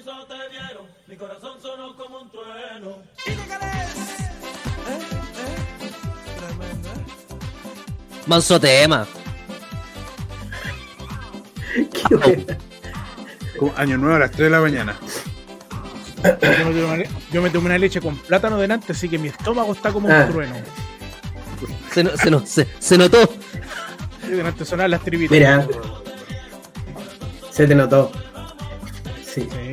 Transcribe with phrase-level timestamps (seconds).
[0.00, 0.86] mis ojos te vieron.
[1.06, 3.02] Mi corazón sonó como un trueno.
[8.26, 9.06] Manso tema.
[12.08, 12.58] Qué buena.
[13.58, 14.96] Como Año nuevo a las 3 de la mañana.
[16.22, 19.72] Yo me, tomé, yo me tomé una leche con plátano delante, así que mi estómago
[19.72, 20.24] está como Ah.
[20.26, 20.54] un trueno.
[21.92, 23.18] Se, no- se, no- se- se notó.
[24.26, 25.30] Y delante sonaban las tribitas.
[25.32, 25.66] Mira.
[27.50, 28.12] Se te notó.
[29.24, 29.42] Sí.
[29.42, 29.69] Sí, ¿eh?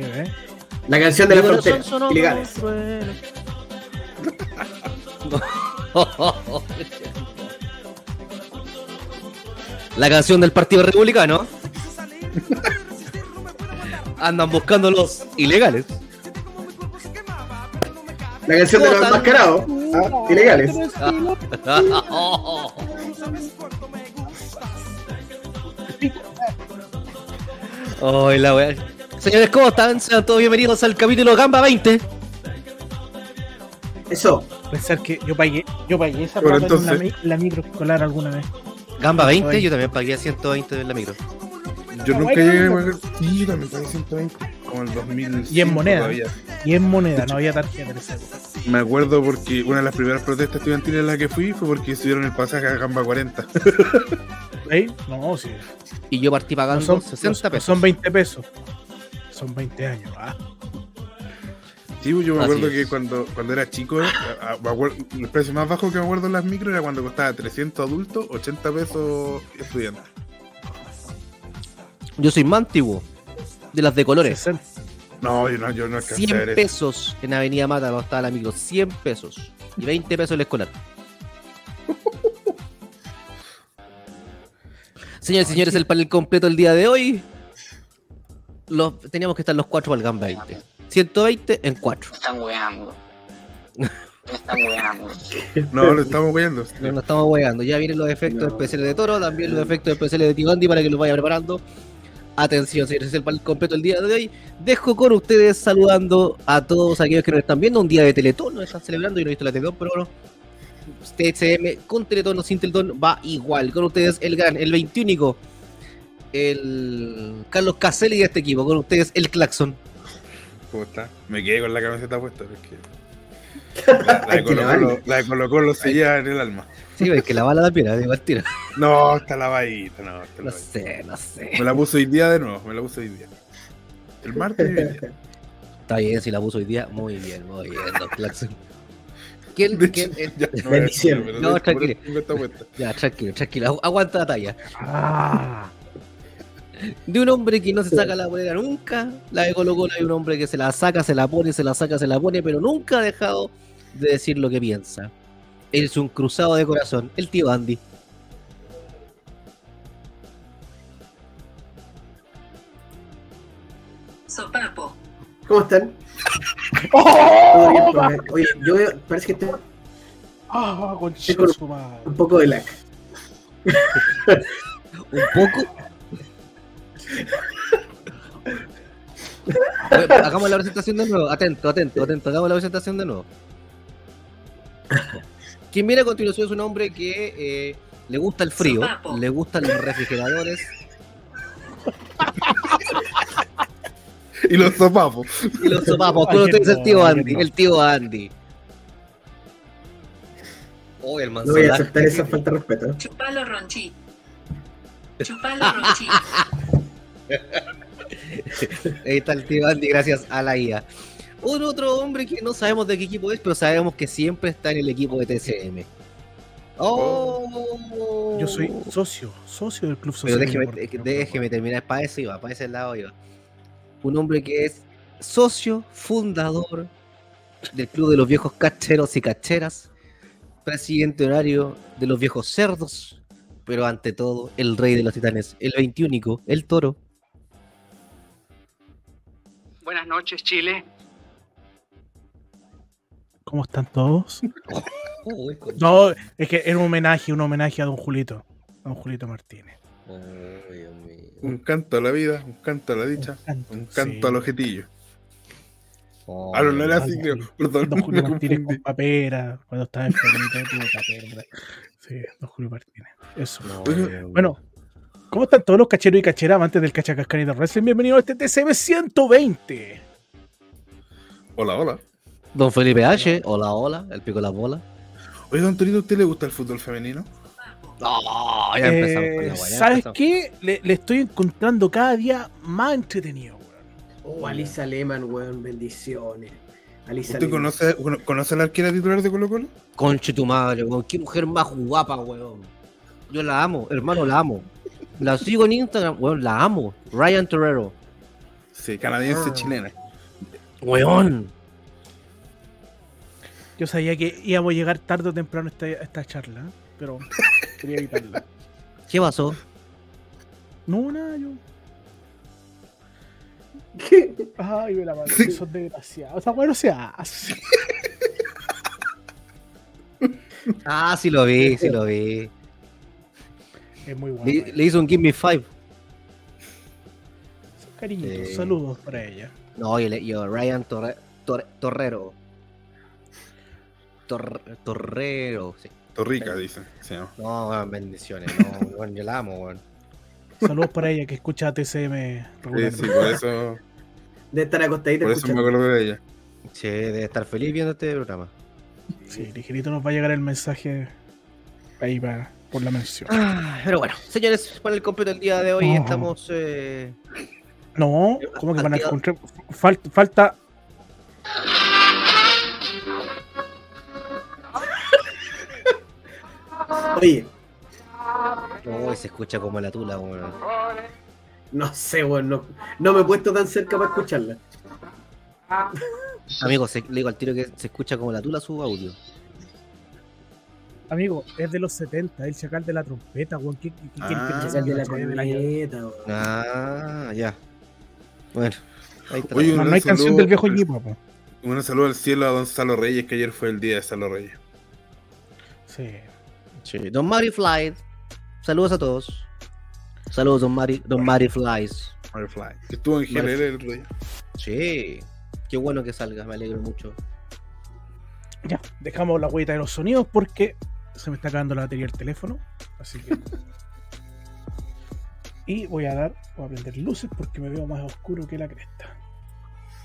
[0.88, 1.78] La canción de la frontera.
[2.10, 2.54] Ilegales.
[9.96, 11.46] La canción del Partido Republicano.
[14.18, 15.84] Andan buscando los ilegales.
[18.46, 19.64] La canción de los enmascarados.
[19.94, 20.74] Ah, ilegales.
[28.00, 28.76] Ay, la wea.
[29.18, 30.00] Señores, ¿cómo están?
[30.00, 32.00] Sean todos bienvenidos al capítulo Gamba 20.
[34.10, 34.44] Eso.
[34.70, 38.46] Pensar que yo pagué, yo pagué esa plata en la, entonces- la microescolar alguna vez.
[39.00, 39.62] Gamba 20, Ay.
[39.62, 41.14] yo también pagué 120 en la micro.
[42.04, 42.94] Yo nunca llegué a pagar.
[43.18, 44.34] Sí, yo también pagué 120.
[44.68, 45.46] Como el 2000.
[45.50, 46.10] Y en moneda.
[46.64, 48.38] Y en moneda, no había tarjeta esa época.
[48.66, 51.96] Me acuerdo porque una de las primeras protestas estudiantiles en las que fui fue porque
[51.96, 53.46] subieron el pasaje a Gamba 40.
[54.70, 54.86] ¿Ahí?
[55.08, 55.48] No, sí.
[56.10, 57.64] Y yo partí No pagando son, 60 no pesos.
[57.64, 58.44] son 20 pesos.
[59.38, 60.12] Son 20 años.
[60.16, 60.36] Ah.
[62.02, 65.52] Sí, yo me acuerdo que cuando, cuando era chico, a- a- me acuerdo- el precio
[65.52, 69.42] más bajo que me acuerdo en las micro era cuando costaba 300 adultos, 80 pesos
[69.58, 70.00] estudiante.
[72.16, 73.02] Yo soy más antiguo.
[73.72, 74.38] De las de colores.
[74.38, 74.62] 60.
[75.20, 76.56] No, yo no, yo no alcancé a 100 ver eso.
[76.56, 78.52] pesos en Avenida Mata cuando estaba la micro.
[78.52, 79.52] 100 pesos.
[79.76, 80.68] Y 20 pesos el escolar.
[85.20, 87.22] Señores y señores, el panel completo el día de hoy.
[88.70, 90.58] Los, teníamos que estar los cuatro para el GAN 20.
[90.88, 92.10] 120 en 4.
[92.14, 92.94] están weando.
[93.76, 93.86] Me
[94.32, 95.08] están weando.
[95.72, 96.64] No, lo estamos viendo.
[96.80, 97.62] No nos estamos hueando.
[97.62, 100.90] Ya vienen los efectos especiales de Toro, también los efectos especiales de Tigandi para que
[100.90, 101.60] los vaya preparando.
[102.36, 104.30] Atención, señores, es el panel completo el día de hoy.
[104.64, 107.80] Dejo con ustedes saludando a todos aquellos que nos están viendo.
[107.80, 109.18] Un día de Teletón, nos están celebrando.
[109.18, 110.08] Yo no he visto la Teletón, pero bueno.
[111.16, 113.72] TCM con Teletón o sin Teletón va igual.
[113.72, 115.36] Con ustedes el gran, el 21
[116.32, 118.64] el Carlos Caselli de este equipo.
[118.64, 119.74] Con ustedes el Claxon.
[120.70, 121.08] ¿Cómo está?
[121.28, 122.44] Me quedé con la camiseta puesta.
[122.44, 122.76] porque
[124.02, 126.66] La, la de que Colo la de Colo Colo se lleva en el alma.
[126.96, 128.42] Sí, ves que la bala también, digo al tiro.
[128.76, 131.50] No, está lavadita, no, está No sé, no sé.
[131.58, 133.26] Me la puse hoy día de nuevo, me la puse hoy día.
[134.24, 135.12] El martes y hoy día.
[135.82, 138.48] Está bien, si la puso hoy día, muy bien, muy bien, Don Claxon.
[139.54, 140.48] ¿Quién, De quién, hecho, ya,
[141.40, 141.94] no, de tranquilo.
[142.76, 144.56] Ya, tranquilo, tranquilo, agu- aguanta la talla.
[144.80, 145.70] Ah.
[147.06, 150.04] De un hombre que no se saca la polera nunca, la de Colo Colo hay
[150.04, 152.42] un hombre que se la saca, se la pone, se la saca, se la pone,
[152.42, 153.50] pero nunca ha dejado
[153.94, 155.10] de decir lo que piensa.
[155.72, 157.78] Él es un cruzado de corazón, el tío Andy.
[164.26, 164.94] Sopapo.
[165.46, 165.92] ¿Cómo están?
[166.92, 168.20] Todo bien, pues.
[168.32, 169.58] Oye, yo veo- parece que tengo
[170.50, 170.96] Ah,
[171.26, 171.98] Tengo- su madre.
[172.06, 172.64] un poco de lag.
[175.12, 175.74] Un poco.
[179.90, 181.30] Oye, hagamos la presentación de nuevo.
[181.30, 182.28] Atento, atento, atento.
[182.28, 183.24] Hagamos la presentación de nuevo.
[185.72, 187.34] Quien viene a continuación es un hombre que
[187.70, 187.76] eh,
[188.08, 189.16] le gusta el frío, Sopapo.
[189.18, 190.60] le gustan los refrigeradores
[194.48, 195.26] Y los sopapos.
[195.62, 196.28] y los sopapos.
[196.28, 197.40] Alguien ustedes el tío Andy, no.
[197.40, 198.30] el tío Andy.
[201.02, 202.94] Oh, el No voy a aceptar esa falta de respeto.
[202.98, 203.92] Chupalo ronchi.
[205.22, 206.06] Chupalo ronchi.
[209.04, 210.84] Ahí está el tío Andy, gracias a la IA.
[211.42, 214.70] Un otro hombre que no sabemos de qué equipo es, pero sabemos que siempre está
[214.72, 215.84] en el equipo de TCM.
[216.78, 220.40] Oh, Yo soy socio, socio del Club Pero Social.
[220.40, 221.04] déjeme, Deportivo.
[221.04, 223.12] déjeme terminar, para eso iba, para ese lado iba.
[224.02, 224.82] Un hombre que es
[225.20, 226.86] socio fundador
[227.72, 229.90] del Club de los Viejos Cacheros y Cacheras,
[230.64, 233.20] presidente horario de los Viejos Cerdos,
[233.64, 236.96] pero ante todo, el rey de los titanes, el 21, el toro.
[239.88, 240.84] Buenas noches, Chile.
[243.42, 244.42] ¿Cómo están todos?
[245.80, 248.44] No, es que era un homenaje, un homenaje a don Julito,
[248.84, 249.78] a don Julito Martínez.
[250.06, 251.24] Ay, Dios mío.
[251.40, 254.26] Un canto a la vida, un canto a la dicha, canto, un canto sí.
[254.26, 254.36] al
[256.54, 257.36] Ah, no, no era Ay, así, don creo.
[257.56, 261.44] Perdón, Don Julio Martínez con papera, cuando estaba enfermito tuvo papera.
[262.00, 263.08] Sí, don Julio Martínez.
[263.36, 263.64] Eso.
[263.64, 264.28] no.
[264.28, 264.58] Bueno,
[265.30, 267.84] ¿Cómo están todos los cacheros y cacheras amantes del cachacascanito Wrestling?
[267.84, 270.00] Bienvenidos a este TCM 120.
[271.56, 271.98] Hola, hola.
[272.54, 273.42] Don Felipe H.
[273.44, 274.06] Hola, hola.
[274.10, 274.80] El pico de la bola.
[275.50, 277.24] Oye, don Torito, ¿a usted le gusta el fútbol femenino?
[278.00, 280.14] No, ya empezamos con Eh, la ¿Sabes empezamos.
[280.16, 280.52] qué?
[280.62, 283.56] Le, le estoy encontrando cada día más entretenido,
[284.24, 284.40] weón.
[284.42, 286.52] Oh, Alisa Lehmann, weón, bendiciones.
[287.06, 287.50] Alisa ¿Usted Lehmann.
[287.72, 289.66] conoce, cono- conoce a la arquera titular de Colo Colo?
[289.96, 291.02] Conche tu madre, weón.
[291.04, 292.60] Qué mujer más guapa, weón.
[293.30, 294.62] Yo la amo, hermano, la amo.
[295.20, 296.94] La sigo en Instagram, weón, la amo.
[297.12, 297.92] Ryan Torrero.
[298.72, 299.52] Sí, canadiense Ah.
[299.52, 299.90] chilena.
[300.80, 301.50] Weón.
[303.78, 306.70] Yo sabía que íbamos a llegar tarde o temprano a esta, a esta charla, ¿eh?
[306.98, 307.18] pero
[307.80, 308.44] quería evitarla.
[309.10, 309.54] ¿Qué pasó?
[310.86, 311.48] No, nada, yo.
[314.08, 314.34] ¿Qué?
[314.56, 316.38] Ay, me la madre, son desgraciados.
[316.38, 317.54] Esa weón no se hace.
[320.84, 322.50] Ah, sí lo vi, sí lo vi.
[324.10, 324.46] Es muy bueno.
[324.46, 325.62] Le, le hizo un Give Me Five.
[328.00, 328.54] Cariñitos, Sí.
[328.54, 329.50] saludos para ella.
[329.76, 332.32] No, yo, le- yo Ryan Torre- Torre- Torrero.
[334.28, 335.88] Tor- Torrero, sí.
[336.14, 336.84] Torrica, dicen.
[337.00, 337.86] Sí, ¿no?
[337.86, 338.50] Bendiciones.
[338.58, 339.80] No, weón, yo la amo, weón.
[340.60, 342.96] Saludos para ella que escucha TCM Sí, regularmente.
[342.96, 343.76] sí, por eso,
[344.52, 346.20] De estar acostadita por eso me acuerdo de ella.
[346.72, 348.48] Sí, debe estar feliz viendo este programa.
[349.28, 351.08] Sí, ligerito nos va a llegar el mensaje
[352.00, 353.28] ahí para, por la mención.
[353.32, 356.00] Ah, pero bueno, señores, para el completo del día de hoy Oh.
[356.02, 356.46] estamos.
[356.50, 357.12] Eh...
[357.96, 359.36] No, ¿cómo que van a encontrar?
[359.70, 360.54] Falta, falta.
[367.16, 367.44] Oye,
[368.84, 370.52] Uy, se escucha como la tula, weón.
[371.72, 372.64] no sé, weón, no,
[372.98, 374.56] no me he puesto tan cerca para escucharla.
[376.62, 379.12] Amigo, se- le digo al tiro que se escucha como la tula su audio.
[381.10, 383.76] Amigo, es de los 70, el chacal de la trompeta, weón.
[383.76, 384.64] ¿Qué, qué, qué Ah.
[384.66, 386.14] Esa es de la weón.
[386.28, 387.54] Ah, ya.
[388.52, 388.76] Bueno,
[389.30, 389.54] ahí está.
[389.54, 391.16] Oye, No, hay canción del viejo equipo, po.
[391.62, 394.28] Un saludo al cielo a don Salo Reyes, que ayer fue el día de Salo
[394.28, 394.52] Reyes.
[395.86, 396.08] Sí.
[396.82, 397.94] Sí, Don Mari Fly.
[398.62, 399.44] Saludos a todos.
[400.30, 402.12] Saludos, Don Mari, Don Mari Flies.
[402.32, 402.74] Firefly.
[402.88, 404.06] Que estuvo en GLL el otro día.
[404.56, 405.20] Sí,
[405.68, 407.14] qué bueno que salga, me alegro mucho.
[408.64, 410.76] Ya, dejamos la huella de los sonidos porque
[411.18, 412.58] se me está acabando la batería del teléfono.
[412.98, 413.36] Así que.
[415.66, 418.68] y voy a dar, voy a prender luces porque me veo más oscuro que la
[418.68, 419.14] cresta.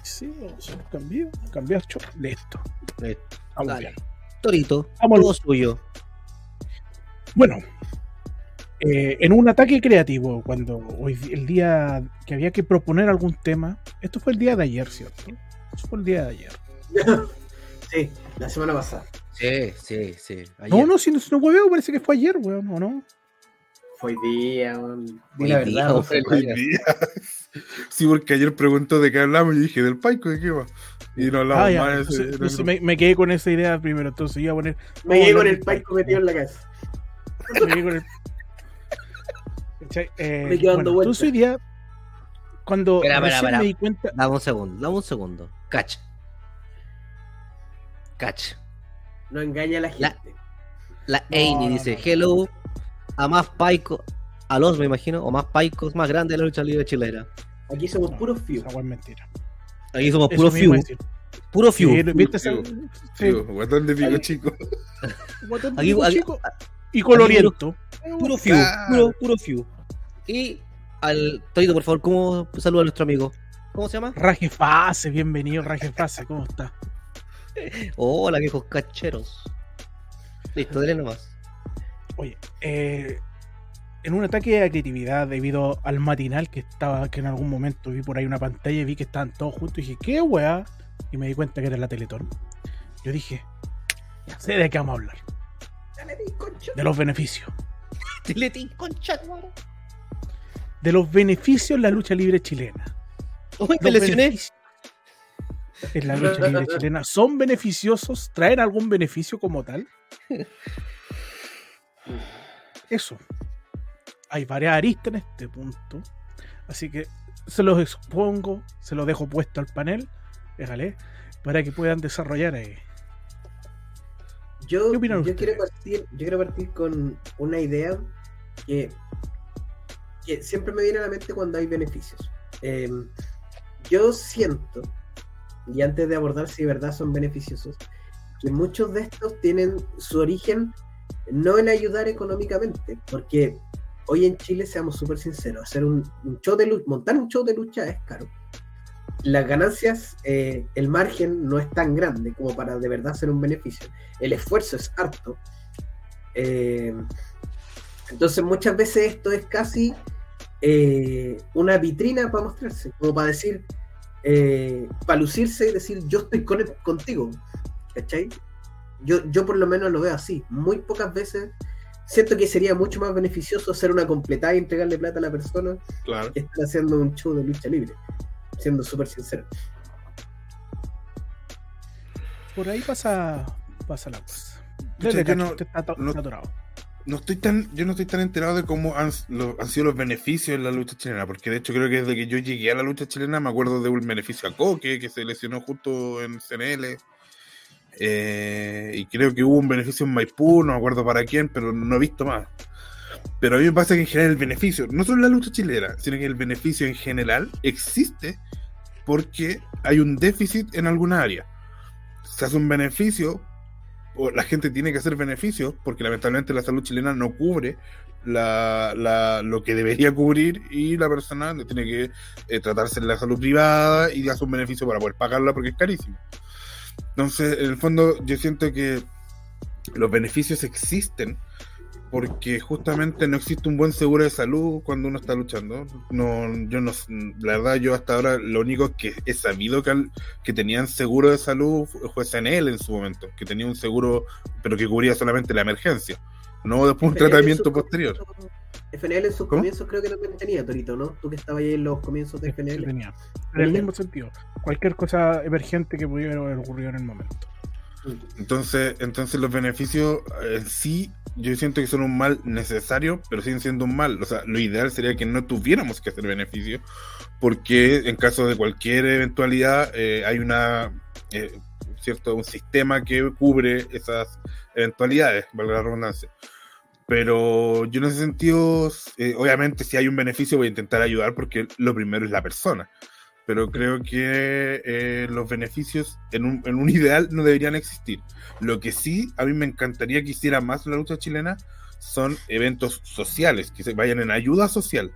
[0.03, 1.81] Sí, vamos a cambiar, cambiar,
[2.19, 2.59] listo.
[3.01, 3.17] Eh,
[3.55, 3.79] Vamos Dale.
[3.79, 3.93] bien.
[4.41, 5.21] Torito, Vamos.
[5.21, 5.79] todo suyo.
[7.35, 7.57] Bueno,
[8.81, 13.77] eh, en un ataque creativo, cuando hoy el día que había que proponer algún tema,
[14.01, 15.23] esto fue el día de ayer, ¿cierto?
[15.73, 16.51] Esto fue el día de ayer.
[17.89, 19.03] Sí, la semana pasada.
[19.33, 20.43] Sí, sí, sí.
[20.59, 20.87] No, ayer.
[20.87, 23.03] no, si no, si no hueveo, parece que fue ayer, weón, ¿o no?
[23.97, 25.05] Fue día, weón.
[25.37, 26.55] Di la verdad, fue Hoy día.
[27.89, 30.65] Sí, porque ayer preguntó de qué hablamos y dije, del Paico, ¿de qué va?
[31.15, 31.81] Y no hablamos Ah, ya.
[31.81, 34.75] más Entonces, ese- entonces me, me quedé con esa idea primero, entonces iba a poner.
[35.03, 36.67] Me a con el paico metido en la casa.
[37.53, 38.03] Me quedé con el.
[40.17, 41.57] Eh, Me quedo dando bueno, entonces hoy día,
[42.65, 43.57] cuando Espera, espera, espera.
[43.59, 44.11] me di cuenta.
[44.15, 45.49] Dame un segundo, dame un segundo.
[45.69, 45.99] Cacha.
[48.17, 48.57] Cacha.
[49.33, 50.35] No engaña a la La- gente.
[51.07, 52.01] La No, Amy no, dice, no.
[52.05, 52.49] hello,
[53.17, 54.03] a más paico,
[54.47, 57.27] a los me imagino, o más paicos más grandes de la lucha libre chilena.
[57.75, 58.65] Aquí somos No, puros fios.
[58.67, 59.27] Esa es mentira.
[59.93, 60.97] Aquí somos puro a decir.
[61.51, 61.89] puro few.
[61.89, 62.39] Sí, ¿Viste?
[62.39, 62.63] Fiu.
[63.15, 64.53] Sí, Digo, guatón de pico chico.
[65.47, 66.39] guatón de Aquí- pico aquí- chico
[66.93, 67.75] y coloriento.
[68.19, 68.85] Puro few, Ah.
[68.89, 69.65] puro, puro few.
[70.27, 70.59] Y
[71.01, 73.31] al Torito, por favor, ¿cómo saluda a nuestro amigo?
[73.73, 74.13] ¿Cómo se llama?
[74.15, 76.71] Raje Fase, bienvenido, Raje Fase, ¿cómo está?
[77.95, 79.43] Hola, viejos cacheros.
[80.55, 81.29] Listo, dele nomás.
[82.15, 83.19] Oye, eh,
[84.03, 88.01] en un ataque de creatividad debido al matinal que estaba, que en algún momento vi
[88.01, 90.65] por ahí una pantalla y vi que estaban todos juntos y dije, ¿qué weá?
[91.11, 92.29] Y me di cuenta que era la Teletón.
[93.03, 93.43] Yo dije,
[94.27, 95.17] ya sé de qué vamos a hablar.
[96.75, 97.47] De los beneficios.
[100.81, 102.83] De los beneficios en la lucha libre chilena.
[103.59, 104.23] Uy, me lesioné.
[104.23, 104.62] beneficios
[105.93, 108.31] En la lucha libre chilena, ¿son beneficiosos?
[108.33, 109.87] ¿Traen algún beneficio como tal?
[112.89, 113.17] Eso.
[114.29, 116.01] Hay varias aristas en este punto.
[116.67, 117.07] Así que
[117.47, 120.07] se los expongo, se los dejo puesto al panel,
[120.57, 120.95] déjale,
[121.43, 122.75] para que puedan desarrollar ahí.
[124.67, 127.97] Yo, ¿Qué opinan yo quiero partir, yo quiero partir con una idea
[128.65, 128.89] que,
[130.25, 132.31] que siempre me viene a la mente cuando hay beneficios.
[132.61, 132.89] Eh,
[133.89, 134.81] yo siento,
[135.67, 137.77] y antes de abordar si de verdad son beneficiosos,
[138.41, 140.73] que muchos de estos tienen su origen
[141.31, 143.57] no en ayudar económicamente, porque
[144.07, 146.03] hoy en Chile, seamos súper sinceros, hacer un,
[146.41, 148.29] show de lucha, montar un show de lucha es caro.
[149.23, 153.39] Las ganancias, eh, el margen no es tan grande como para de verdad hacer un
[153.39, 153.87] beneficio.
[154.19, 155.37] El esfuerzo es harto.
[156.35, 156.93] Eh,
[158.09, 159.93] entonces muchas veces esto es casi
[160.61, 163.65] eh, una vitrina para mostrarse, como para decir,
[164.23, 167.29] eh, para lucirse y decir yo estoy con, contigo.
[167.93, 168.29] ¿Cachai?
[169.01, 170.43] Yo, yo por lo menos lo veo así.
[170.49, 171.51] Muy pocas veces
[172.07, 175.77] siento que sería mucho más beneficioso hacer una completada y entregarle plata a la persona
[176.05, 176.31] Claro.
[176.33, 177.93] que estar haciendo un show de lucha libre.
[178.59, 179.45] Siendo súper sincero.
[182.55, 183.45] Por ahí pasa,
[183.87, 184.63] pasa la cosa.
[184.99, 186.51] Yo Cacho, no- está, no- está atorado.
[187.05, 190.63] No estoy tan, yo no estoy tan enterado de cómo han, sido los beneficios en
[190.63, 193.07] la lucha chilena, porque de hecho creo que desde que yo llegué a la lucha
[193.07, 196.97] chilena me acuerdo de un beneficio a Coque, que se lesionó justo en CNL,
[197.99, 201.73] eh, y creo que hubo un beneficio en Maipú, no me acuerdo para quién, pero
[201.73, 202.47] no he visto más.
[203.39, 205.51] Pero a mí me pasa que en general el beneficio, no solo en la lucha
[205.51, 208.39] chilena, sino que el beneficio en general existe
[209.05, 211.45] porque hay un déficit en alguna área.
[212.23, 213.41] Se hace un beneficio
[214.33, 217.77] la gente tiene que hacer beneficios porque lamentablemente la salud chilena no cubre
[218.25, 222.11] la, la- lo que debería cubrir y la persona tiene que
[222.47, 225.75] eh, tratarse en la salud privada y hace un beneficio para poder pagarla porque es
[225.77, 226.17] carísimo.
[227.09, 229.03] Entonces, en el fondo, yo siento que
[229.95, 231.37] los beneficios existen
[232.13, 235.87] porque justamente no existe un buen seguro de salud cuando uno está luchando.
[236.11, 236.91] No, yo no,
[237.39, 240.11] la verdad, yo hasta ahora lo único que he sabido que, al-
[240.43, 244.25] que tenían seguro de salud fue CNL en su momento, que tenía un seguro,
[244.61, 246.19] pero que cubría solamente la emergencia,
[246.63, 248.15] no después un FNL en tratamiento posterior.
[248.91, 249.61] FNL en sus ¿Cómo?
[249.61, 251.15] comienzos creo que también tenía, Torito, ¿no?
[251.19, 252.85] Tú que estabas ahí en los comienzos de Sí, sí FNL.
[252.85, 253.11] tenía.
[253.55, 254.29] En el mismo sentido.
[254.61, 257.47] Cualquier cosa emergente que pudiera haber ocurrido en el momento.
[258.37, 263.59] Entonces, entonces los beneficios en sí, yo siento que son un mal necesario, pero siguen
[263.59, 264.21] siendo un mal.
[264.21, 266.81] O sea, lo ideal sería que no tuviéramos que hacer beneficios,
[267.39, 270.91] porque en caso de cualquier eventualidad eh, hay una
[271.31, 271.51] eh,
[272.03, 274.39] cierto un sistema que cubre esas
[274.75, 276.29] eventualidades, valga la redundancia.
[277.07, 281.33] Pero yo en ese sentido, eh, obviamente si hay un beneficio voy a intentar ayudar
[281.33, 282.89] porque lo primero es la persona.
[283.45, 288.19] Pero creo que eh, los beneficios en un, en un ideal no deberían existir.
[288.61, 291.57] Lo que sí a mí me encantaría que hiciera más la lucha chilena
[291.99, 295.11] son eventos sociales, que se vayan en ayuda social.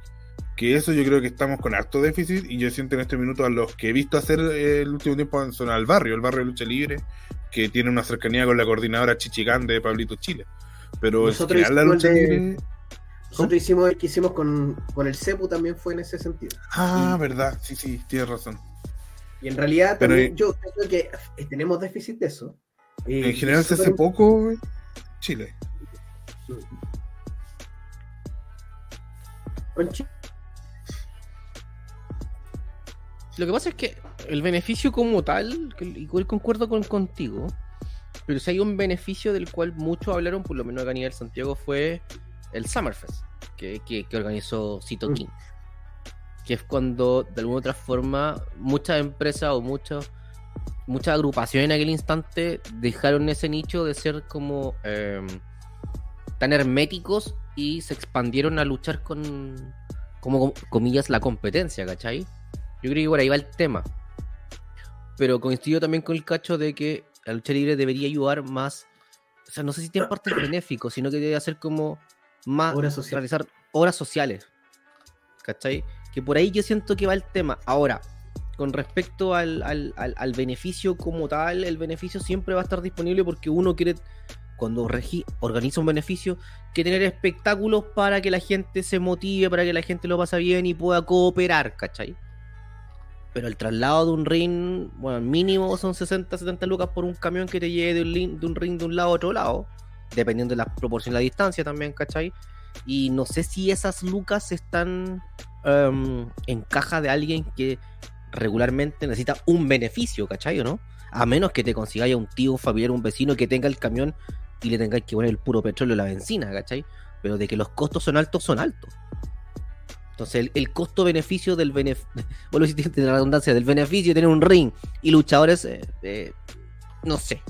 [0.55, 3.45] Que eso yo creo que estamos con harto déficit y yo siento en este minuto
[3.45, 6.21] a los que he visto hacer eh, el último tiempo en zona al barrio, el
[6.21, 6.97] barrio de lucha libre,
[7.51, 10.45] que tiene una cercanía con la coordinadora Chichigán de Pablito Chile.
[10.99, 12.57] Pero Nosotros la lucha de- libre...
[13.31, 16.57] Nosotros hicimos el que hicimos con, con el CEPU también fue en ese sentido.
[16.71, 18.57] Ah, y- verdad, sí, sí, tienes razón.
[19.41, 22.57] Y en realidad Pero, también eh, yo creo que eh, tenemos déficit de eso.
[23.05, 24.51] Eh, En general se hace poco
[25.19, 25.53] Chile.
[29.75, 30.05] con Chi-
[33.37, 37.45] Lo que pasa es que el beneficio como tal, igual concuerdo con, contigo,
[38.25, 41.13] pero si hay un beneficio del cual muchos hablaron, por lo menos acá a nivel
[41.13, 42.01] Santiago, fue
[42.57, 43.23] el Summerfest,
[43.55, 45.13] que, que, que organizó Cito Mm.
[45.13, 45.27] King.
[46.45, 50.11] Que es cuando, de alguna u otra forma, muchas empresas o muchos
[50.87, 55.21] muchas agrupaciones en aquel instante dejaron ese nicho de ser como eh,
[56.39, 59.73] tan herméticos y se expandieron a luchar con,
[60.21, 62.25] como comillas, la competencia, ¿cachai?
[62.81, 63.83] Yo creo que por ahí va el tema.
[65.17, 68.87] Pero coincido también con el cacho de que la lucha libre debería ayudar más.
[69.47, 71.99] O sea, no sé si tiene partes benéficos, sino que debe hacer como
[72.47, 72.73] más.
[73.17, 74.47] Realizar obras sociales.
[75.43, 75.83] ¿Cachai?
[76.13, 77.59] Que por ahí yo siento que va el tema.
[77.65, 78.01] Ahora,
[78.57, 82.81] con respecto al, al- al- al beneficio como tal, el beneficio siempre va a estar
[82.81, 83.95] disponible porque uno quiere,
[84.57, 84.87] cuando
[85.39, 86.37] organiza un beneficio,
[86.73, 90.37] que tener espectáculos para que la gente se motive, para que la gente lo pase
[90.39, 92.15] bien y pueda cooperar, ¿cachai?
[93.33, 97.47] Pero el traslado de un ring, bueno, mínimo son 60, 70 lucas por un camión
[97.47, 99.67] que te lleve de un, de un ring de un lado a otro lado,
[100.15, 102.33] dependiendo de la proporción de la distancia también, ¿cachai?
[102.85, 105.21] Y no sé si esas lucas están
[105.63, 107.79] em, en caja de alguien que
[108.31, 110.59] regularmente necesita un beneficio, ¿cachai?
[110.59, 110.79] ¿O no?
[111.11, 113.77] A menos que te consigáis a un tío, un familiar, un vecino que tenga el
[113.77, 114.13] camión
[114.61, 116.85] y le tengáis que poner el puro petróleo a la benzina, ¿cachai?
[117.21, 118.93] Pero de que los costos son altos, son altos.
[120.11, 122.09] Entonces, el, costo-beneficio del beneficio,
[122.51, 124.71] de la redundancia, del beneficio de tener un ring
[125.03, 126.33] y luchadores, eh, eh,
[127.03, 127.43] no sé.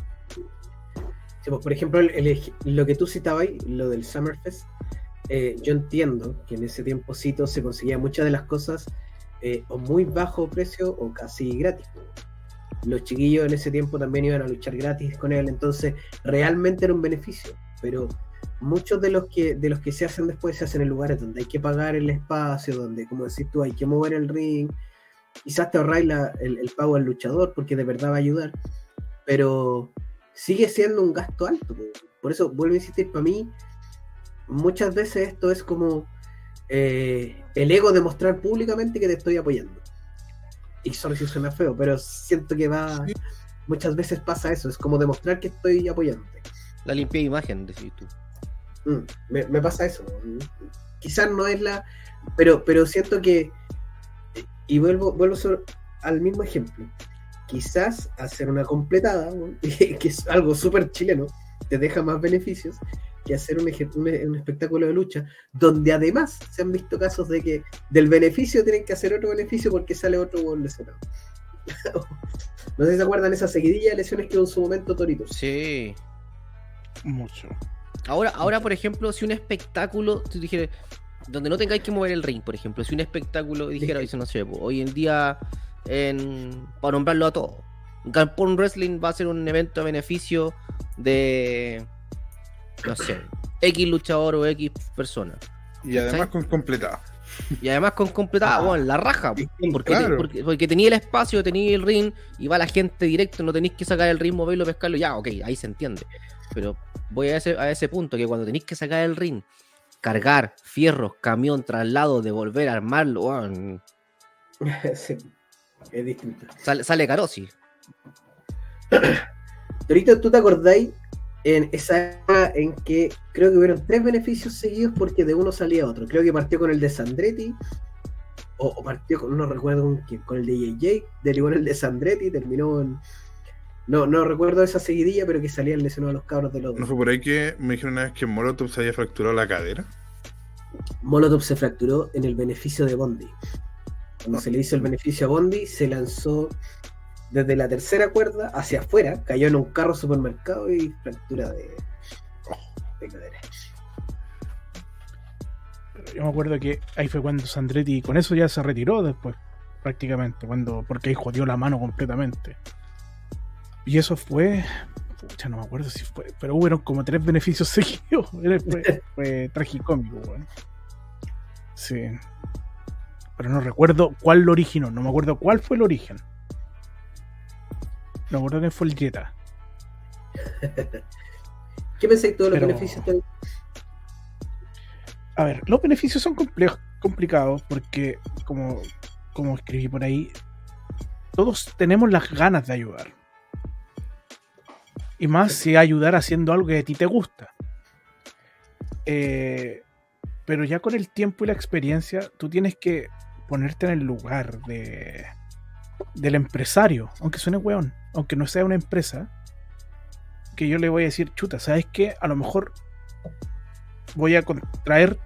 [1.48, 4.66] Por ejemplo, el- el lo que tú citabas, lo del Summerfest,
[5.30, 8.86] eh, yo entiendo que en ese tiempocito se conseguía muchas de las cosas
[9.42, 11.86] eh, o muy bajo precio o casi gratis.
[12.86, 16.94] Los chiquillos en ese tiempo también iban a luchar gratis con él, entonces realmente era
[16.94, 17.51] un beneficio.
[17.82, 18.08] Pero
[18.60, 21.42] muchos de los que de los que se hacen después se hacen en lugares donde
[21.42, 24.70] hay que pagar el espacio, donde, como decís tú, hay que mover el ring.
[25.44, 28.51] Quizás te ahorráis el, el pago al luchador porque de verdad va a ayudar,
[29.25, 29.92] pero
[30.38, 31.75] sigue siendo un gasto alto.
[31.75, 31.82] po.
[32.22, 33.51] Por eso vuelvo a insistir, para mí,
[34.48, 36.06] muchas veces esto es como
[36.70, 39.82] eh, el ego de mostrar públicamente que te estoy apoyando.
[40.84, 43.06] Y solo si suena feo, pero siento que va.
[43.67, 46.41] Muchas veces pasa eso, es como demostrar que estoy apoyándote.
[46.86, 48.06] La limpia imagen, decís tú.
[48.89, 50.06] Mm, me, me pasa eso.
[51.00, 51.84] Quizás no es la.
[52.38, 53.51] Pero, pero siento que.
[54.67, 55.63] Y vuelvo, vuelvo so-
[56.03, 56.89] al mismo ejemplo.
[57.48, 61.27] Quizás hacer una completada, que es algo súper chileno,
[61.70, 62.77] te deja más beneficios
[63.25, 67.42] que hacer un, un, un espectáculo de lucha, donde además se han visto casos de
[67.42, 70.98] que del beneficio tienen que hacer otro beneficio porque sale otro gol lesionado.
[72.77, 75.27] no sé si se acuerdan esa seguidilla de lesiones que hubo en su momento Torito.
[75.27, 75.94] Sí.
[77.04, 77.50] Mucho.
[78.08, 80.70] Ahora, ahora, por ejemplo, si un espectáculo, dijera,
[81.27, 84.25] donde no tengáis que mover el ring, por ejemplo, si un espectáculo dijera, dice, no
[84.25, 85.38] sé, hoy en día,
[85.88, 87.56] en, para nombrarlo a todos,
[88.06, 90.53] Galpón Wrestling va a ser un evento de beneficio
[90.98, 91.86] de,
[92.86, 93.22] no sé,
[93.62, 95.36] X luchador o X persona.
[95.84, 96.29] Y además ¿Cachai?
[96.29, 97.01] con completada.
[97.62, 100.17] Y además con completada, bueno, la raja, po, porque, claro.
[100.17, 103.73] porque, porque tenía el espacio, tenía el ring, y va la gente directo, no tenéis
[103.73, 106.04] que sacar el ring, moverlo, pescarlo, ya, ok, ahí se entiende.
[106.54, 106.78] Pero
[107.10, 109.41] voy a ese, a ese punto, que cuando tenéis que sacar el ring,
[110.02, 113.30] cargar fierros, camión, traslado, devolver, armarlo,
[114.95, 115.17] Sí,
[115.91, 116.45] es distinto.
[116.63, 117.47] sale, sale caro, sí.
[119.88, 120.89] Torito, ¿tú te acordáis
[121.43, 125.86] en esa época en que creo que hubieron tres beneficios seguidos porque de uno salía
[125.86, 126.08] otro?
[126.08, 127.56] Creo que partió con el de Sandretti,
[128.58, 131.65] o, o partió con, no recuerdo con quién, con el de JJ, derivó en el
[131.65, 132.97] de Sandretti, terminó en.
[133.88, 136.97] No, no recuerdo esa seguidilla, pero que salían lesionados los cabros de los ¿No fue
[136.97, 139.86] por ahí que me dijeron una vez que Molotov se había fracturado la cadera?
[141.02, 143.30] Molotov se fracturó en el beneficio de Bondi.
[144.23, 146.49] Cuando se le hizo el beneficio a Bondi, se lanzó
[147.32, 151.75] desde la tercera cuerda hacia afuera, cayó en un carro supermercado y fractura de,
[153.01, 153.39] de cadera.
[156.15, 159.36] Yo me acuerdo que ahí fue cuando Sandretti con eso ya se retiró después,
[159.84, 162.56] prácticamente, cuando porque ahí jodió la mano completamente.
[163.86, 164.63] Y eso fue,
[165.19, 168.30] pucha, no me acuerdo si fue, pero hubieron como tres beneficios seguidos.
[168.30, 170.47] Fue, fue tragicómico, weón.
[171.75, 172.03] Sí.
[173.38, 176.17] Pero no recuerdo cuál lo originó, no me acuerdo cuál fue el origen.
[178.30, 179.34] No me acuerdo quién fue el Jetta.
[182.00, 183.06] ¿Qué pensáis de los Pero- beneficios?
[183.06, 183.21] Tony?
[185.36, 188.82] A ver, los beneficios son complejos, complicados porque, como,
[189.34, 190.32] como escribí por ahí,
[191.34, 193.13] todos tenemos las ganas de ayudar.
[195.19, 197.54] Y más si ayudar haciendo algo que a ti te gusta.
[199.06, 199.84] Eh,
[200.45, 203.08] pero ya con el tiempo y la experiencia, tú tienes que
[203.48, 205.26] ponerte en el lugar de,
[206.16, 209.30] del empresario, aunque suene weón, aunque no sea una empresa,
[210.56, 212.16] que yo le voy a decir, chuta, ¿sabes qué?
[212.20, 212.74] A lo mejor
[214.16, 214.44] voy a
[214.84, 215.20] traer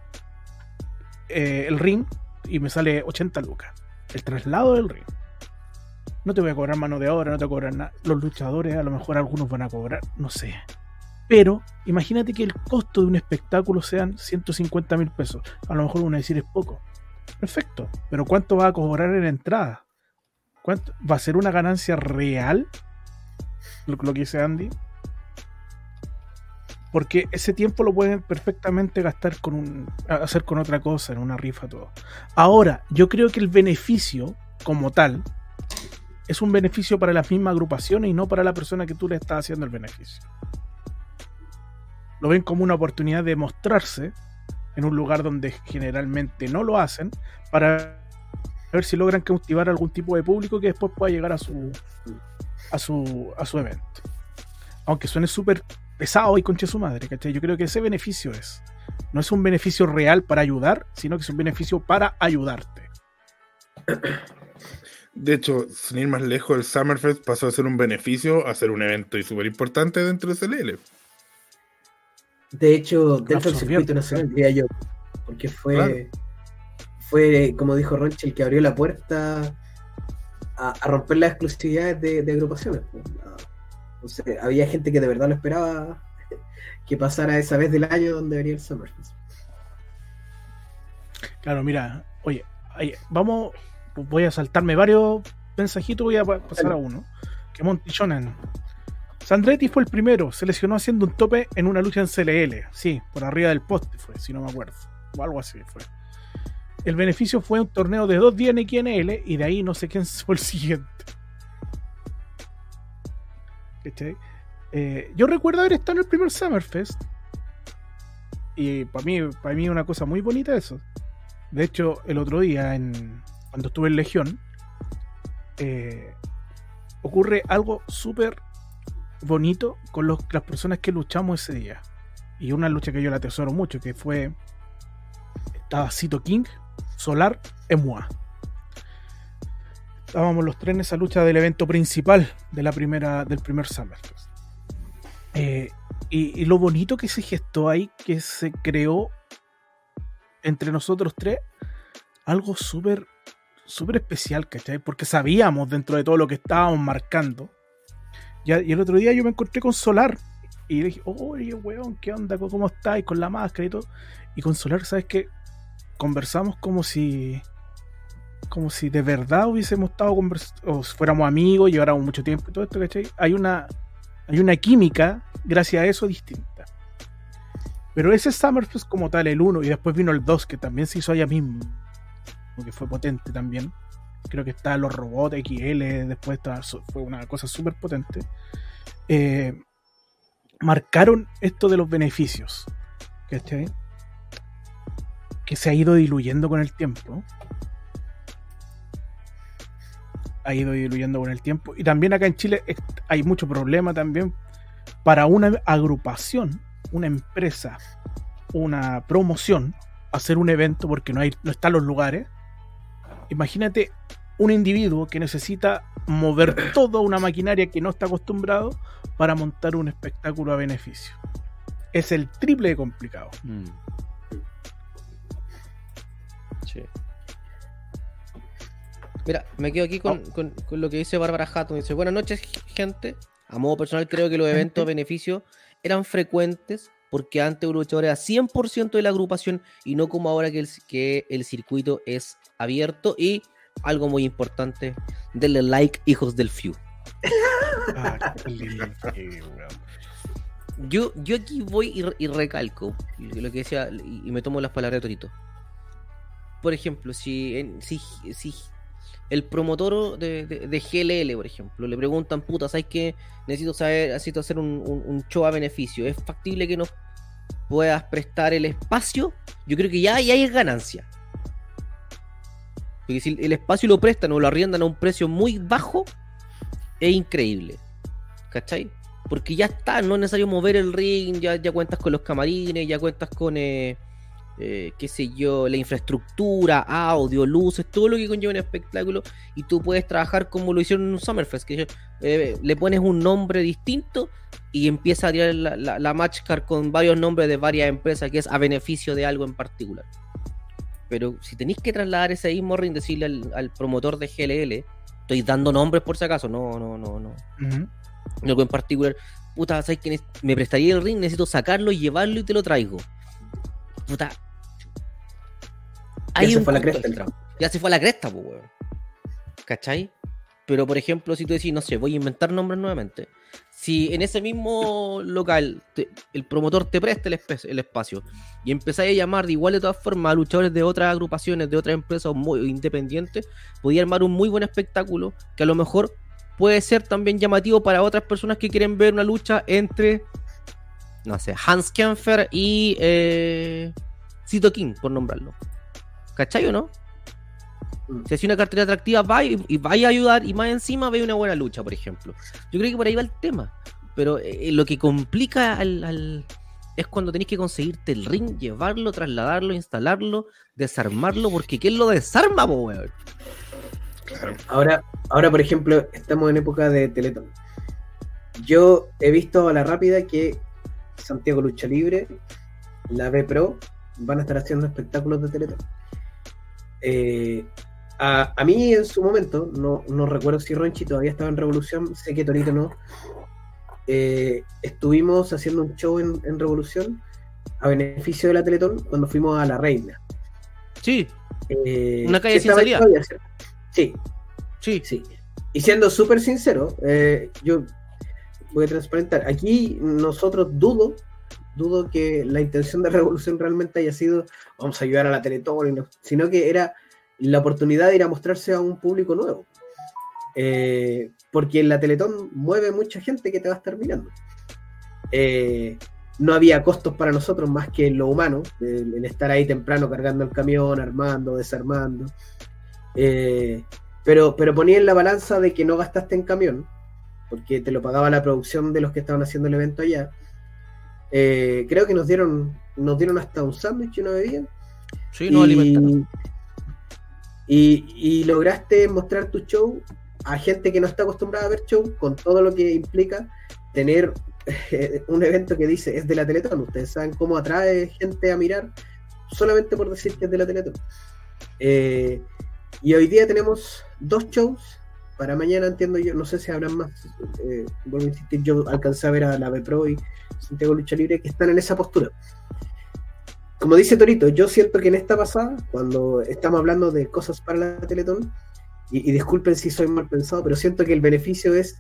[1.29, 2.05] eh, el ring
[2.47, 3.71] y me sale 80 lucas.
[4.13, 5.05] El traslado del ring.
[6.25, 7.93] No te voy a cobrar mano de obra, no te voy a nada.
[8.03, 10.53] Los luchadores, a lo mejor algunos van a cobrar, no sé.
[11.27, 15.41] Pero imagínate que el costo de un espectáculo sean 150 mil pesos.
[15.69, 16.81] A lo mejor uno decir es poco.
[17.39, 17.89] Perfecto.
[18.09, 19.85] Pero ¿cuánto va a cobrar en entrada?
[20.61, 20.93] ¿Cuánto?
[21.09, 22.67] ¿Va a ser una ganancia real?
[23.87, 24.69] Lo, lo que dice Andy.
[26.91, 29.89] Porque ese tiempo lo pueden perfectamente gastar con un.
[30.07, 31.91] hacer con otra cosa, en una rifa, todo.
[32.35, 35.23] Ahora, yo creo que el beneficio, como tal,
[36.27, 39.15] es un beneficio para las mismas agrupaciones y no para la persona que tú le
[39.15, 40.23] estás haciendo el beneficio.
[42.19, 44.13] Lo ven como una oportunidad de mostrarse
[44.75, 47.11] en un lugar donde generalmente no lo hacen
[47.51, 48.01] para
[48.71, 51.71] ver si logran cautivar algún tipo de público que después pueda llegar a su
[52.71, 54.01] a su a su evento.
[54.85, 55.63] Aunque suene súper
[55.97, 57.33] pesado y conche su madre, ¿cachai?
[57.33, 58.63] Yo creo que ese beneficio es.
[59.13, 62.89] No es un beneficio real para ayudar, sino que es un beneficio para ayudarte.
[65.13, 68.71] De hecho, sin ir más lejos, el Summerfest pasó a ser un beneficio a ser
[68.71, 70.79] un evento y súper importante dentro de CLL.
[72.51, 74.65] De hecho, dentro del circuito nacional, diría yo.
[75.25, 75.93] Porque fue, Claro.
[77.09, 79.53] fue como dijo Ronchi, el que abrió la puerta
[80.57, 82.81] a, a romper las exclusividades de, de agrupaciones.
[82.91, 83.03] pues.
[83.25, 83.37] A-
[84.03, 86.01] O sea, había gente que de verdad lo esperaba
[86.87, 89.13] que pasara esa vez del año donde venía el Summerfest.
[91.41, 92.43] Claro, mira, oye,
[93.09, 93.51] vamos,
[93.95, 95.21] voy a saltarme varios
[95.57, 97.03] mensajitos, voy a pa- pasar a uno.
[97.53, 98.33] Que Monty Shonen
[99.23, 103.01] Sandretti fue el primero, se lesionó haciendo un tope en una lucha en CLL, sí,
[103.13, 104.73] por arriba del poste fue, si no me acuerdo,
[105.17, 105.81] o algo así fue.
[106.83, 109.87] El beneficio fue un torneo de dos días en XNL y de ahí no sé
[109.87, 110.89] quién fue el siguiente.
[114.71, 117.01] Eh, yo recuerdo haber estado en el primer Summerfest
[118.55, 120.79] y para mí, para mí es una cosa muy bonita eso.
[121.51, 124.39] De hecho, el otro día, en, cuando estuve en Legión,
[125.57, 126.13] eh,
[127.01, 128.35] ocurre algo súper
[129.21, 131.81] bonito con las personas que luchamos ese día.
[132.39, 134.33] Y una lucha que yo la atesoro mucho, que fue.
[135.53, 136.43] Estaba Cito King,
[136.97, 138.09] Solar, Emua.
[140.07, 144.29] Estábamos los tres en esa lucha del evento principal de la primera, del primer Summerfest.
[145.33, 145.69] Eh,
[146.09, 149.09] y, y lo bonito que se gestó ahí, que se creó
[150.43, 151.39] entre nosotros tres,
[152.25, 153.07] algo súper,
[153.65, 154.79] súper especial, ¿cachai?
[154.79, 157.49] Porque sabíamos dentro de todo lo que estábamos marcando.
[158.43, 160.17] Y el otro día yo me encontré con Solar
[160.67, 162.37] y le dije, oye, weón, ¿qué onda?
[162.37, 162.99] ¿Cómo estás?
[162.99, 163.83] Y con la máscara y todo.
[164.35, 165.27] Y con Solar, ¿sabes qué?
[165.97, 167.41] Conversamos como si.
[168.49, 170.17] Como si de verdad hubiésemos estado.
[170.65, 173.07] O fuéramos amigos, lleváramos mucho tiempo y todo esto, ¿cachai?
[173.17, 173.67] Hay una.
[174.27, 176.63] Hay una química, gracias a eso, distinta.
[177.93, 180.99] Pero ese Summerfest como tal, el 1, y después vino el 2, que también se
[180.99, 181.59] hizo allá mismo.
[182.63, 183.73] Que fue potente también.
[184.29, 188.21] Creo que está los robots XL, después está, fue una cosa súper potente.
[189.07, 189.59] Eh,
[190.61, 192.65] marcaron esto de los beneficios.
[193.29, 193.65] ¿Cachai?
[195.45, 197.23] Que se ha ido diluyendo con el tiempo.
[200.43, 201.73] Ha ido diluyendo con el tiempo.
[201.75, 202.63] Y también acá en Chile
[203.07, 204.33] hay mucho problema también
[205.03, 207.77] para una agrupación, una empresa,
[208.53, 209.75] una promoción,
[210.11, 212.27] hacer un evento porque no, hay, no están los lugares.
[213.29, 213.91] Imagínate
[214.37, 218.71] un individuo que necesita mover toda una maquinaria que no está acostumbrado
[219.17, 221.13] para montar un espectáculo a beneficio.
[221.93, 223.29] Es el triple de complicado.
[223.43, 223.65] Mm.
[226.65, 226.81] Sí.
[229.25, 231.77] Mira, me quedo aquí con, con- con lo que dice Bárbara Hatton.
[231.77, 233.15] Dice, buenas noches, gente.
[233.47, 235.43] A modo personal creo que los eventos a beneficio
[235.83, 240.49] eran frecuentes porque antes un luchador era 100% de la agrupación y no como ahora
[240.49, 243.15] que el, que el circuito es abierto.
[243.17, 243.43] Y
[243.83, 244.95] algo muy importante,
[245.33, 246.73] denle like, hijos del Few.
[247.95, 248.33] Ah,
[249.13, 249.41] qué.
[250.87, 254.61] Yo, yo aquí voy y, re- y recalco lo que decía y, y me tomo
[254.61, 255.29] las palabras de Torito.
[256.61, 257.99] Por ejemplo, si, en- si,
[258.33, 258.53] si
[259.29, 263.15] el promotor de, de- de GLL, por ejemplo, le preguntan, puta, ¿sabes qué?
[263.47, 266.05] Necesito saber, necesito hacer un, un- un show a beneficio.
[266.05, 266.93] ¿Es factible que nos
[267.69, 269.33] puedas prestar el espacio?
[269.67, 271.07] Yo creo que ya ahí hay ganancia.
[273.11, 276.05] Porque si el espacio lo prestan o lo arriendan a un precio muy bajo,
[276.99, 277.77] es increíble.
[278.49, 278.89] ¿Cachai?
[279.29, 282.87] Porque ya está, no es necesario mover el ring, ya, ya cuentas con los camarines,
[282.87, 283.97] ya cuentas con, eh,
[284.59, 289.23] eh, qué sé yo, la infraestructura, audio, luces, todo lo que conlleva un espectáculo,
[289.55, 291.87] y tú puedes trabajar como lo hicieron en un Summerfest, que
[292.21, 294.29] eh, le pones un nombre distinto
[294.71, 296.31] y empieza a tirar la, la,
[296.65, 300.05] con varios nombres de varias empresas, que es a beneficio de algo en particular.
[301.11, 304.85] Pero si tenéis que trasladar ese mismo ring, decirle al, al promotor de GLL,
[305.21, 307.35] estoy dando nombres por si acaso, no, no, no, no
[308.43, 309.15] algo en particular,
[309.53, 312.97] puta, ¿sabes que Me prestaría el ring, necesito sacarlo llevarlo y te lo traigo.
[314.07, 314.31] Puta.
[316.33, 317.25] Ya se un fue a la cresta el.
[317.59, 318.61] Ya se fue a la cresta, pues, weón.
[319.65, 320.11] ¿Cachai?
[320.65, 323.27] Pero, por ejemplo, si tú decís, no sé, voy a inventar nombres nuevamente.
[323.69, 325.81] Si en ese mismo local
[326.33, 328.23] el promotor te presta el, el espacio
[328.63, 331.77] y empezáis a llamar de igual de todas formas a luchadores de otras agrupaciones, de
[331.77, 333.47] otras empresas muy independientes,
[333.81, 336.13] podía armar un muy buen espectáculo que a lo mejor
[336.57, 340.23] puede ser también llamativo para otras personas que quieren ver una lucha entre,
[341.25, 343.91] no sé, Hans Kempfer y eh,
[344.47, 345.55] Cito King, por nombrarlo.
[346.35, 346.89] ¿Cachai o no?
[348.07, 348.25] Mm.
[348.25, 351.23] Si hace una cartera atractiva, va y, y vaya a ayudar y más encima ve
[351.23, 352.33] una buena lucha, por ejemplo.
[352.71, 353.73] Yo creo que por ahí va el tema.
[354.15, 356.45] Pero eh, lo que complica al, al-
[356.97, 362.67] es cuando tenéis que conseguirte el ring, llevarlo, trasladarlo, instalarlo, desarmarlo, porque ¿quién lo desarma,
[362.67, 363.09] po, weón?
[364.25, 364.55] Claro.
[364.67, 367.45] Ahora, ahora, por ejemplo, estamos en época de Teletón.
[368.65, 370.57] Yo he visto a la rápida que
[371.15, 372.27] Santiago Lucha Libre,
[373.09, 373.77] la B Pro,
[374.17, 375.77] van a estar haciendo espectáculos de Teletón.
[377.01, 377.65] Eh,
[378.21, 382.15] a, a mí en su momento, no, no recuerdo si Ronchi todavía estaba en Revolución,
[382.15, 382.91] sé que Torito no.
[384.07, 387.21] eh, estuvimos haciendo un show en, en Revolución
[387.79, 390.19] a beneficio de la Teletón cuando fuimos a La Reina.
[391.01, 391.27] Sí,
[391.69, 392.99] Eh, Una calle sin salida.
[393.91, 394.13] Sí,
[394.79, 395.01] sí.
[395.03, 395.23] Sí.
[395.73, 397.83] Y siendo súper sincero, eh, yo
[398.73, 399.47] voy a transparentar.
[399.47, 401.15] Aquí nosotros dudo,
[401.75, 404.45] dudo que la intención de revolución realmente haya sido
[404.77, 406.93] vamos a ayudar a la Teletón, sino que era
[407.41, 409.65] la oportunidad de ir a mostrarse a un público nuevo.
[410.55, 414.29] Eh, porque en la Teletón mueve mucha gente que te va a estar mirando.
[415.31, 415.97] Eh,
[416.39, 420.09] no había costos para nosotros más que en lo humano, el, el estar ahí temprano
[420.09, 422.25] cargando el camión, armando, desarmando.
[423.15, 423.83] Eh,
[424.23, 426.85] pero, pero ponía en la balanza de que no gastaste en camión,
[427.49, 430.29] porque te lo pagaba la producción de los que estaban haciendo el evento allá.
[431.31, 434.63] Creo que nos dieron, nos dieron hasta un sándwich y una bebida.
[435.31, 436.27] Sí, no alimentaron.
[437.73, 440.01] Y, lograste mostrar tu show
[440.43, 443.47] a gente que no está acostumbrada a ver show, con todo lo que implica
[443.93, 444.33] tener
[445.29, 446.81] un evento que dice es de la Teletón.
[446.81, 448.91] Ustedes saben cómo atrae gente a mirar
[449.53, 450.95] solamente por decir que es de la Teletón.
[451.79, 452.41] Eh,
[453.01, 454.99] y hoy día tenemos dos shows.
[455.37, 457.11] Para mañana entiendo yo, no sé si habrán más.
[457.63, 460.17] eh, vuelvo a insistir, yo alcancé a ver a la B y
[460.59, 462.31] Santiago Lucha Libre que están en esa postura.
[463.81, 467.79] Como dice Torito, yo siento que en esta pasada, cuando estamos hablando de cosas para
[467.79, 468.53] la Teletón,
[469.09, 471.99] y, y disculpen si soy mal pensado, pero siento que el beneficio es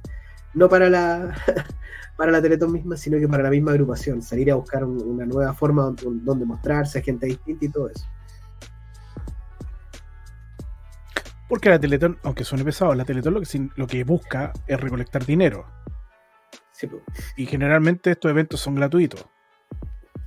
[0.53, 1.35] no para la
[2.17, 5.25] para la Teletón misma, sino que para la misma agrupación, salir a buscar un- una
[5.25, 8.05] nueva forma donde, donde mostrarse a gente distinta y todo eso.
[11.49, 15.25] Porque la Teletón, aunque suene pesado, la Teletón lo que, lo que busca es recolectar
[15.25, 15.65] dinero.
[16.71, 17.03] Sí, pues,
[17.35, 19.25] Y generalmente estos eventos son gratuitos.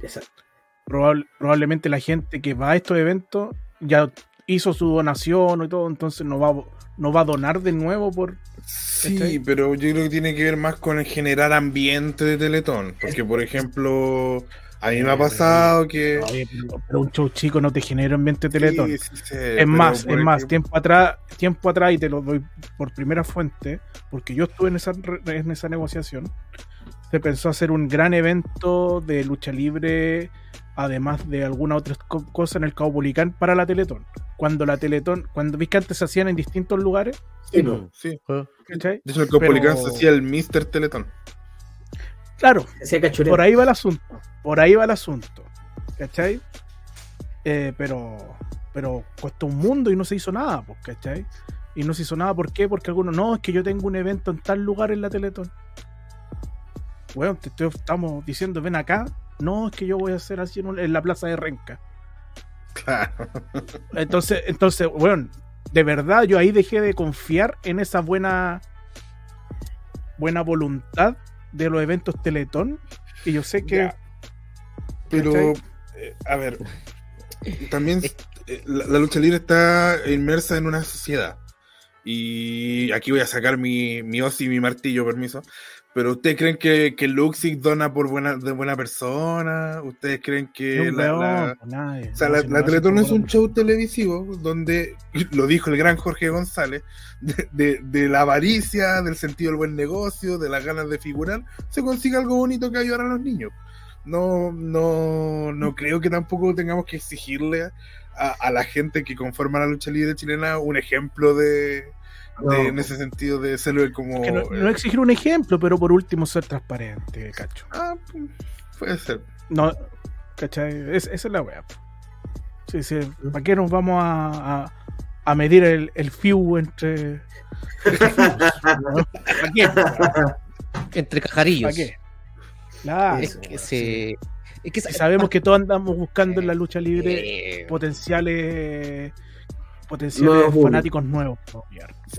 [0.00, 0.42] exacto.
[0.86, 4.10] Probable- probablemente la gente que va a estos eventos ya
[4.46, 6.64] hizo su donación y todo, entonces no va, a-
[6.98, 8.36] no va a donar de nuevo por...
[8.66, 9.38] Sí, ¿Cachai?
[9.40, 12.94] pero yo creo que tiene que ver más con el generar ambiente de Teletón.
[13.00, 14.44] Porque, por ejemplo,
[14.80, 16.20] a mí me ha pasado que.
[16.88, 18.90] Pero, un show chico no te genera ambiente Teletón.
[18.90, 22.42] Sí, sí, sí, Es más, es más, tiempo atrás, tiempo atrás, y te lo doy
[22.78, 24.92] por primera fuente, porque yo estuve en esa,
[25.26, 26.30] en esa negociación,
[27.10, 30.30] se pensó hacer un gran evento de lucha libre,
[30.76, 34.04] además de alguna otra co- cosa en el Cabo Policán para la Teletón.
[34.36, 37.90] Cuando la Teletón, cuando vi que antes se hacían en distintos lugares, Sí, Sí, no,
[37.92, 38.20] sí.
[38.66, 39.00] ¿cachai?
[39.04, 40.64] De hecho, el Copolicán Pero- se hacía el Mr.
[40.64, 41.06] Teletón.
[42.38, 42.64] Claro,
[43.28, 44.02] por ahí va el asunto,
[44.42, 45.44] por ahí va el asunto,
[45.98, 46.40] ¿cachai?
[47.44, 48.16] Eh, pero,
[48.72, 51.24] pero costó un mundo y no se hizo nada, pues, ¿cachai?
[51.76, 52.68] Y no se hizo nada, ¿por qué?
[52.68, 55.50] Porque algunos, no, es que yo tengo un evento en tal lugar en la Teletón.
[57.14, 59.06] Bueno, te estoy- estamos diciendo, ven acá.
[59.40, 61.80] No, es que yo voy a hacer así en, un- en la plaza de Renca.
[62.74, 63.30] Claro.
[63.94, 65.28] Entonces, entonces, bueno,
[65.72, 68.60] de verdad yo ahí dejé de confiar en esa buena
[70.18, 71.16] buena voluntad
[71.52, 72.80] de los eventos Teletón.
[73.24, 73.96] Y yo sé que Ya.
[75.10, 75.32] Pero,
[75.96, 76.58] eh, a ver,
[77.70, 78.00] también
[78.46, 81.38] eh, la, la lucha libre está inmersa en una sociedad.
[82.04, 85.42] Y aquí voy a sacar mi, mi hoz y mi martillo, permiso.
[85.94, 89.80] Pero ¿ustedes creen que, que Luxig dona por buena, de buena persona?
[89.84, 92.10] ¿Ustedes creen que la, la- nadie.
[92.12, 94.96] o sea, No, la, la Teletón es un show televisivo donde,
[95.30, 96.82] lo dijo el gran Jorge González,
[97.20, 101.44] de, de- de la avaricia, del sentido del buen negocio, de las ganas de figurar,
[101.70, 103.52] se consigue algo bonito que ayudar a los niños.
[104.04, 107.70] No, no, no creo que tampoco tengamos que exigirle
[108.16, 111.84] a, a la gente que conforma la lucha libre chilena un ejemplo de.
[112.40, 114.22] De- en ese sentido de ser como...
[114.22, 117.66] Que no, no exigir un ejemplo, pero por último ser transparente, cacho.
[117.72, 117.94] Ah,
[118.78, 119.20] puede ser.
[119.50, 119.72] No,
[120.36, 120.94] ¿cachai?
[120.96, 121.62] Es- esa es la wea.
[122.68, 122.98] Sí, sí.
[123.32, 124.72] ¿Para qué nos vamos a, a,
[125.24, 127.20] a medir el, el FIU entre.
[128.62, 129.68] ¿Para qué?
[129.68, 130.38] ¿Para
[130.92, 131.74] Entre cajarillos.
[131.74, 131.96] qué?
[132.82, 133.18] Claro.
[133.22, 134.16] Es que se.
[134.62, 139.12] Es que Si sabemos que todos andamos buscando en la lucha libre Eh, potenciales
[139.88, 140.62] potenciales públicos.
[140.62, 141.38] fanáticos nuevos.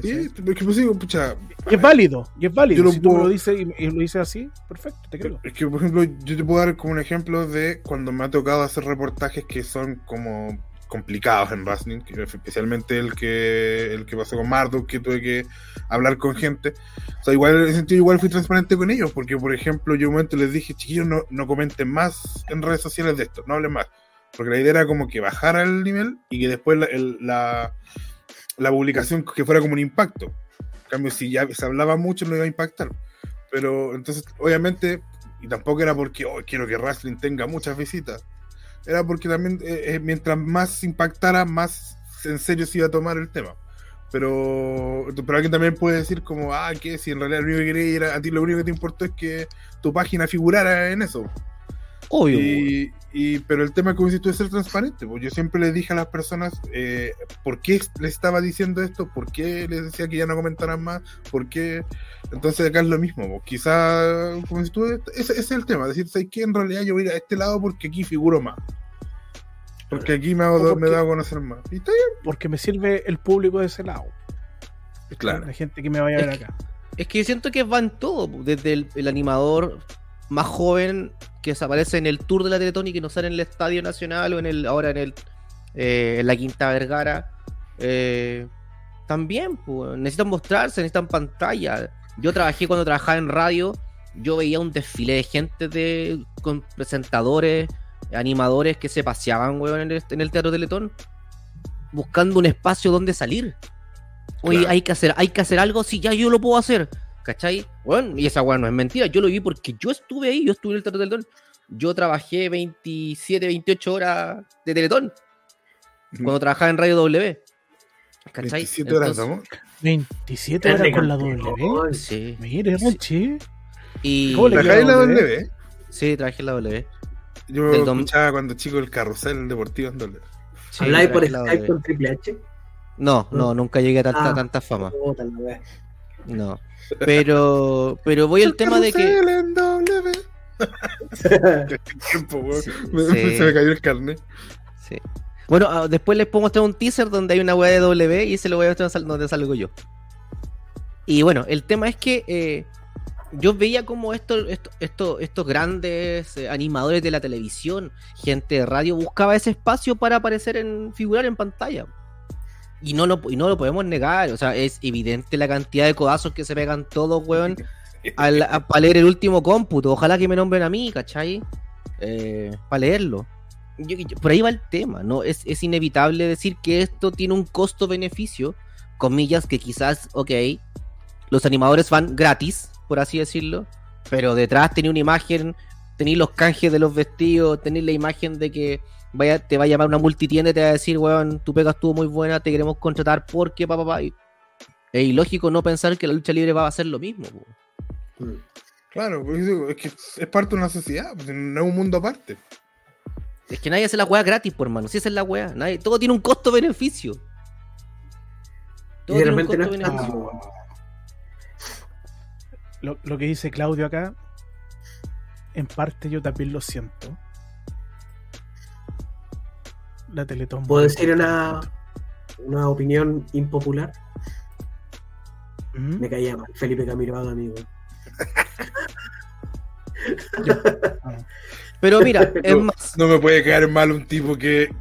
[0.02, 1.36] Sí, es que pues digo, pucha,
[1.70, 2.84] Y es válido, y es válido.
[2.84, 5.40] Yo si tú lo dices y, y lo dices así, perfecto, te creo.
[5.44, 8.30] Es que, por ejemplo, yo te puedo dar como un ejemplo de cuando me ha
[8.30, 14.38] tocado hacer reportajes que son como complicados en wrestling, especialmente el que el que pasó
[14.38, 15.46] con Marduk, que tuve que
[15.90, 16.74] hablar con gente.
[17.20, 20.08] O sea, igual en ese sentido igual fui transparente con ellos, porque por ejemplo, yo
[20.08, 23.56] un momento les dije, chiquillos, no, no comenten más en redes sociales de esto, no
[23.56, 23.88] hablen más.
[24.36, 26.78] Porque la idea era como que bajara el nivel y que después
[27.20, 27.74] la,
[28.58, 30.26] la publicación que fuera como un impacto.
[30.86, 32.90] En cambio, si ya se hablaba mucho, no iba a impactar.
[33.52, 35.02] Pero entonces, obviamente,
[35.42, 38.26] y tampoco era porque oh, quiero que wrestling tenga muchas visitas.
[38.86, 43.18] Era porque también, eh, eh, mientras más impactara, más en serio se iba a tomar
[43.18, 43.56] el tema.
[44.12, 47.66] Pero, pero alguien también puede decir como, ah, que si en realidad lo único que
[47.66, 49.48] quería era, a ti lo único que te importó es que
[49.82, 51.30] tu página figurara en eso.
[52.10, 52.40] Obvio.
[52.40, 55.08] Y, Y, pero el tema, como si tú, es ser transparente.
[55.08, 57.14] Pues yo siempre le dije a las personas eh,
[57.46, 61.02] por qué les estaba diciendo esto, por qué les decía que ya no comentaran más,
[61.32, 61.82] por qué.
[62.34, 63.26] Entonces acá es lo mismo.
[63.30, 63.42] Pues.
[63.46, 65.88] Quizá, como si tú, ese, ese es el tema.
[65.88, 66.42] Decir, ¿sabes qué?
[66.42, 68.58] En realidad yo voy a ir a este lado porque aquí figuro más.
[69.90, 71.60] Porque aquí me, hago, porque- me da a conocer más.
[71.72, 74.04] Y está bien, Porque me sirve el público de ese lado.
[75.18, 75.46] claro.
[75.46, 76.58] La gente que me vaya a ver Es que- acá.
[76.98, 79.80] Es que yo siento que va en todo, desde el, el animador
[80.30, 81.12] más joven
[81.54, 83.84] que aparece en el tour de la Teletón y que no sale en el Estadio
[83.84, 85.14] Nacional o en el ahora en el
[85.76, 87.30] eh, en la Quinta Vergara.
[87.78, 88.48] eh,
[89.08, 91.92] también pues, necesitan mostrarse, necesitan pantalla.
[92.18, 93.74] Yo trabajé cuando trabajaba en radio,
[94.16, 97.68] yo veía un desfile de gente de con presentadores,
[98.12, 100.92] animadores que se paseaban weón, en, el, en el Teatro Teletón
[101.92, 103.56] buscando un espacio donde salir.
[104.42, 104.72] Oye, Claro.
[104.72, 106.90] hay que hacer, hay que hacer algo, sí, ya yo lo puedo hacer.
[107.26, 107.66] ¿Cachai?
[107.84, 110.52] Bueno, y esa weá no es mentira, yo lo vi porque yo estuve ahí, yo
[110.52, 111.26] estuve en el Teatro Teletón.
[111.68, 115.12] Yo trabajé 27, 28 horas de Teletón
[116.18, 117.42] cuando trabajaba en Radio W.
[118.32, 118.52] ¿Cachai?
[118.52, 119.42] 27 horas amor.
[119.82, 121.94] 27 horas con la W.
[121.94, 122.38] Sí.
[122.40, 123.38] Mire, Rochi.
[124.04, 125.16] Y ¿Cómo le ¿Trabajáis en la W?
[125.22, 125.50] W?
[125.90, 126.88] sí, trabajé en la W.
[127.48, 130.20] Yo Del dom- escuchaba cuando chico el carrusel deportivo en W.
[130.70, 132.38] Sí, ¿Habláis por trabajé Skype con Triple H?
[132.98, 134.34] No, no, nunca llegué a tanta, Ah.
[134.36, 134.92] tanta fama.
[134.92, 135.62] Puta la wea.
[136.28, 136.60] No.
[137.00, 139.20] Pero, pero voy al tema de que.
[142.12, 142.62] Tiempo, weón.
[142.62, 143.38] Sí, Me- sí.
[143.38, 144.22] Se me cayó el carnet.
[144.88, 144.98] Sí.
[145.48, 148.38] Bueno, ah, después les puedo mostrar un teaser donde hay una weá de W y
[148.38, 149.70] se lo voy a mostrar donde salgo yo.
[151.06, 152.66] Y bueno, el tema es que eh,
[153.32, 158.66] yo veía como esto, esto- esto- estos grandes eh, animadores de la televisión, gente de
[158.66, 161.86] radio, buscaba ese espacio para aparecer en figurar en pantalla.
[162.88, 165.96] Y no, lo, y no lo podemos negar, o sea, es evidente la cantidad de
[165.96, 167.56] codazos que se pegan todos, weón,
[168.16, 169.92] al- a- para leer el último cómputo.
[169.92, 171.42] Ojalá que me nombren a mí, ¿cachai?
[172.70, 173.26] para leerlo.
[174.22, 175.24] Por ahí va el tema, ¿no?
[175.24, 178.54] Es, es inevitable decir que esto tiene un costo-beneficio,
[178.98, 180.32] comillas, que quizás, ok,
[181.32, 183.66] los animadores van gratis, por así decirlo,
[184.10, 185.56] pero detrás tenía una imagen,
[185.98, 188.82] tenéis los canjes de los vestidos, tenéis la imagen de que
[189.18, 191.72] vaya, te va a llamar una multitienda y te va a decir, weón, tu pega
[191.72, 194.02] estuvo muy buena, te queremos contratar porque, papá, pa, pa".
[194.02, 194.14] Y-
[194.94, 197.26] Es ilógico no pensar que la lucha libre va a hacer lo mismo.
[197.28, 197.46] po.
[198.26, 198.36] Mm.
[198.92, 199.36] Claro,
[199.70, 202.38] es que es parte de una sociedad, pues, no es un mundo aparte.
[203.50, 204.88] Es que nadie hace la weá gratis, por hermano.
[204.88, 205.54] Si esa es la weá.
[205.54, 207.12] Nadie, todo tiene un costo-beneficio.
[207.12, 207.18] Y
[209.06, 210.16] Todo de tiene un repente costo-beneficio.
[210.16, 210.40] weón.
[213.04, 214.14] Lo que dice Claudio acá,
[215.54, 217.18] en parte yo también lo siento.
[220.16, 220.64] La Teletón.
[220.66, 221.60] ¿Puedo decir una,
[222.40, 223.92] una opinión impopular?
[225.74, 226.00] ¿Mm?
[226.00, 226.48] Me caía mal.
[226.56, 227.56] Felipe Camiroaga, amigo.
[231.82, 232.62] Pero mira, es No.
[232.64, 234.74] más, No me puede caer mal un tipo que.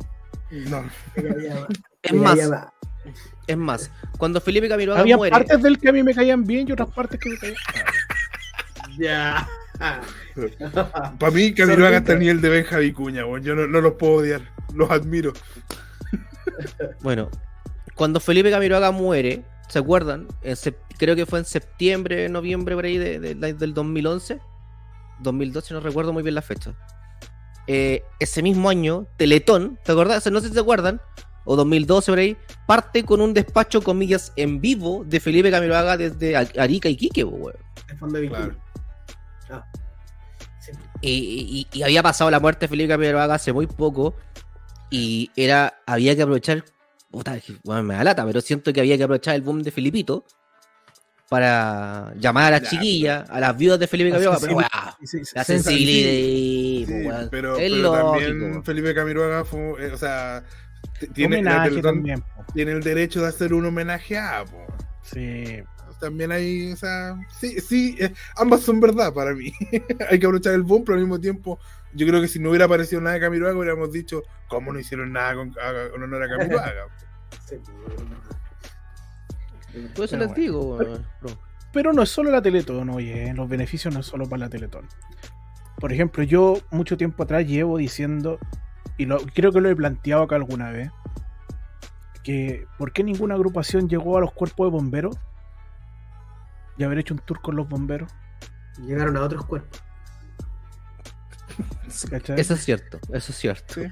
[0.51, 0.85] No.
[1.17, 1.67] Me caía mal.
[2.03, 2.69] es Me más, caía mal.
[3.49, 3.91] es más.
[4.19, 6.91] Cuando Felipe Camiroaga Había muere, partes del que a mí me caían bien y otras
[6.91, 7.57] partes que me caían
[8.99, 9.49] Ya.
[9.79, 13.43] Para mí, Camiroaga está a nivel de Benja Vicuña, weón.
[13.43, 14.41] Yo no, no los puedo odiar.
[14.75, 15.33] Los admiro.
[17.03, 17.31] bueno,
[17.95, 20.29] cuando Felipe Camiroaga muere, ¿se acuerdan?
[20.43, 24.41] En sep- creo que fue en septiembre, noviembre por ahí de- de- de- del 2011,
[25.21, 26.75] 2012, no recuerdo muy bien la fecha.
[27.67, 30.31] Eh, ese mismo año, Teletón, ¿te acuerdas?
[30.31, 31.01] No sé si se acuerdan,
[31.45, 36.37] o 2012 por ahí, parte con un despacho, comillas, en vivo de Felipe Camiroaga desde
[36.37, 37.55] Ar- Arica y Quique, weón.
[37.89, 38.55] El Claro.
[39.51, 39.65] Ah.
[40.61, 40.73] Sí.
[41.03, 44.15] Y, y- y había pasado la muerte de Felipe Camiroaga hace muy poco.
[44.91, 46.65] Y era, había que aprovechar.
[47.11, 50.25] Puta, bueno, me da lata, pero siento que había que aprovechar el boom de Filipito
[51.29, 54.69] para llamar a las Ya, chiquillas, a las viudas de Felipe La Camiroaga.
[54.99, 57.29] Pero, Sí, la sensibilidad, Sí, weón.
[57.31, 60.43] pero, pero también Felipe Camiroaga fue, eh, o sea,
[61.15, 62.23] tiene, la también.
[62.55, 64.65] tiene el derecho de hacer un homenaje a, po.
[65.03, 65.63] Sí.
[66.01, 69.53] También hay, o sea, sí, sí, eh, ambas son verdad para mí.
[70.11, 71.59] hay que aprovechar el boom, pero al mismo tiempo,
[71.95, 75.13] yo creo que si no hubiera aparecido nada de Camiroaga, hubiéramos dicho, ¿cómo no hicieron
[75.13, 76.87] nada con, a- con honor a Camiroaga?
[77.47, 77.57] Sí.
[79.95, 80.79] Por eso Pero les digo.
[81.73, 84.87] Pero no es solo la Teletón, oye, los beneficios no es solo para la Teletón.
[85.81, 88.39] Por ejemplo, yo mucho tiempo atrás llevo diciendo,
[88.97, 90.91] y lo, creo que lo he planteado acá alguna vez,
[92.23, 95.17] que ¿por qué ninguna agrupación llegó a los cuerpos de bomberos?
[96.77, 98.13] Y haber hecho un tour con los bomberos.
[98.85, 99.83] Llegaron a otros cuerpos.
[102.11, 102.41] ¿cachai?
[102.41, 103.75] Eso es cierto, eso es cierto.
[103.75, 103.87] Sí.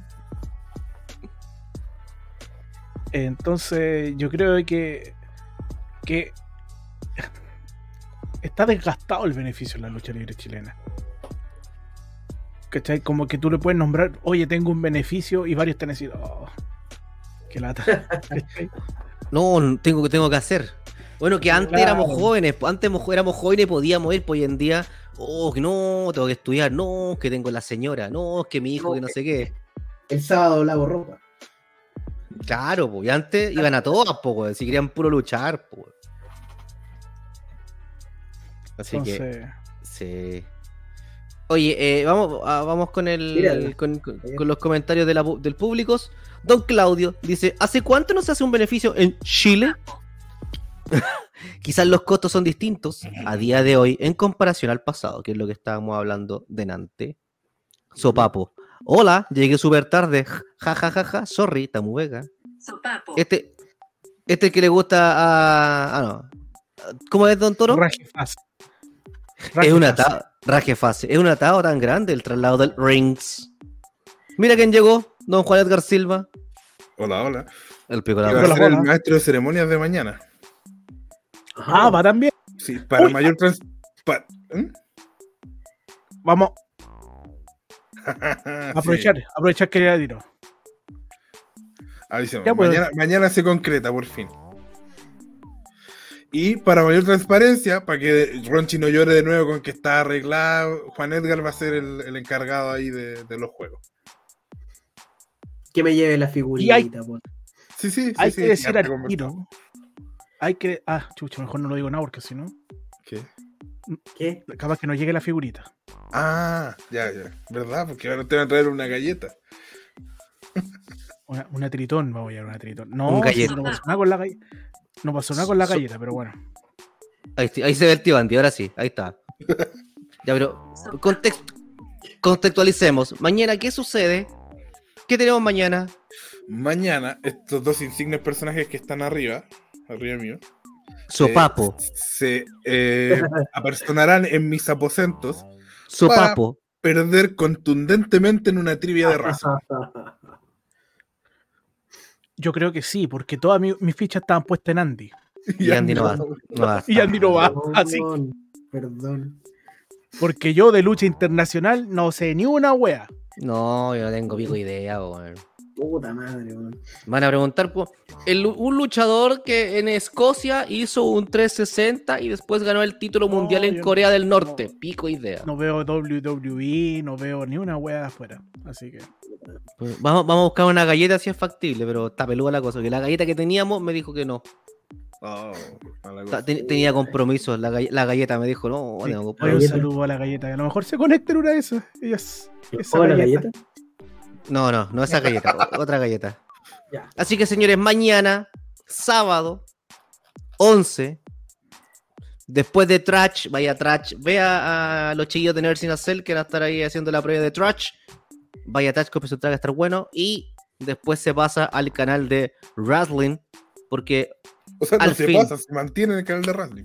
[3.12, 5.14] Entonces, yo creo que,
[6.04, 6.32] que
[8.40, 10.74] está desgastado el beneficio en la lucha libre chilena.
[12.70, 13.00] ¿Cachai?
[13.00, 16.18] Como que tú le puedes nombrar, oye, tengo un beneficio y varios te han decidido,
[16.22, 16.48] oh,
[17.50, 17.84] qué lata.
[19.30, 20.70] No, no, tengo que tengo que hacer.
[21.22, 21.84] Bueno, que antes Claro.
[21.84, 24.84] éramos jóvenes, antes mo- éramos jóvenes y podíamos ir, pues hoy en día,
[25.18, 28.88] oh, que no, tengo que estudiar, no, que tengo la señora, no, que mi hijo,
[28.88, 29.52] No, que no sé qué.
[30.08, 31.18] El sábado lavo ropa.
[32.44, 35.94] Claro, pues, y antes iban a todas, pues, si querían puro luchar, pues.
[38.78, 39.46] Así que, Entonces,
[39.84, 40.44] sí.
[41.46, 45.40] Oye, eh, vamos, ah, vamos con el con, con- con los comentarios de la pu-
[45.40, 46.00] del público.
[46.42, 49.74] Don Claudio dice, ¿hace cuánto no se hace un beneficio en Chile?
[51.62, 55.36] Quizás los costos son distintos a día de hoy en comparación al pasado, que es
[55.36, 57.18] lo que estábamos hablando delante.
[57.95, 58.53] Sopapo.
[58.84, 60.24] Hola, llegué súper tarde.
[60.59, 61.26] Ja, ja, ja, ja.
[61.26, 62.24] Sorry, Tamuvega.
[62.59, 63.14] Sopapo.
[63.16, 63.55] Este,
[64.26, 65.99] este que le gusta a...
[65.99, 66.30] Ah, no.
[67.11, 67.76] ¿Cómo es, Don Toro?
[67.76, 68.34] Rajefaz.
[69.61, 70.07] Es un Rajefaz.
[70.07, 73.51] atado, Rajefase, es un atado tan grande el traslado del Rings.
[74.38, 76.28] Mira quién llegó, don Juan Edgar Silva.
[76.97, 77.47] Hola, hola.
[77.88, 80.20] El pico de Que la el maestro de ceremonias de mañana.
[81.57, 82.32] Ah, va también.
[82.59, 83.12] Sí, para Uy.
[83.12, 83.59] mayor trans...
[84.05, 84.72] pa- ¿Mm?
[86.22, 86.50] Vamos
[88.05, 88.11] Sí.
[88.44, 90.18] a aprovechar, aprovechar que ya tiro.
[92.11, 92.68] Avísame, Ya, pues.
[92.68, 94.28] mañana, mañana se concreta por fin.
[96.34, 100.90] Y para mayor transparencia, para que Ronchi no llore de nuevo con que está arreglado,
[100.96, 103.92] Juan Edgar va a ser el, el encargado ahí de, de los juegos.
[105.74, 107.18] Que me lleve la Y hay- figurita, po.
[107.78, 108.12] Sí, sí, sí.
[108.16, 109.48] Hay sí, que decir al tiro.
[110.43, 110.82] Hay que.
[110.88, 112.47] Ah, chucha, mejor no lo digo nada porque si no,
[113.07, 113.22] ¿Qué?
[114.16, 114.45] ¿Qué?
[114.59, 115.72] capaz que no llegue la figurita.
[116.12, 117.30] Ah, ya, ya.
[117.51, 117.86] ¿Verdad?
[117.86, 119.28] Porque ahora te van a traer una galleta.
[121.26, 122.90] Una, una tritón, vamos a llevar una tritón.
[122.90, 123.55] No, Un galleta.
[123.55, 124.47] no pasó nada con la galleta.
[125.05, 126.32] No pasó nada con la So- galleta, pero bueno.
[127.36, 129.16] Ahí, ahí se ve el tío Andy, ahora sí, ahí está.
[130.24, 131.53] Ya, pero context-
[132.20, 133.20] contextualicemos.
[133.20, 134.28] Mañana, ¿qué sucede?
[135.09, 135.88] ¿Qué tenemos mañana?
[136.47, 139.45] Mañana, estos dos insignes personajes que están arriba,
[139.93, 140.38] arriba mío,
[141.09, 143.20] Sopapo, se eh,
[143.53, 145.45] apersonarán en mis aposentos
[145.88, 146.59] sopapo.
[146.80, 149.59] perder contundentemente en una trivia de raza.
[152.36, 155.11] Yo creo que sí, porque todas mi- mis fichas estaban puestas en Andy.
[155.59, 156.16] Y Andy no va.
[156.16, 156.26] No
[156.66, 156.84] va.
[156.86, 157.49] Y Andy no va.
[157.49, 157.99] Perdón, Así.
[158.70, 159.43] Perdón.
[160.20, 163.09] Porque yo de lucha internacional no sé ni una wea.
[163.38, 165.34] No, yo no tengo pico idea, weón.
[165.82, 166.78] Puta madre, weón.
[167.06, 167.88] Van a preguntar por
[168.26, 173.34] el- un luchador que en Escocia hizo un 360 y después ganó el título No,
[173.34, 174.68] mundial en Corea no- del Norte.
[174.72, 174.78] no.
[174.78, 175.42] Pico idea.
[175.46, 178.40] No veo WWE, no veo ni una wea de afuera.
[178.64, 178.98] Así que.
[179.76, 182.80] Pues Vamos, vamos a buscar una galleta si es factible, pero está peluda la cosa.
[182.80, 184.42] Que la galleta que teníamos me dijo que no.
[185.24, 185.52] Oh,
[186.44, 187.58] ten- tenía compromisos.
[187.58, 189.12] La, galle- la galleta me dijo, no, sí.
[189.12, 190.48] un saludo a la galleta.
[190.48, 191.84] que A lo mejor se conecta en una de esas.
[192.00, 192.50] Ellas.
[192.72, 193.40] Esa ¿Hola, galleta.
[193.42, 193.58] galleta?
[194.49, 196.38] No, no, no esa galleta, otra galleta.
[196.93, 197.09] Ya.
[197.16, 198.49] Así que señores, mañana,
[198.86, 199.64] sábado,
[200.59, 201.20] 11,
[202.47, 206.47] después de Trash, vaya Trash, vea a los chiquillos de Nursing Cell que van a
[206.47, 207.88] estar ahí haciendo la prueba de Trash.
[208.66, 210.09] Vaya Trash, que su track estar bueno.
[210.12, 213.38] Y después se pasa al canal de Wrestling,
[213.88, 214.30] porque
[214.80, 215.36] O sea, no al se fin.
[215.40, 216.84] pasa, se mantiene en el canal de wrestling.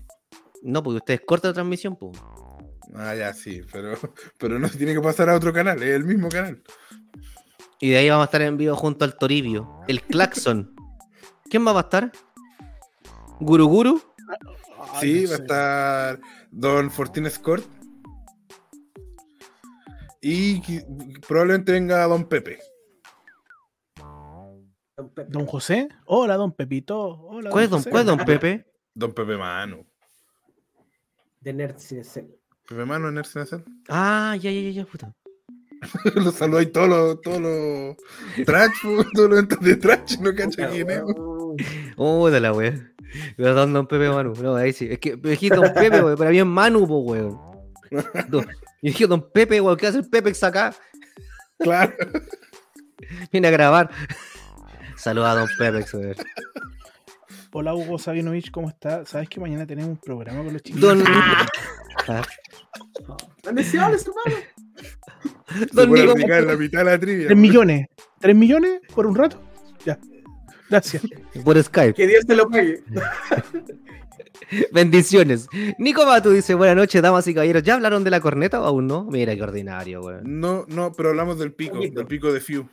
[0.64, 2.18] no, porque ustedes cortan la transmisión, pues.
[2.96, 3.94] Ah, ya, sí, pero,
[4.40, 6.64] pero no se tiene que pasar a otro canal, es el mismo canal.
[7.80, 10.74] Y de ahí vamos a estar en vivo junto al Toribio, el Claxon.
[11.50, 12.12] ¿Quién más va a estar?
[13.40, 14.02] ¿Guru Guru?
[14.94, 16.20] Ay, sí, va a estar
[16.52, 17.64] Don Fortune Escort.
[20.22, 20.82] Y
[21.28, 22.60] probablemente venga Don Pepe.
[24.96, 25.32] Don Pepe.
[25.32, 25.88] Don José.
[26.06, 26.98] Hola, don Pepito.
[26.98, 28.66] Hola, ¿Cuál es don, cuál es don Pepe?
[28.96, 29.86] Don Pepe Mano.
[31.40, 31.78] De Nerd.
[32.68, 35.14] Pepe Mano Ersen Ah, ya, ya, ya, ya, puta.
[36.16, 40.70] Los saludo ahí todos los, todos los trash, todos los eventos de trash, no cacha
[40.70, 41.04] quién es.
[41.04, 41.56] Weón.
[41.96, 42.92] Oh, de la wea.
[43.36, 44.34] Perdón, don Pepe Manu.
[44.42, 44.88] No, ahí sí.
[44.92, 47.40] Es que me dijiste don Pepe, weón, pero a mí es Manu, po, weón.
[48.82, 50.74] Dije don Pepe, weón, ¿qué hace el Pepex acá?
[51.60, 51.94] Claro.
[53.32, 53.90] Viene a grabar.
[54.96, 56.16] Saluda a don Pepex, weón.
[57.54, 59.06] Hola, Hugo Sabinovich, ¿cómo está?
[59.06, 60.82] ¿Sabes que mañana tenemos un programa con los chicos?
[60.82, 61.04] Don.
[62.08, 62.22] Ah,
[63.44, 64.57] ¡Bendiciones, hermano!
[64.57, 64.57] Se Don puede
[65.88, 66.12] Nico.
[66.12, 67.28] aplicar en la mitad de la trivia.
[67.28, 67.88] ¿Tres millones?
[68.20, 69.42] ¿Tres millones por un rato?
[69.86, 69.98] Ya.
[70.70, 71.04] Gracias.
[71.46, 71.94] Por Skype.
[71.94, 72.84] Que Dios te lo pague.
[74.72, 75.48] Bendiciones.
[75.78, 77.64] Nico Matu dice: Buenas noches, damas y caballeros.
[77.64, 79.04] ¿Ya hablaron de la corneta o aún no?
[79.06, 80.40] Mira qué ordinario, weón.
[80.40, 82.00] No, no, pero hablamos del pico, Poquito.
[82.00, 82.68] del pico de Few.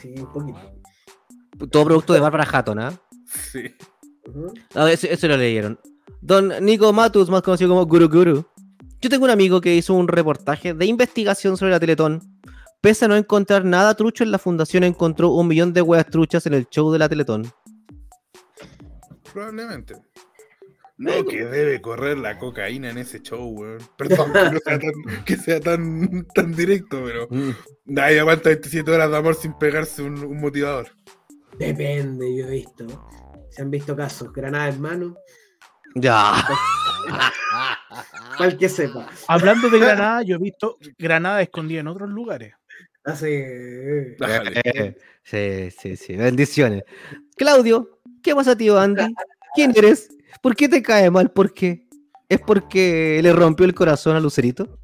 [0.00, 0.60] Sí, un poquito.
[1.70, 2.92] Todo producto de Bárbara Hatton, ¿ah?
[3.26, 3.74] Sí.
[4.74, 5.78] Ah, eso, eso lo leyeron.
[6.20, 8.46] Don Nico Matus, más conocido como Guru Guru.
[9.00, 12.20] Yo tengo un amigo que hizo un reportaje de investigación sobre la Teletón
[12.80, 16.46] Pese a no encontrar nada trucho, en la fundación encontró un millón de huevas truchas
[16.46, 17.50] en el show de la Teletón.
[19.32, 19.96] Probablemente.
[20.96, 23.78] No, que debe correr la cocaína en ese show, weón.
[23.98, 24.92] Perdón que, no sea tan,
[25.26, 27.50] que sea tan, tan directo, pero Mm.
[27.86, 30.88] nadie aguanta 27 horas de amor sin pegarse un, un motivador.
[31.58, 32.86] Depende, yo he visto.
[33.50, 35.16] Se han visto casos, granada en mano,
[35.94, 36.34] Ya.
[38.36, 39.06] cual que sepa.
[39.28, 42.54] Hablando de Granada, yo he visto Granada escondida en otros lugares.
[43.04, 44.16] Dale.
[44.64, 46.16] Eh, sí, sí, sí.
[46.16, 46.84] Bendiciones.
[47.36, 49.14] Claudio, ¿qué pasa, tío Andy?
[49.54, 50.08] ¿Quién eres?
[50.42, 51.30] ¿Por qué te cae mal?
[51.30, 51.86] ¿Por qué?
[52.28, 54.78] ¿Es porque le rompió el corazón a Lucerito?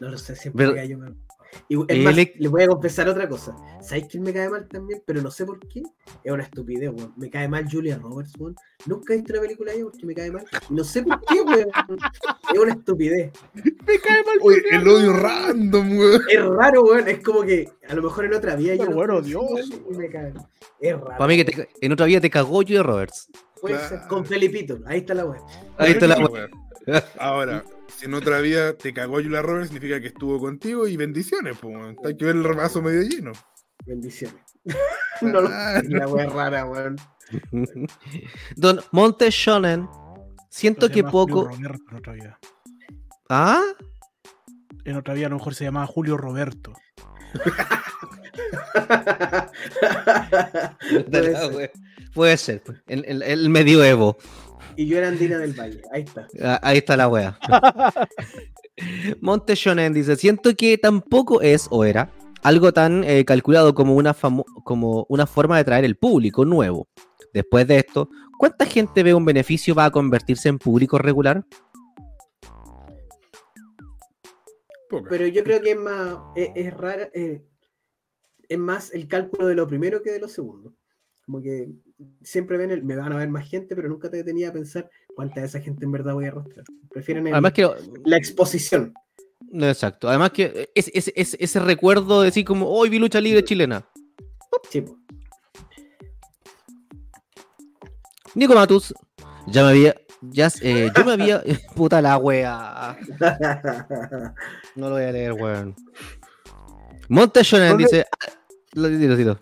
[0.00, 1.14] No lo sé, siempre Ver- me cayó mal.
[1.68, 3.54] Y, es más, le voy a confesar otra cosa.
[3.80, 5.02] ¿Sabéis quién me cae mal también?
[5.06, 5.82] Pero no sé por qué.
[6.24, 7.12] Es una estupidez, weón.
[7.16, 8.56] Me cae mal Julia Roberts, weón.
[8.86, 10.44] Nunca he visto una película de ella porque me cae mal.
[10.68, 11.68] No sé por qué, weón.
[12.52, 13.32] Es una estupidez.
[13.54, 14.38] Me cae mal.
[14.42, 16.22] Oye, el odio random, weón.
[16.28, 17.08] Es raro, weón.
[17.08, 19.84] Es como que a lo mejor en otra vida yo Pero no bueno, Dios, weón,
[19.90, 20.48] y me cae mal.
[20.80, 21.18] Es raro.
[21.18, 23.28] Para mí que te- en otra vida te cagó Julia Roberts.
[23.62, 24.08] Claro.
[24.08, 24.80] Con Felipito.
[24.86, 25.42] Ahí está la weón.
[25.76, 26.50] Ahí está la Weón.
[27.18, 31.56] Ahora, si en otra vida te cagó Julia Roberts, significa que estuvo contigo y bendiciones,
[31.60, 31.76] pues.
[32.04, 33.32] Hay que ver el vaso medio lleno.
[33.86, 34.40] Bendiciones.
[35.22, 35.40] no.
[35.42, 36.96] La weón rara, weón.
[38.56, 39.88] Don Monte Shonen,
[40.48, 41.44] siento que poco.
[41.44, 42.38] Roberto en otra vida.
[43.28, 43.62] ¿Ah?
[44.84, 46.72] En otra vida a lo mejor se llamaba Julio Roberto.
[51.10, 51.72] Puede ser.
[52.14, 52.78] Puede ser, pues.
[52.86, 54.16] El, el- el medioevo.
[54.80, 55.82] Y yo era Andina del Valle.
[55.92, 56.26] Ahí está.
[56.42, 57.38] Ah, Ahí está la wea.
[59.20, 62.10] Monte Shonen dice: Siento que tampoco es o era
[62.42, 64.16] algo tan eh, calculado como una,
[64.64, 66.88] como una forma de traer el público nuevo.
[67.34, 68.08] Después de esto,
[68.38, 71.44] ¿cuánta gente ve un beneficio va a convertirse en público regular?
[75.10, 76.16] Pero yo creo que es más.
[76.34, 77.10] Es, es rara.
[77.12, 77.44] eh,
[78.48, 80.74] es más el cálculo de lo primero que de lo segundo.
[81.30, 81.68] Como que
[82.22, 82.82] siempre ven el.
[82.82, 85.60] Me van a ver más gente, pero nunca te detenía a pensar cuánta de esa
[85.60, 86.64] gente en verdad voy a arrastrar.
[86.92, 87.70] Prefieren el- Además que.
[88.04, 88.92] la exposición.
[89.52, 90.08] No, exacto.
[90.08, 93.86] Además que es, es- es- ese recuerdo de decir como, hoy vi lucha libre chilena.
[94.70, 94.84] Sí.
[98.34, 98.92] Nico Matus,
[99.46, 99.94] ya me había.
[100.22, 101.42] Ya, eh, yo me había.
[101.76, 102.98] Puta la wea.
[104.74, 105.76] No lo voy a leer, weón.
[107.08, 108.04] Monte Shonen ¿Dónde- dice.
[108.10, 108.32] ah,
[108.74, 109.38] Lo dilo, dilo.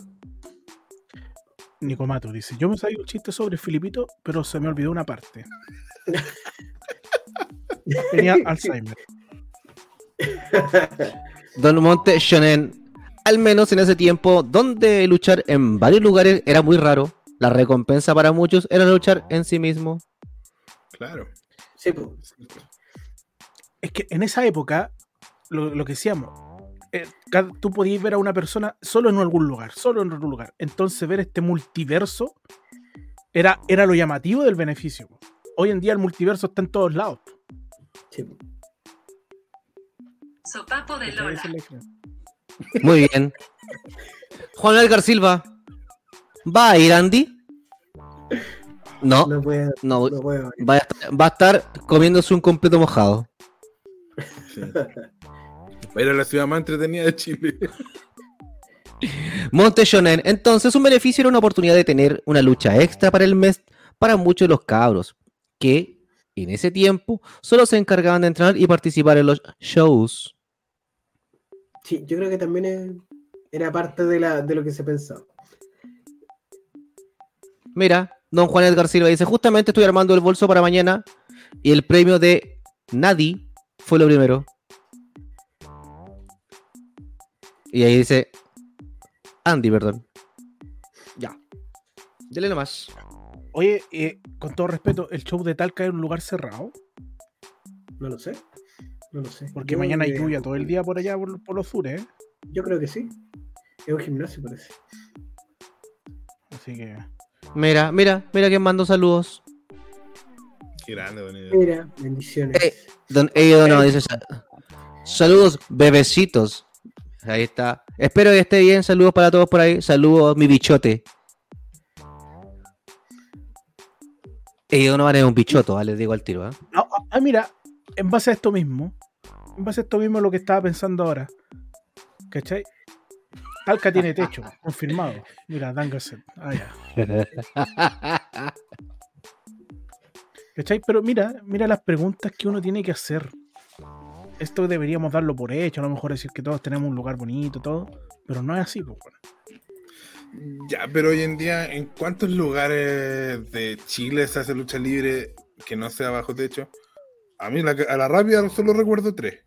[1.81, 5.45] Nicomato dice: Yo me sabía un chiste sobre Filipito, pero se me olvidó una parte.
[8.11, 8.95] Tenía Alzheimer.
[11.57, 12.75] Don Monte Shonen.
[13.25, 17.11] Al menos en ese tiempo, donde luchar en varios lugares era muy raro.
[17.37, 19.99] La recompensa para muchos era luchar en sí mismo.
[20.91, 21.27] Claro.
[21.75, 22.15] Sí, po.
[23.81, 24.91] Es que en esa época,
[25.49, 26.48] lo, lo que decíamos,
[26.91, 30.29] eh, cada- tú podías ver a una persona solo en algún lugar, solo en algún
[30.31, 30.53] lugar.
[30.57, 32.35] Entonces ver este multiverso
[33.33, 35.07] era, era lo llamativo del beneficio.
[35.07, 35.19] po.
[35.57, 37.19] Hoy en día el multiverso está en todos lados.
[37.25, 37.31] po.
[38.11, 38.37] Sí, po.
[40.45, 41.41] Sopapo de Lola.
[42.81, 43.31] Muy bien.
[44.55, 45.43] Juan Edgar Silva.
[46.45, 47.35] ¿Va a ir Andy?
[49.01, 49.27] No,
[49.83, 50.09] No.
[50.09, 53.27] Va a, estar, va a estar comiéndose un completo mojado.
[54.53, 54.61] Sí.
[55.99, 57.59] Va a ir a la ciudad más entretenida de Chile.
[59.51, 60.21] Monte Shonen.
[60.23, 63.61] Entonces, un beneficio era una oportunidad de tener una lucha extra para el mes
[63.97, 65.17] para muchos de los cabros
[65.59, 65.99] que
[66.35, 70.37] en ese tiempo solo se encargaban de entrenar y participar en los shows.
[71.83, 73.03] Sí, yo creo que también
[73.51, 75.25] era parte de, la, de lo que se pensaba.
[77.75, 81.03] Mira, don Juan Edgar Silva dice: Justamente estoy armando el bolso para mañana
[81.61, 82.61] y el premio de
[82.93, 84.45] Nadie fue lo primero.
[87.71, 88.29] Y ahí dice:
[89.43, 90.05] Andy, perdón.
[91.17, 91.37] Ya.
[92.29, 92.87] Dele nomás.
[93.53, 96.71] Oye, eh, con todo respeto, ¿el show de Talca es un lugar cerrado?
[97.99, 98.33] No lo sé.
[99.11, 99.47] No lo sé.
[99.53, 102.05] Porque Yo mañana hay lluvia todo el día por allá, por, por los sures, ¿eh?
[102.51, 103.09] Yo creo que sí.
[103.85, 104.71] Es un gimnasio, parece.
[106.51, 106.95] Así que...
[107.55, 109.41] Mira, mira, mira que mando saludos.
[110.85, 111.55] Qué grande, don Edo.
[111.57, 112.63] Mira, bendiciones.
[112.63, 112.73] Eh,
[113.09, 114.19] Don Edo no dice sa-
[115.03, 116.67] saludos, bebecitos.
[117.23, 117.83] Ahí está.
[117.97, 118.83] Espero que esté bien.
[118.83, 119.81] Saludos para todos por ahí.
[119.81, 121.03] Saludos, mi bichote.
[124.69, 125.91] Edo no es un bichoto, ¿vale?
[125.91, 126.43] les digo al tiro.
[126.43, 126.51] ¿ah?
[126.75, 127.49] Ah, ah, ah, mira,
[127.95, 128.93] en base a esto mismo,
[129.57, 131.27] en base a esto mismo lo que estaba pensando ahora,
[132.29, 132.63] ¿cachai?
[133.65, 135.23] Talca tiene techo, confirmado.
[135.47, 136.23] Mira, Dan Gasset.
[136.37, 136.71] Ah, ya.
[140.55, 140.81] ¿Cachai?
[140.85, 143.27] Pero mira, mira las preguntas que uno tiene que hacer.
[144.39, 147.61] Esto deberíamos darlo por hecho, a lo mejor decir que todos tenemos un lugar bonito,
[147.61, 147.87] todo,
[148.25, 149.17] pero no es así, pues bueno.
[150.69, 155.33] Ya, pero hoy en día, ¿en cuántos lugares de Chile se hace lucha libre
[155.65, 156.69] que no sea bajo techo?
[157.39, 159.43] A mí la- a la rápida solo recuerdo tres.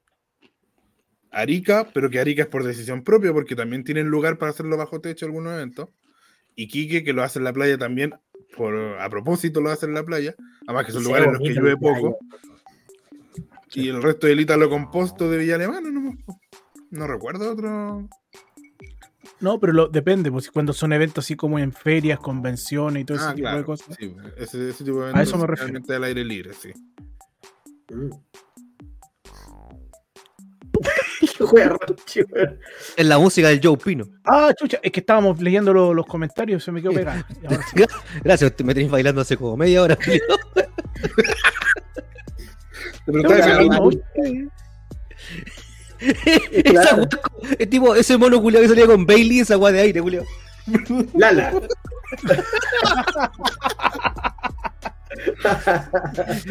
[1.31, 5.01] Arica, pero que Arica es por decisión propia, porque también tienen lugar para hacerlo bajo
[5.01, 5.89] techo algunos eventos.
[6.55, 8.15] Y Quique, que lo hace en la playa también,
[8.57, 10.35] por, a propósito lo hace en la playa.
[10.67, 12.17] Además que son Sí, lugares en los que llueve la
[13.75, 16.15] Y el resto del Ítalo Composto de Villa Alemana, no,
[16.91, 18.09] no recuerdo otro.
[19.41, 23.17] No, pero lo, depende, pues cuando son eventos así como en ferias, convenciones y todo
[23.17, 23.65] ese Ah, tipo de claro.
[23.67, 23.97] cosas.
[23.99, 25.81] Sí, ese, ese tipo de A eso me refiero.
[25.89, 26.71] al aire libre, sí.
[32.97, 34.05] Es la música del Joe Pino.
[34.25, 37.23] Ah, chucha, es que estábamos leyendo lo- los comentarios, se me quedó pegado.
[38.23, 39.99] Gracias, me tenéis bailando hace como media hora.
[46.01, 47.09] Esa weá,
[47.59, 50.25] es tipo ese mono culiao que salía con Bailey, esa agua de aire, Julio.
[51.15, 51.53] Lala.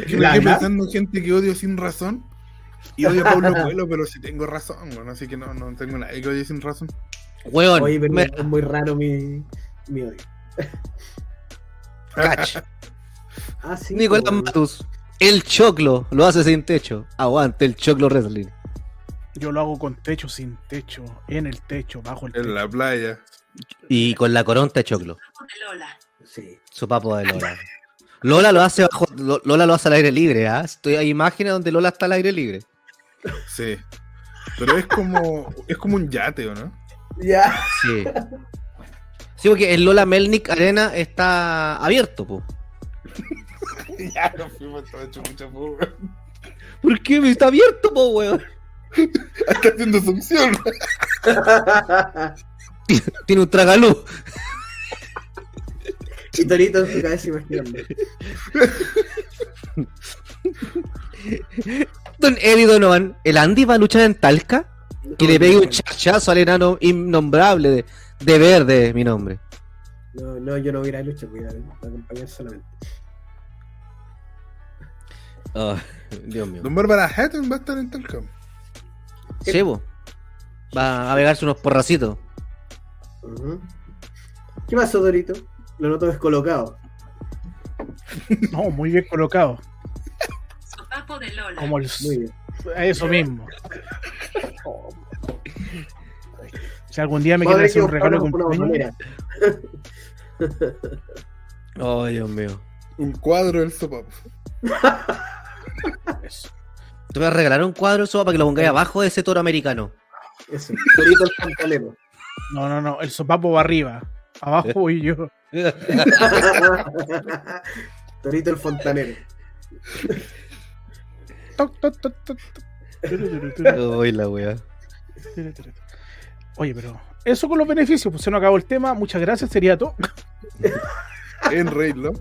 [0.08, 0.42] que me Lala.
[0.54, 2.24] pensando en gente que odio sin razón.
[2.96, 5.98] Y odio a Pablo Coelho, pero sí tengo razón, bueno, así que no, no tengo
[5.98, 6.90] nadie que odie sin razón.
[7.46, 9.44] Weón, Oye, pero me- es muy raro mi,
[9.88, 10.18] mi odio.
[12.16, 12.58] cach.
[13.64, 13.96] Ah, sí.
[13.96, 14.44] Nicolás weón.
[14.44, 14.86] Matus.
[15.22, 17.06] El choclo lo hace sin techo.
[17.18, 18.48] Aguante el choclo wrestling.
[19.36, 22.44] Yo lo hago con techo, sin techo, en el techo, bajo el techo.
[22.48, 23.20] En la playa.
[23.88, 25.18] Y con la coronta de choclo.
[26.26, 26.60] Sí.
[26.72, 27.56] Su papo de Lola.
[28.24, 30.62] Lola lo hace bajo, Lo- Lola lo hace al aire libre, ¿ah?
[30.62, 32.62] Estoy, hay imágenes donde Lola está al aire libre.
[33.48, 33.78] Sí.
[34.58, 36.74] Pero es como, es como un yate, ¿o no?
[37.22, 37.64] Ya.
[37.84, 38.06] Sí.
[39.36, 42.44] Sí, porque el Lola Melnick Arena está abierto, po.
[44.14, 46.16] ya, nos fuimos toda chucha, po, weón.
[46.82, 48.42] ¿Por qué está abierto, po, weón?
[49.48, 50.58] Está haciendo succión.
[53.26, 54.04] Tiene un tragaluz.
[56.38, 57.80] y Torito en su cabeza imaginando.
[62.18, 64.68] Don Eddie Donovan, ¿el Andy va a luchar en Talca?
[65.18, 67.86] Que le pegue un chachazo al enano innombrable de,
[68.20, 69.40] de verde, mi nombre.
[70.14, 72.66] No, no, yo no voy a ir a lucha, voy a ir a acompañar solamente.
[75.56, 75.78] Ah,
[76.26, 76.62] Dios mío.
[76.62, 78.26] Don Bárbara Hatton va a estar en Talcam.
[79.42, 79.82] Sí, po.
[80.76, 82.18] Va a pegarse unos porracitos.
[84.68, 85.34] ¿Qué pasó, Dorito?
[85.80, 86.78] Lo noto descolocado.
[88.52, 89.58] No, muy bien colocado.
[90.66, 91.60] Sopapo de Lola.
[91.60, 92.34] Como el, Muy bien.
[92.78, 93.48] eso mismo.
[96.90, 98.96] Si algún día me tener hacer un regalo una cumpleaños.
[101.76, 102.62] Ay, Dios mío.
[102.98, 104.10] Un cuadro del sopapo.
[106.24, 106.50] eso.
[107.12, 109.40] Te voy a regalar un cuadro eso para que lo pongáis abajo de ese toro
[109.40, 109.92] americano.
[110.52, 110.74] Eso.
[110.96, 111.96] Dorito el pantalero.
[112.54, 114.02] No, no, no, el sopapo va arriba.
[114.42, 115.28] Abajo voy yo.
[118.24, 119.16] Torito el fontanero.
[121.58, 122.38] Toc, toc, toc, toc.
[123.98, 124.56] Uy, la wea.
[126.58, 128.94] Oye, pero eso con los beneficios, pues se nos acabó el tema.
[128.94, 129.96] Muchas gracias, sería todo.
[131.52, 132.14] En Reylo.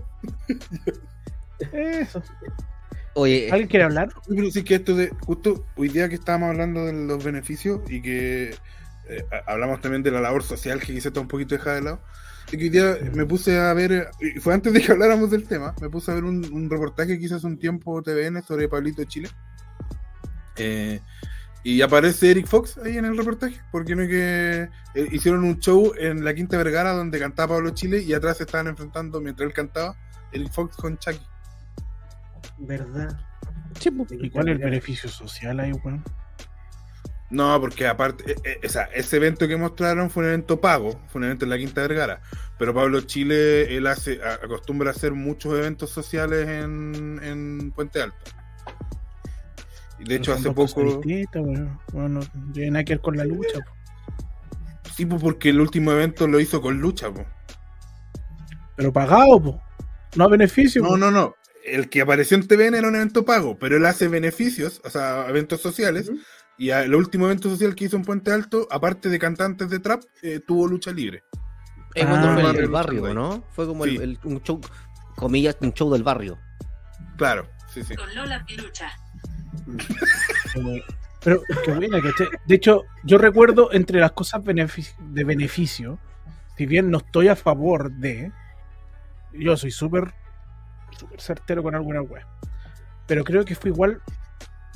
[1.71, 2.21] Eso.
[3.13, 4.09] Oye, ¿Alguien quiere hablar?
[4.27, 7.81] Sí, pero sí que esto de justo hoy día que estábamos hablando de los beneficios
[7.89, 8.55] y que
[9.09, 12.01] eh, hablamos también de la labor social que quizá está un poquito dejada de lado.
[12.47, 15.47] Es que hoy día me puse a ver, y fue antes de que habláramos del
[15.47, 18.69] tema, me puse a ver un, un reportaje que hizo hace un tiempo TVN sobre
[18.69, 19.29] Pablito Chile.
[20.57, 20.99] Eh,
[21.63, 25.59] y aparece Eric Fox ahí en el reportaje, porque no es que eh, hicieron un
[25.59, 29.47] show en la Quinta Vergara donde cantaba Pablo Chile y atrás se estaban enfrentando mientras
[29.47, 29.95] él cantaba
[30.31, 31.30] Eric Fox con Chucky.
[32.61, 33.19] ¿Verdad?
[33.79, 34.11] Sí, pues.
[34.11, 36.03] ¿Y cuál es el beneficio social ahí, weón?
[37.29, 40.99] No, porque aparte, eh, eh, o sea, ese evento que mostraron fue un evento pago,
[41.07, 42.21] fue un evento en la Quinta Vergara.
[42.59, 48.01] Pero Pablo Chile, él hace, a- acostumbra a hacer muchos eventos sociales en, en Puente
[48.01, 48.17] Alto.
[49.99, 51.01] Y de hecho, hace poco.
[51.93, 53.59] Bueno, no tiene nada que ver con la lucha.
[53.59, 54.93] pues.
[54.95, 57.25] Sí, pues porque el último evento lo hizo con lucha, pues.
[58.75, 59.55] Pero pagado, pues.
[60.17, 60.81] No a beneficio.
[60.81, 60.97] No, po.
[60.97, 61.33] no, no.
[61.65, 65.27] El que apareció en TVN era un evento pago, pero él hace beneficios, o sea,
[65.29, 66.11] eventos sociales.
[66.57, 70.03] Y el último evento social que hizo en Puente Alto, aparte de cantantes de trap,
[70.21, 71.23] eh, tuvo lucha libre.
[71.93, 73.43] es cuando Ah, fue el barrio, ¿no?
[73.51, 73.97] Fue como el- Sí.
[73.97, 74.61] el- un show,
[75.17, 76.39] comillas, un show del barrio.
[77.17, 77.95] Claro, sí, sí.
[77.97, 78.89] Con Lola Pilucha.
[80.53, 80.83] Pero-
[81.23, 82.27] Pero qué buena, ¿cachai?
[82.47, 85.99] De hecho, yo recuerdo entre las cosas benefic- de beneficio,
[86.57, 88.31] si bien no estoy a favor de,
[89.33, 90.13] yo soy súper
[91.01, 92.25] súper certero con alguna web,
[93.07, 94.01] pero creo que fue igual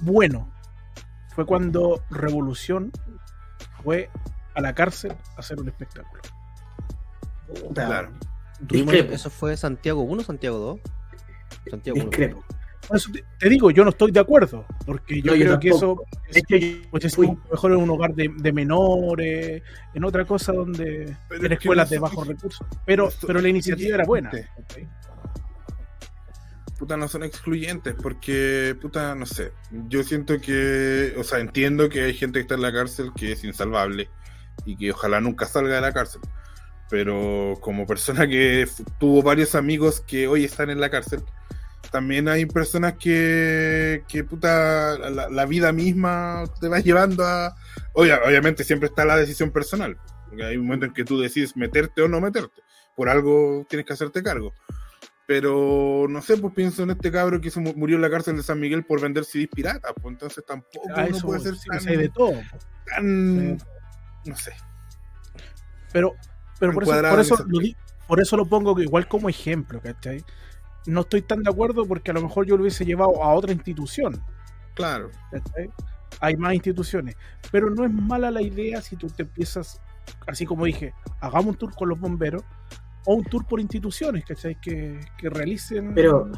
[0.02, 0.52] bueno.
[1.36, 2.92] fue cuando Revolución
[3.84, 4.10] fue
[4.54, 6.22] a la cárcel a hacer un espectáculo.
[7.74, 8.12] Claro.
[8.60, 9.14] Discrepo.
[9.14, 10.80] eso fue Santiago 1 Santiago 2.
[11.70, 12.06] Santiago 1.
[12.10, 12.44] Discrepo.
[12.88, 15.60] Por eso te, te digo, yo no estoy de acuerdo, porque yo No, yo creo
[15.60, 19.64] que eso es, Es que pues es mejor en un hogar de, de menores,
[19.94, 22.68] en otra cosa donde Pero en escuelas no de bajos recursos.
[22.86, 24.32] Pero, pero la iniciativa era buena.
[24.32, 24.88] Sí.
[26.78, 29.52] Puta, no son excluyentes, porque, puta, no sé.
[29.88, 33.32] Yo siento que, o sea, entiendo que hay gente que está en la cárcel que
[33.32, 34.10] es insalvable
[34.66, 36.22] y que ojalá nunca salga de la cárcel.
[36.90, 38.68] Pero como persona que
[39.00, 41.24] tuvo varios amigos que hoy están en la cárcel,
[41.92, 47.56] también hay personas que, puta, la, vida misma te va llevando a...
[47.94, 49.98] Oye, obviamente siempre está la decisión personal,
[50.44, 52.62] hay un momento en que tú decides meterte o no meterte.
[52.96, 54.54] Por algo tienes que hacerte cargo.
[55.28, 58.36] Pero no sé, pues pienso en este cabro que se mu- murió en la cárcel
[58.38, 61.56] de San Miguel por vender CDs piratas, pues entonces tampoco A uno eso puede ser
[61.56, 62.34] sí, tan, pues de todo.
[62.86, 64.54] tan- no sé.
[65.92, 66.14] Pero,
[66.60, 67.60] pero por eso, por, eso lo,
[68.08, 70.24] por eso lo pongo igual como ejemplo, ¿cachai?
[70.86, 73.52] No estoy tan de acuerdo porque a lo mejor yo lo hubiese llevado a otra
[73.54, 74.22] institución.
[74.76, 75.10] Claro.
[75.32, 75.72] ¿cachai?
[76.20, 77.16] Hay más instituciones.
[77.52, 79.82] Pero no es mala la idea si tú te empiezas,
[80.28, 82.44] así como dije, hagamos un tour con los bomberos
[83.06, 84.60] o un tour por instituciones, ¿cachai?
[84.60, 85.94] Que, que realicen.
[85.96, 86.30] Pero,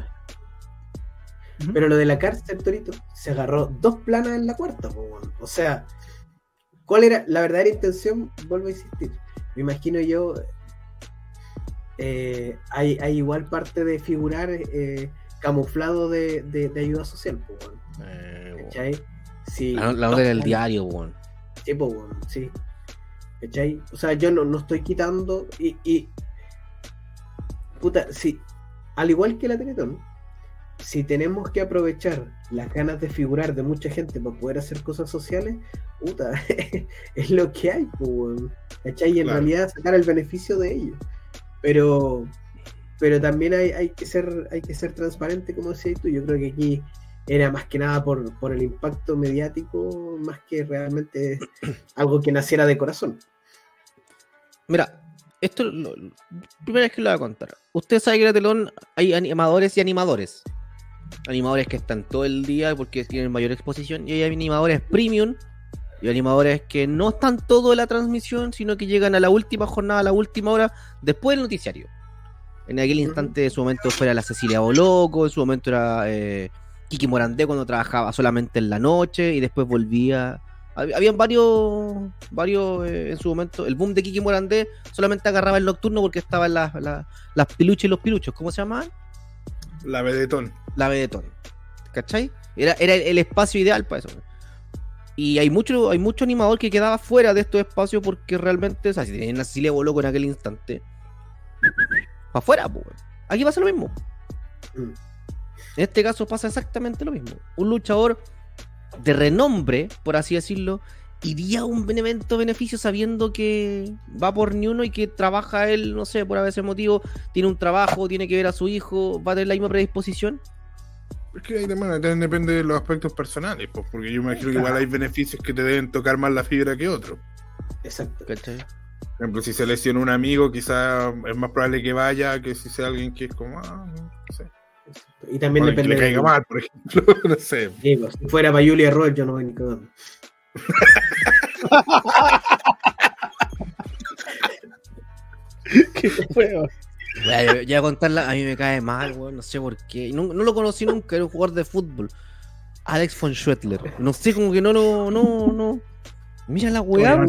[1.74, 5.20] pero lo de la cárcel, Torito, se agarró dos planas en la cuarta, po.
[5.40, 5.86] O sea,
[6.86, 8.32] ¿cuál era la verdadera intención?
[8.48, 9.12] Vuelvo a insistir.
[9.56, 10.34] Me imagino yo.
[11.98, 15.12] eh, hay, hay igual parte de figurar eh,
[15.42, 17.58] camuflado de, de- de ayuda social, po.
[18.06, 19.02] Eh, ¿Cachai?
[19.52, 21.16] Sí, la, la nota del diario, weón.
[21.66, 22.52] Sí, po, sí.
[23.42, 23.82] ¿Cachai?
[23.92, 26.10] O sea, yo no, no estoy quitando y, y-
[27.80, 28.40] Puta, sí.
[28.96, 30.00] Al igual que la Teletón,
[30.80, 35.10] si tenemos que aprovechar las ganas de figurar de mucha gente para poder hacer cosas
[35.10, 35.56] sociales,
[36.00, 36.32] puta,
[37.16, 37.90] es lo que hay.
[38.84, 39.12] ¿Cachai?
[39.12, 39.40] Y en Claro.
[39.40, 40.94] realidad sacar el beneficio de ello.
[41.62, 42.26] Pero
[43.00, 46.40] pero también hay, hay que ser hay que ser transparente como decías tú yo creo
[46.40, 46.84] que aquí
[47.28, 51.38] era más que nada por, por el impacto mediático más que realmente
[51.96, 53.20] algo que naciera de corazón
[54.68, 55.00] Mira,
[55.42, 55.94] esto lo,
[56.66, 57.50] primera vez que lo voy a contar.
[57.74, 60.44] Usted sabe que en la telón hay animadores y animadores.
[61.28, 65.36] Animadores que están todo el día porque tienen mayor exposición y hay animadores premium
[66.02, 69.66] y animadores que no están todo en la transmisión, sino que llegan a la última
[69.66, 71.88] jornada, a la última hora, después del noticiario.
[72.68, 76.52] En aquel instante, en su momento fuera la Cecilia Boloco, en su momento era eh,
[76.90, 80.42] Kiki Morandé cuando trabajaba solamente en la noche y después volvía.
[80.78, 81.96] Hab- Habían varios,
[82.32, 83.66] varios eh, en su momento.
[83.66, 87.06] El boom de Kiki Morandé solamente agarraba el nocturno porque estaban las, las,
[87.36, 88.34] las piluchas y los piluchos.
[88.34, 88.90] ¿Cómo se llamaban?
[89.84, 90.54] La vedetón.
[90.76, 91.26] La Vedetón.
[91.94, 92.32] ¿Cachai?
[92.56, 94.10] Era, era el, espacio ideal para eso.
[95.16, 98.94] Y hay mucho, hay mucho animador que quedaba fuera de estos espacios porque realmente, o
[98.94, 100.84] sea, si tenían a Cecilia Boloco en aquel instante,
[102.32, 102.86] para afuera, pues.
[103.28, 103.92] Aquí pasa lo mismo.
[104.76, 104.82] Mm.
[105.78, 107.36] En este caso pasa exactamente lo mismo.
[107.56, 108.22] Un luchador
[109.04, 110.82] de renombre, por así decirlo,
[111.24, 115.96] iría a un evento beneficio sabiendo que va por ni uno y que trabaja él,
[115.96, 117.02] no sé, por a veces motivo,
[117.34, 120.40] tiene un trabajo, tiene que ver a su hijo, va a tener la misma predisposición.
[121.36, 124.52] Es que ahí también, también depende de los aspectos personales, pues, porque yo me imagino
[124.52, 127.20] que igual hay beneficios que te deben tocar más la fibra que otros.
[127.84, 128.58] exacto ¿Cachai?
[128.58, 132.70] Por ejemplo, si se lesiona un amigo, quizá es más probable que vaya que si
[132.70, 133.86] sea alguien que es como, ah.
[135.32, 137.70] Y también O alguien que depende le caiga de- mal, por ejemplo, no sé.
[137.82, 139.88] Sí, pues, si fuera para Julia Roll yo no voy ni cagando
[145.94, 146.68] Qué feo.
[147.26, 150.12] Ya, ya- ya contarla, a mí me cae mal, weón, no sé por qué.
[150.14, 152.10] No, no lo conocí nunca, era un jugador de fútbol.
[152.86, 153.94] Alex von Schwettler.
[154.00, 155.12] No sé, como que no lo.
[155.12, 155.82] No, no.
[156.48, 157.26] Mira la weá,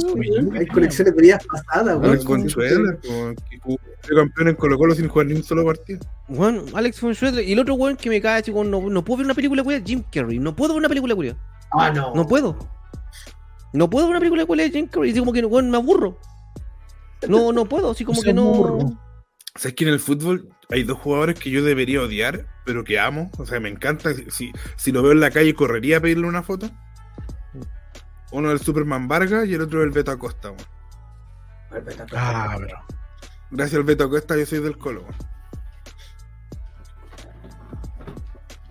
[0.54, 2.10] hay conexiones de vidas pasadas weón.
[2.10, 3.58] Alex Consuelo, como que
[4.02, 5.98] fue campeón en Colo Colo sin jugar ni un solo partido.
[6.28, 7.44] Weón, Alex von Schwettler.
[7.44, 9.82] Y el otro weón que me cae, como, no, no puedo ver una película cuya,
[9.84, 10.38] Jim Carrey.
[10.38, 11.36] No puedo ver una película cuya.
[11.72, 12.56] ah no No puedo.
[13.72, 15.10] No puedo ver una película cuya de Jim Carrey.
[15.10, 16.16] Así como que, weón, me aburro.
[17.26, 19.00] No, no puedo, así como que no.
[19.56, 23.32] ¿Sabes que en el fútbol hay dos jugadores que yo debería odiar, pero que amo?
[23.36, 24.10] O sea, me encanta.
[24.30, 26.70] Si, si lo veo en la calle, correría a pedirle una foto.
[28.32, 30.50] Uno del Superman Vargas y el otro del Beto Acosta.
[30.50, 31.84] weón.
[32.14, 32.78] Ah, pero.
[33.50, 35.02] Gracias al Beto Acosta yo soy del Colo.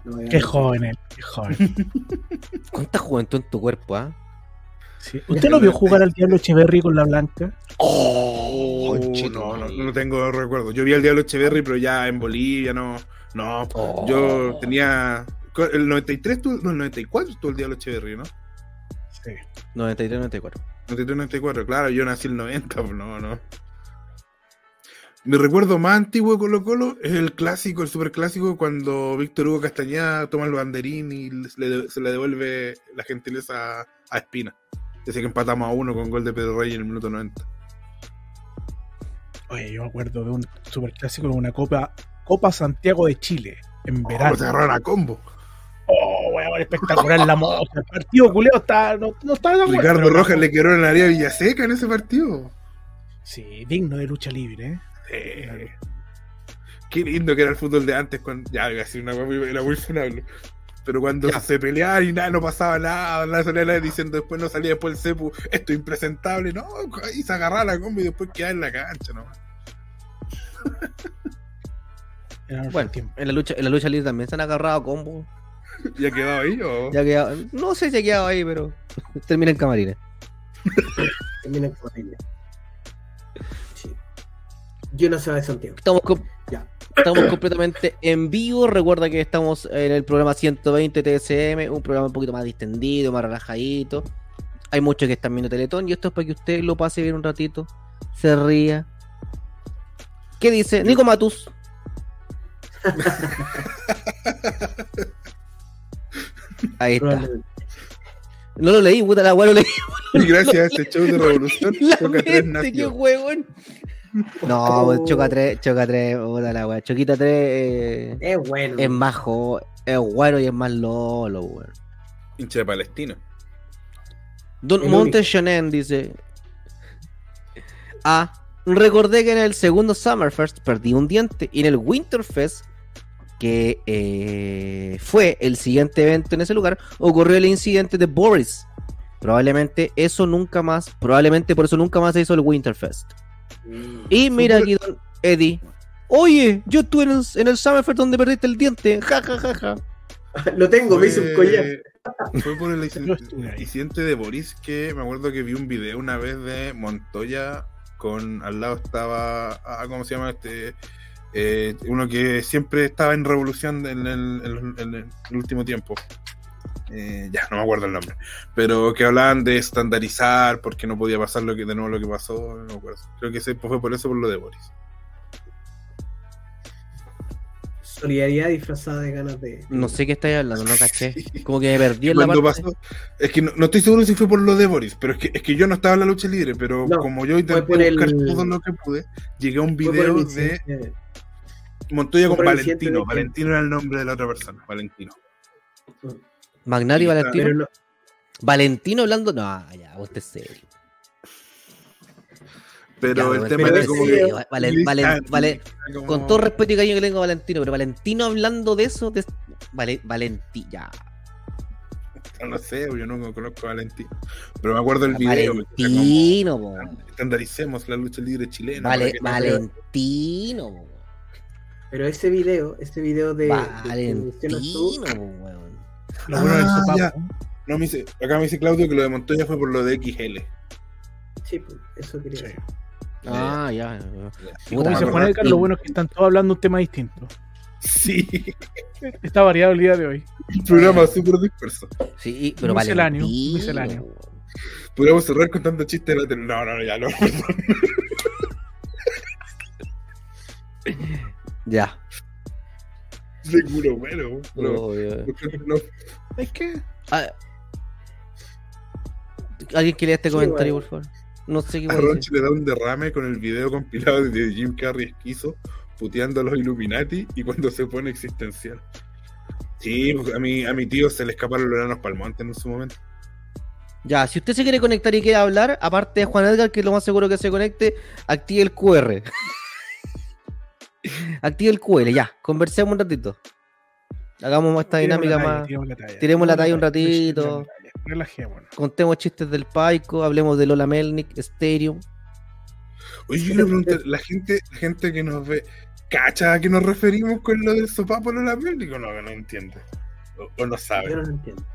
[0.05, 0.29] weón.
[0.29, 1.57] Qué joven él, qué joven.
[2.71, 4.15] ¿Cuánta juventud en tu cuerpo, ah?
[4.99, 5.21] Sí.
[5.27, 7.53] ¿Usted lo vio jugar al Diablo Echeverry con la blanca?
[7.77, 8.97] Oh,
[9.31, 10.71] no, no, no tengo recuerdo.
[10.71, 12.95] Yo vi al Diablo Echeverry, pero ya en Bolivia no.
[13.33, 14.05] No, Oh.
[14.07, 15.25] yo tenía.
[15.73, 18.23] El 93, tú, no, el 94 estuvo el Diablo Echeverry, ¿no?
[19.27, 19.33] Sí.
[19.75, 20.63] 93, 94.
[20.87, 23.37] 93, 94, claro, yo nací el 90, pues no, no.
[25.25, 29.47] Mi recuerdo más antiguo de Colo Colo es el clásico, el super clásico, cuando Víctor
[29.49, 34.55] Hugo Castañeda toma el banderín y le- se le devuelve la gentileza a, a Espina.
[35.05, 37.43] Ese que empatamos a uno con gol de Pedro Rey en el minuto 90.
[39.49, 41.93] Oye, yo me acuerdo de un superclásico con una Copa,
[42.25, 44.35] Copa Santiago de Chile, en Oh, verano.
[44.37, 45.19] te agarraron a combo.
[45.87, 46.16] Oh,
[46.57, 47.63] weón, espectacular la moza.
[47.75, 50.81] El partido culeo está, no, no está de acuerdo, Ricardo pero- Rojas le quebró en
[50.81, 52.51] la área Villaseca en ese partido.
[53.23, 54.79] Sí, digno de lucha libre, ¿eh?
[55.11, 55.69] Eh,
[56.89, 58.19] qué lindo que era el fútbol de antes.
[58.21, 60.23] Cuando, ya, iba a decir una era muy funable.
[60.85, 61.41] Pero cuando Ya.
[61.41, 64.93] se peleaban y nada, no pasaba nada, nada salía nada diciendo después no salía después
[64.93, 66.65] el cepu, esto es impresentable, no,
[67.13, 69.25] y se agarraba la combi y después quedaba en la cancha, ¿no?
[72.47, 74.83] Era otro Bueno, en la lucha, en la lucha libre también se han agarrado a
[75.99, 76.91] ¿Ya quedado ahí o?
[76.91, 78.73] Ya ha quedado- no sé si ha quedado ahí, pero
[79.27, 79.97] termina en camarines.
[81.43, 82.17] Termina con ella.
[83.73, 83.91] Sí.
[84.93, 85.75] Yo no sé de Santiago.
[85.77, 86.21] Estamos, com-
[86.51, 86.67] Ya.
[86.95, 88.67] estamos completamente en vivo.
[88.67, 93.21] Recuerda que estamos en el programa 120 TSM, un programa un poquito más distendido, más
[93.23, 94.03] relajadito.
[94.71, 97.15] Hay muchos que están viendo Teletón y esto es para que usted lo pase bien
[97.15, 97.65] un ratito,
[98.15, 98.85] se ría.
[100.41, 100.83] ¿Qué dice?
[100.83, 101.49] Nico Matus.
[106.79, 107.21] Ahí está.
[108.57, 109.65] No lo leí, puta la weá, lo leí.
[110.13, 112.91] Y gracias a ese show de revolución, La Choca 3 mente, qué nació.
[112.91, 113.45] huevón.
[114.47, 116.81] No, pues, Choca 3, Choca 3, puta la weá.
[116.81, 118.75] Choquita 3 eh, Es bueno.
[118.79, 121.71] es más jo- es bueno y es más lolo, weón.
[122.37, 123.17] Hincha de Palestina.
[124.61, 125.21] Don Monte.
[125.21, 126.13] Shonen dice:
[128.03, 128.33] Ah,
[128.65, 132.65] recordé que en el segundo Summerfest perdí un diente y en el Winterfest,
[133.39, 138.65] que eh, fue el siguiente evento en ese lugar, ocurrió el incidente de Boris.
[139.19, 143.11] Probablemente eso nunca más, probablemente por eso nunca más se hizo el Winterfest.
[144.09, 145.59] Y mira aquí, don Eddie.
[146.07, 149.01] Oye, yo estuve en el, en el Summerfest donde perdiste el diente.
[149.01, 149.75] Ja, ja, ja, ja.
[150.55, 151.65] Lo tengo, me hice un collar.
[152.41, 152.83] Fue por el
[153.57, 157.65] incidente de Boris que me acuerdo que vi un video una vez de Montoya
[157.97, 160.73] con al lado estaba ah, ¿cómo se llama este?
[161.33, 165.93] Eh, uno que siempre estaba en revolución en el, en- en el último tiempo.
[166.89, 168.15] Eh, ya, no me acuerdo el nombre.
[168.55, 172.07] Pero que hablaban de estandarizar porque no podía pasar lo que de nuevo lo que
[172.07, 172.55] pasó.
[172.57, 172.99] No me acuerdo.
[173.19, 174.61] Creo que ese fue por eso por lo de Boris.
[177.81, 179.65] Solidaridad disfrazada de ganas de.
[179.69, 181.15] No sé qué estáis hablando, no caché.
[181.43, 182.61] Como que me perdí en la Cuando parte.
[182.61, 182.77] pasó,
[183.17, 185.31] es que no, no estoy seguro si fue por lo de Boris, pero es que,
[185.33, 187.95] es que yo no estaba en la lucha libre, pero No, como yo intenté el-
[187.97, 189.05] buscar todo lo que pude,
[189.39, 190.61] llegué a un video de.
[191.91, 192.99] Montoya con el Valentino.
[192.99, 195.13] de- Valentino era el nombre de la otra persona, Valentino.
[196.65, 197.43] Magnari Sí, Valentino.
[197.45, 197.65] Pero no,
[198.41, 199.33] Valentino hablando.
[199.33, 200.67] No, ya, usted es serio.
[202.99, 204.37] Pero Ya, el tema pero era es como serio.
[204.37, 205.61] que- Valen- Valen- Ah, Valen-
[205.93, 208.83] como- con todo respeto y cariño que le tengo a Valentino, pero Valentino hablando de
[208.85, 209.23] eso, de...
[209.73, 210.01] Vale.
[212.47, 214.09] No sé, yo no conozco a Valentino.
[214.61, 215.53] Pero me acuerdo del video.
[215.53, 218.89] me Valentino, como, Estandaricemos la lucha libre chilena.
[218.89, 220.85] Vale, Valentino.
[221.91, 223.47] Pero ese video, ese video de.
[223.47, 225.77] mencionas tú, Valentino, po, weón.
[226.27, 227.13] Lo bueno del Ah, ya.
[227.67, 229.95] No, me dice, acá me dice Claudio que lo de Montoya fue por lo de
[229.95, 230.37] XL.
[231.43, 232.43] Sí, pues, eso quería Sí.
[232.45, 232.59] decir.
[233.25, 233.99] Ah, ya.
[233.99, 234.31] ya.
[234.71, 235.27] Y como dice Juan.
[235.27, 237.27] Edgar, lo bueno es que están todos hablando un tema distinto.
[237.79, 238.27] Sí,
[239.21, 240.23] Está variado el día de hoy.
[240.57, 241.87] un programa súper disperso.
[242.17, 243.53] Sí, pero Misceláneo, Valentino.
[243.57, 244.05] misceláneo.
[244.05, 244.31] po.
[244.95, 246.41] Podríamos cerrar contando chistes de la tele.
[246.43, 247.07] No, no, ya no.
[251.67, 251.99] Ya.
[253.43, 254.41] Seguro, bueno.
[254.55, 255.75] no,
[256.37, 257.27] Es que Ah.
[259.73, 260.89] ¿Alguien que lea este Sí, comentario, bueno.
[260.89, 261.17] por favor?
[261.47, 264.75] No sé qué a Ronchi le da un derrame con el video compilado de Jim
[264.75, 265.55] Carrey esquizo,
[265.97, 268.81] puteando a los Illuminati y cuando se pone existencial.
[269.79, 272.67] Sí, pues, a mi, a mi tío se le escaparon los enanos palmontes en su
[272.67, 272.95] momento.
[274.03, 276.85] Ya, si usted se quiere conectar y quiere hablar, aparte de Juan Edgar, que es
[276.85, 277.95] lo más seguro que se conecte,
[278.27, 279.21] active el QR.
[281.41, 283.37] Active el QR, ya, conversemos un ratito.
[284.41, 285.67] Hagamos esta dinámica más.
[285.67, 286.19] Tiremos la talla.
[286.19, 287.65] tiremos la talla un ratito.
[288.05, 288.69] Relajémonos.
[288.75, 291.99] Contemos chistes del Paico, hablemos de Lola Melnick, Stereo.
[293.29, 295.63] Oye, yo quiero preguntar, la gente, la gente que nos ve,
[296.09, 298.97] ¿cacha a qué nos referimos con lo del sopapo en la América?
[298.97, 299.77] No, no entiende.
[300.37, 301.65] O, o no Yo sabe, no lo entiendo.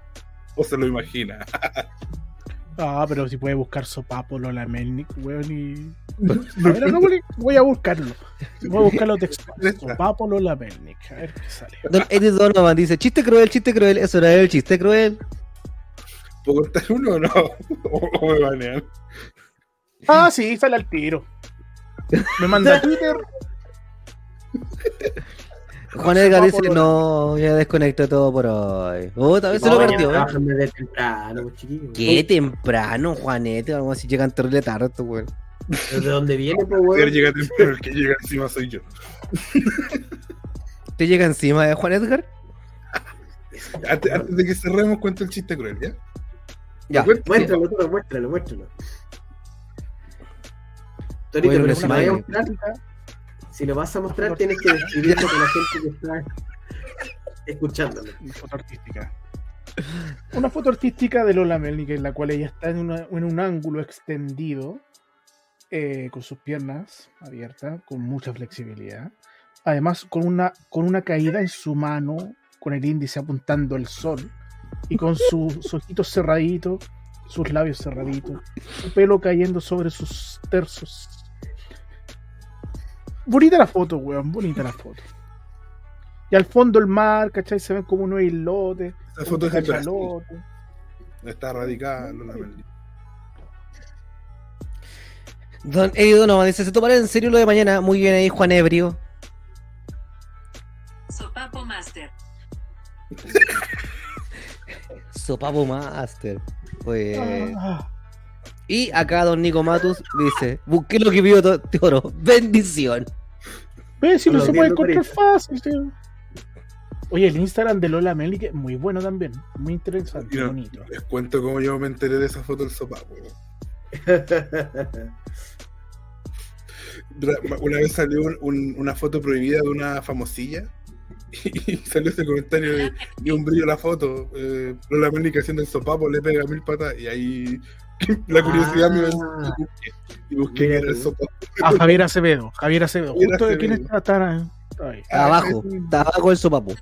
[0.57, 1.45] o se lo imagina.
[2.79, 5.93] Ah, pero si puede buscar sopapo Lola Melnick, weón, y.
[6.64, 7.01] A ver, no,
[7.37, 8.14] voy- a buscarlo.
[8.62, 9.77] Voy a buscarlo textual.
[9.79, 10.99] Sopapo Lola Melnick.
[11.11, 11.77] A ver qué sale.
[11.91, 15.18] Don Eddie Donovan dice: chiste cruel, chiste cruel, eso era el chiste cruel.
[16.45, 17.31] ¿Puedo contar uno o no?
[17.91, 18.85] O, o me banean.
[20.09, 21.25] Ah, sí, sale al tiro.
[22.41, 23.16] Me manda a Twitter.
[25.95, 29.09] Juan Edgar dice, no, ya desconecto todo por hoy.
[29.09, 30.12] Puta, a veces lo No, perdió, ¿eh?
[30.12, 31.66] trabajan desde temprano, pues.
[31.95, 35.26] Qué temprano, Juanete, vamos a si llegan terrible tarde, weón.
[35.90, 37.11] ¿De dónde viene, pues, weón?
[37.11, 38.80] llega temprano, el que llega encima soy yo.
[40.97, 42.24] ¿Te llega encima de Juan Edgar?
[43.88, 45.93] Antes, antes de que cerremos, cuento el chiste cruel, ¿ya?
[46.88, 47.05] Ya.
[47.05, 48.66] Muéstralo, muéstralo, muéstralo.
[51.30, 52.24] Torito, Bueno, pero si lo vas a imagen.
[52.28, 52.74] mostrar,
[53.63, 56.25] si lo vas a mostrar, tienes que describirlo con la gente que está
[57.47, 58.11] escuchándolo.
[58.21, 59.13] Una foto artística.
[60.33, 63.39] Una foto artística de Lola Melnik en la cual ella está en, una- en un
[63.39, 64.81] ángulo extendido,
[65.71, 69.13] eh, con sus piernas abiertas, con mucha flexibilidad.
[69.65, 72.17] Además, con una, con una caída en su mano,
[72.59, 74.29] con el índice apuntando al sol,
[74.89, 76.91] y con sus ojitos cerraditos,
[77.29, 81.22] sus labios cerraditos, su pelo cayendo sobre sus tersos.
[83.27, 85.03] Bonita la foto, weón, bonita la foto.
[86.31, 87.61] Y al fondo el mar, ¿cachai?
[87.61, 88.95] Se ven como unos islotes.
[89.16, 89.93] Esa foto es de Brasil.
[91.25, 92.66] Está radical, Lola Melnik.
[95.64, 97.81] Don Eddie Donovan dice, ¿se tomará en serio lo de mañana?
[97.81, 98.99] Muy bien ahí, Juan Ebrio.
[101.09, 102.11] Sopapo Master.
[105.14, 106.41] Sopapo Master.
[106.83, 107.16] Pues...
[107.57, 107.89] Ah,
[108.73, 112.11] Y acá Don Nico Matus dice, busqué lo que pidió To- Toro.
[112.23, 113.05] Bendición.
[114.01, 115.93] Ve, si no se puede encontrar fácil, tío.
[117.11, 119.33] Oye, el Instagram de Lola Melnik es muy bueno también.
[119.59, 120.83] Muy interesante, Mira, bonito.
[120.89, 123.14] Les cuento cómo yo me enteré de esa foto del sopapo.
[127.61, 130.64] Una vez salió un- un- una foto prohibida de una famosilla
[131.66, 134.31] y salió ese comentario de un brillo la foto.
[134.35, 137.61] Eh, Lola Melnik haciendo el sopapo le pega mil patas y ahí
[138.29, 139.55] la curiosidad me Ah.
[139.59, 139.91] y busqué,
[140.31, 141.29] y busqué era el sopapo.
[141.63, 142.51] A Javier Acevedo.
[142.59, 143.13] Javier Acevedo.
[143.15, 143.97] Javier Justo de quién Acevedo.
[143.99, 145.03] está, está- está ahí.
[145.11, 145.63] Ah, Abajo.
[145.71, 145.77] sí.
[145.77, 146.75] Está abajo el sopapo.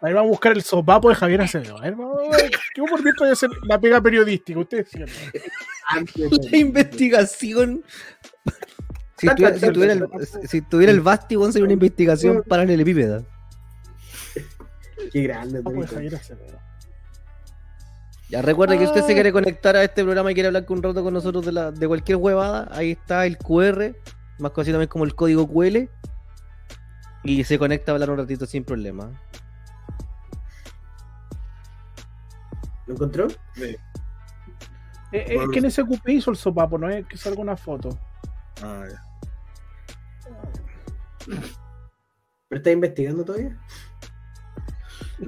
[0.00, 1.78] Ahí vamos a buscar el sopapo de Javier Acevedo.
[1.78, 2.50] A ver, vamos a ver.
[2.76, 4.58] Yo por mientras voy a hacer la pega periodística.
[4.58, 4.88] Ustedes.
[5.88, 7.82] Antes La investigación.
[9.16, 10.08] Si tuviera, si tuviera el,
[10.48, 13.22] si tuviera el Basti, sería una investigación paralelepípeda.
[15.12, 15.62] Qué grande.
[15.86, 16.58] Javier Acevedo.
[18.30, 21.02] Ya recuerda que usted se quiere conectar a este programa y quiere hablar un rato
[21.02, 23.94] con nosotros de, la, de cualquier huevada, ahí está el QR,
[24.38, 25.88] más conocido también como el código QL.
[27.22, 29.10] Y se conecta a hablar un ratito sin problema.
[32.86, 33.28] ¿Lo encontró?
[33.56, 33.78] Eh,
[35.12, 37.98] eh, es que en ese cupé hizo el sopapo, no es que salga una foto.
[38.62, 39.02] Ah, ya.
[41.26, 43.58] ¿Pero está investigando todavía?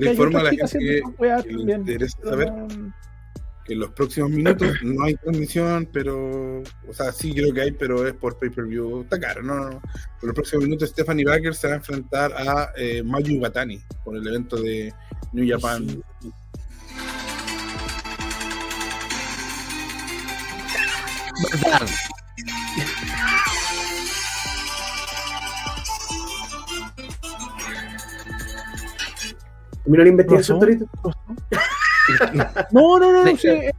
[0.01, 1.03] Hay informa a la gente
[1.45, 2.53] que le interesa saber
[3.67, 7.73] que en los próximos minutos no hay transmisión, pero, o sea, sí creo que hay,
[7.73, 9.83] pero es por pay-per-view, está caro, no, no, no.
[10.23, 14.17] En los próximos minutos Stephanie Baker se va a enfrentar a eh, Mayu Batani por
[14.17, 14.93] el evento de
[15.33, 16.03] New Japan.
[16.21, 16.33] Sí.
[29.87, 30.59] ¿Terminó la investigación.
[32.73, 33.49] No, no, no, no, Sí.
[33.49, 33.73] es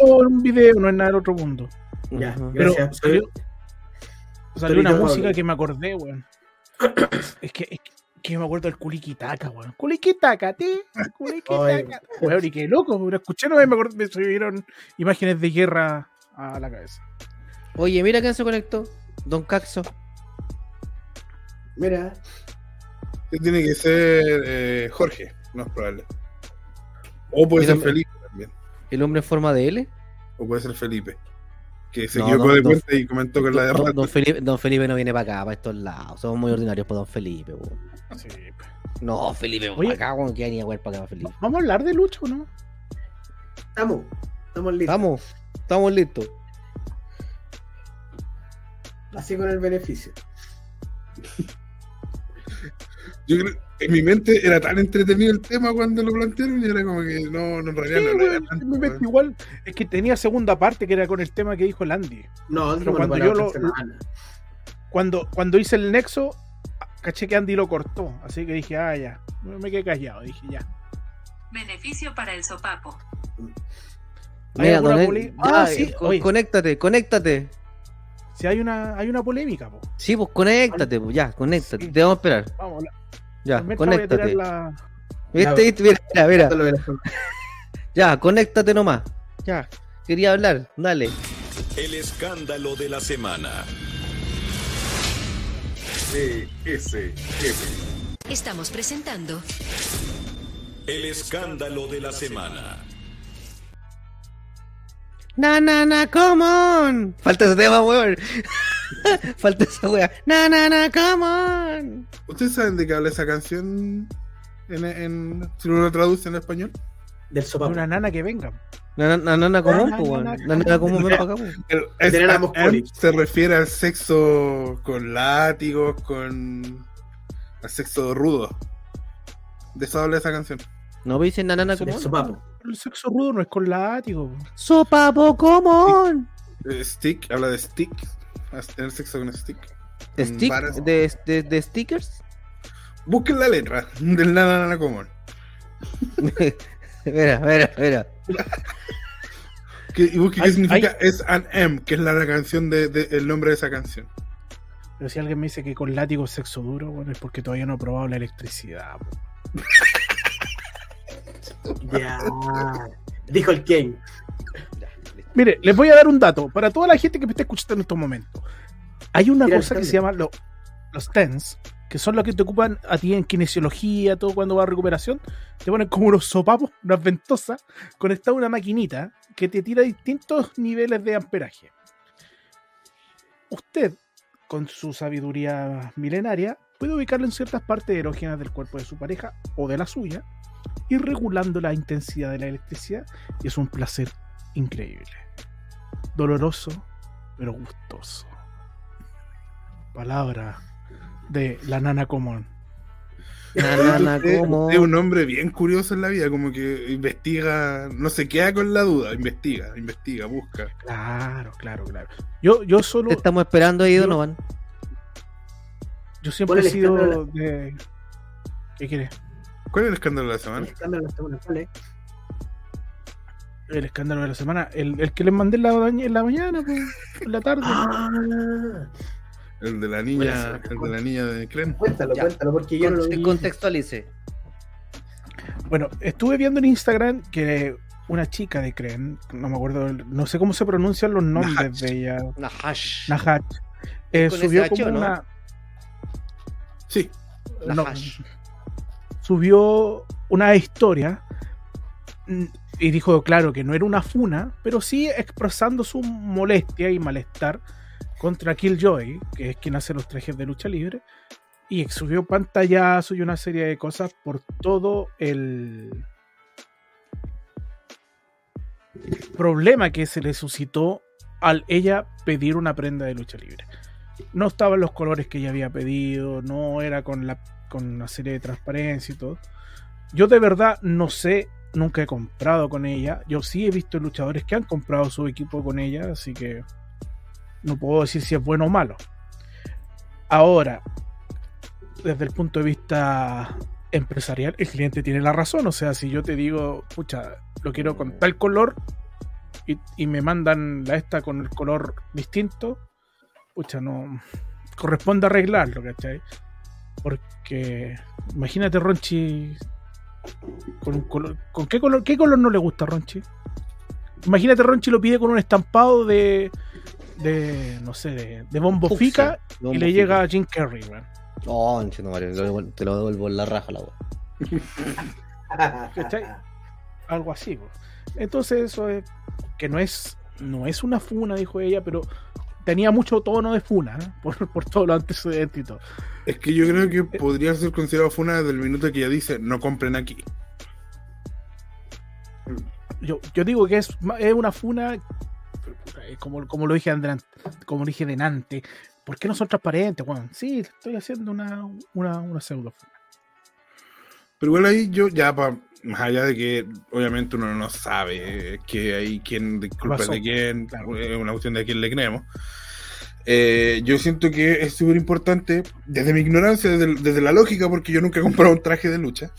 [0.00, 1.68] un video, no es nada del otro mundo.
[2.10, 2.34] Ya.
[2.54, 2.96] Pero gracias.
[2.98, 3.22] salió,
[4.56, 6.24] salió una música que me acordé, weón.
[7.42, 7.78] Es que, es
[8.22, 9.74] que yo me acuerdo del Kulikitaka, weón.
[9.76, 10.80] Kulikitaka, ti,
[11.16, 12.02] Kulikitaka.
[12.20, 13.14] Weón, y qué loco, weón.
[13.14, 14.64] Escuché, no me acuerdo, me subieron
[14.96, 17.02] imágenes de guerra a la cabeza.
[17.76, 18.84] Oye, mira quién se conectó.
[19.24, 19.82] Don Caxo.
[21.76, 22.12] Mira,
[23.30, 26.04] tiene que ser eh, Jorge, no es probable.
[27.30, 28.50] O puede ser Felipe también,
[28.90, 29.88] El hombre en forma de L.
[30.38, 31.18] o puede ser Felipe,
[31.92, 33.92] que se No, equivocó no, de cuenta y comentó que la de Don, rato.
[33.92, 36.20] don Felipe, don Felipe no viene para acá, para estos lados.
[36.20, 37.52] Somos muy ordinarios por Don Felipe.
[38.16, 38.28] Sí.
[39.02, 39.94] No, Felipe, Oye.
[39.94, 41.30] para acá, weón, que ni a para acá, Felipe.
[41.40, 42.46] Vamos a hablar de lucha, ¿o ¿no?
[43.68, 44.00] estamos.
[44.48, 44.94] Estamos listos.
[44.94, 46.30] Estamos, estamos listos.
[49.14, 50.12] Así con el beneficio.
[53.26, 56.84] Yo creo, en mi mente era tan entretenido el tema cuando lo plantearon y era
[56.84, 59.04] como que no, no en realidad Sí, no, era weón, tanto, me metí weón.
[59.04, 59.36] igual.
[59.64, 62.24] Es que tenía segunda parte que era con el tema que dijo el Andy.
[62.48, 63.98] No, Pero cuando yo lo- semana.
[64.90, 66.30] Cuando, cuando hice el nexo,
[67.02, 68.14] caché que Andy lo cortó.
[68.24, 69.20] Así que dije, ah, ya.
[69.42, 70.22] Me quedé callado.
[70.22, 70.60] Dije, ya.
[71.52, 72.98] Beneficio para el sopapo.
[74.58, 76.20] ¿Hay Mira, don Ed- Ah, sí, oye.
[76.20, 77.48] conéctate, conéctate.
[78.34, 79.80] Si hay una, hay una polémica, po.
[79.96, 81.84] Sí, pues conéctate, pues ya, conéctate.
[81.86, 81.92] Sí.
[81.92, 82.44] Te vamos a esperar.
[82.56, 82.90] Vamos, la,
[83.44, 84.34] Ya, conéctate.
[84.34, 84.72] la-
[85.32, 85.82] ¿Viste, viste?
[86.14, 86.84] Mira, mira, mira.
[87.94, 89.02] Ya, conéctate nomás.
[89.44, 89.68] Ya,
[90.06, 91.10] quería hablar, dale.
[91.76, 93.64] El escándalo de la semana.
[96.12, 97.14] ese, ese.
[98.30, 99.42] Estamos presentando
[100.86, 102.78] El escándalo de la semana.
[105.36, 107.14] Na, na, na, come on.
[107.20, 108.16] Falta ese tema, weón.
[109.36, 110.10] Falta esa wea.
[110.26, 112.08] Na, na, na, come on.
[112.28, 114.08] ¿Ustedes saben de qué habla esa canción?
[114.68, 116.70] En, en, si uno lo traduce en español.
[117.30, 117.72] Del De sopapo.
[117.72, 118.52] una nana que venga.
[118.96, 120.24] Na, na, común, pues, weón.
[120.24, 121.18] na, Na, na, na, común, ven na.
[121.18, 121.44] para acá.
[121.68, 126.84] El- se refiere al sexo con látigos, con.
[127.62, 128.48] al sexo rudo.
[129.74, 130.58] De eso habla esa canción.
[131.04, 132.00] No me dicen na, na, na, Del común.
[132.02, 132.42] sopapo.
[132.64, 134.36] El sexo rudo no es con látigo.
[134.56, 136.28] Sopapo, común.
[136.82, 137.90] Stick, habla de stick.
[138.74, 139.56] Tener sexo con stick.
[140.18, 140.84] Stick, varas.
[140.84, 142.22] de, de, de stickers.
[143.06, 145.06] Busquen la letra del nana nana común.
[147.04, 148.06] Mira, mira, mira.
[149.96, 153.08] Y busquen qué Hay- significa Es an M, que es la, la canción de, de-
[153.16, 154.06] el nombre de esa canción.
[154.98, 157.66] Pero si alguien me dice que con látigo es sexo duro, bueno, es porque todavía
[157.66, 158.96] no he probado la electricidad.
[161.92, 162.18] Ya.
[163.26, 163.94] Dijo el Kane.
[165.38, 167.74] Mire, les voy a dar un dato para toda la gente que me está escuchando
[167.74, 168.42] en estos momentos.
[169.12, 170.32] Hay una Mira, cosa que se llama lo-
[170.92, 174.64] los TENS, que son los que te ocupan a ti en kinesiología, todo cuando va
[174.64, 175.20] a recuperación.
[175.64, 177.64] Te ponen como unos sopapos, unas ventosas,
[177.98, 181.70] conectadas a una maquinita que te tira distintos niveles de amperaje.
[183.48, 183.94] Usted,
[184.48, 189.34] con su sabiduría milenaria, puede ubicarlo en ciertas partes erógenas del cuerpo de su pareja
[189.56, 190.24] o de la suya,
[190.88, 193.06] ir regulando la intensidad de la electricidad,
[193.44, 194.10] y es un placer
[194.58, 195.06] increíble.
[196.16, 196.70] Doloroso,
[197.36, 198.26] pero gustoso.
[199.94, 200.58] Palabra
[201.28, 202.46] de la nana común.
[203.54, 204.70] Na, na, na, Usted- común.
[204.70, 208.72] es un hombre bien curioso en la vida, como que investiga, no se queda con
[208.74, 210.66] la duda, investiga, investiga, busca.
[210.78, 212.08] Claro, claro, claro.
[212.42, 214.36] Yo, yo solo, Te estamos esperando ahí, Donovan.
[216.22, 217.76] yo siempre ¿Cuál he el sido de.
[218.78, 219.20] ¿Qué quieres?
[219.72, 220.66] ¿Cuál es el escándalo de la El semana?
[220.66, 221.68] escándalo de la semana, ¿cuál es?
[223.68, 224.68] El escándalo de la semana.
[224.72, 226.80] El, el que les mandé en la, maña- en la mañana, pues,
[227.20, 227.62] en la tarde.
[227.66, 228.10] Ah,
[229.60, 231.72] El de la niña, el de la niña de Cren.
[231.74, 232.22] cuéntalo, Ya.
[232.22, 233.22] cuéntalo, porque yo no lo.
[233.22, 234.06] Contextualice.
[235.68, 237.76] Bueno, estuve viendo en Instagram que
[238.08, 241.80] una chica de Cren, no me acuerdo, no sé cómo se pronuncian los nombres Nahash.
[241.80, 242.18] de ella.
[242.38, 243.08] Nahash.
[243.10, 243.42] Nahat.
[244.12, 244.98] eh, ¿Con subió SH como no?
[244.98, 245.24] una.
[246.86, 247.10] Sí,
[247.66, 248.20] no, Nahash.
[249.20, 251.20] subió una historia
[252.78, 257.60] y dijo, claro, que no era una funa, pero sí expresando su molestia y malestar
[258.18, 261.02] contra Killjoy, que es quien hace los trajes de lucha libre,
[261.68, 266.04] y subió pantallazo y una serie de cosas por todo el
[269.36, 271.02] problema que se le suscitó
[271.40, 273.64] al ella pedir una prenda de lucha libre.
[274.32, 277.38] No estaban los colores que ella había pedido, no era con la
[277.68, 279.38] con una serie de transparencia y todo.
[280.12, 283.22] Yo de verdad no sé, nunca he comprado con ella.
[283.28, 286.64] Yo sí he visto luchadores que han comprado su equipo con ella, así que
[287.62, 288.96] no puedo decir si es bueno o malo.
[290.28, 290.82] Ahora,
[292.02, 293.56] desde el punto de vista
[293.92, 295.66] empresarial, el cliente tiene la razón.
[295.66, 298.74] O sea, si yo te digo, pucha, lo quiero con tal color
[299.96, 302.78] y, me mandan la esta con el color distinto,
[303.54, 304.22] pucha, no
[304.76, 306.22] corresponde arreglarlo, ¿cachai?
[307.02, 307.96] Porque
[308.34, 309.56] imagínate Ronchi
[310.80, 311.36] con un color.
[311.52, 312.02] ¿Con qué color?
[312.04, 313.20] ¿Qué color no le gusta a Ronchi?
[314.26, 316.50] Imagínate Ronchi lo pide con un estampado de.
[317.18, 317.78] de.
[317.82, 319.86] no sé, de, de bombo fica y le fica.
[319.86, 321.04] llega a Jim Carrey, weón.
[321.46, 321.88] Oh, no,
[322.18, 323.92] devuelvo- te lo devuelvo en la raja, la wea.
[325.94, 326.24] ¿Cachai?
[327.08, 327.68] Algo así, po.
[328.16, 329.04] Entonces eso es.
[329.58, 330.16] que no es.
[330.40, 332.02] no es una funa, dijo ella, pero
[332.68, 334.12] tenía mucho tono de funa, ¿eh?
[334.22, 335.80] por, por todos los antecedentes y todo.
[336.26, 339.38] es que yo creo que podría ser considerado funa desde el minuto que ella dice
[339.38, 340.18] no compren aquí.
[343.00, 343.88] yo, yo digo que es,
[344.18, 345.00] es una funa, eh,
[346.18, 347.24] como, como lo dije antes,
[347.64, 348.62] como lo dije delante,
[349.02, 350.28] ¿por qué no son transparentes, weón?
[350.32, 352.92] Sí, estoy haciendo una, una, una pseudo funa.
[354.38, 358.58] Pero igual ahí yo ya, pa- más allá de que obviamente uno no sabe eh,
[358.66, 360.96] que hay quien de culpa es Razón, de quién, claro.
[360.96, 362.22] es una cuestión de a quién le creemos.
[363.30, 367.92] Eh, yo siento que es súper importante, desde mi ignorancia, desde, desde la lógica, porque
[367.92, 369.30] yo nunca he comprado un traje de lucha,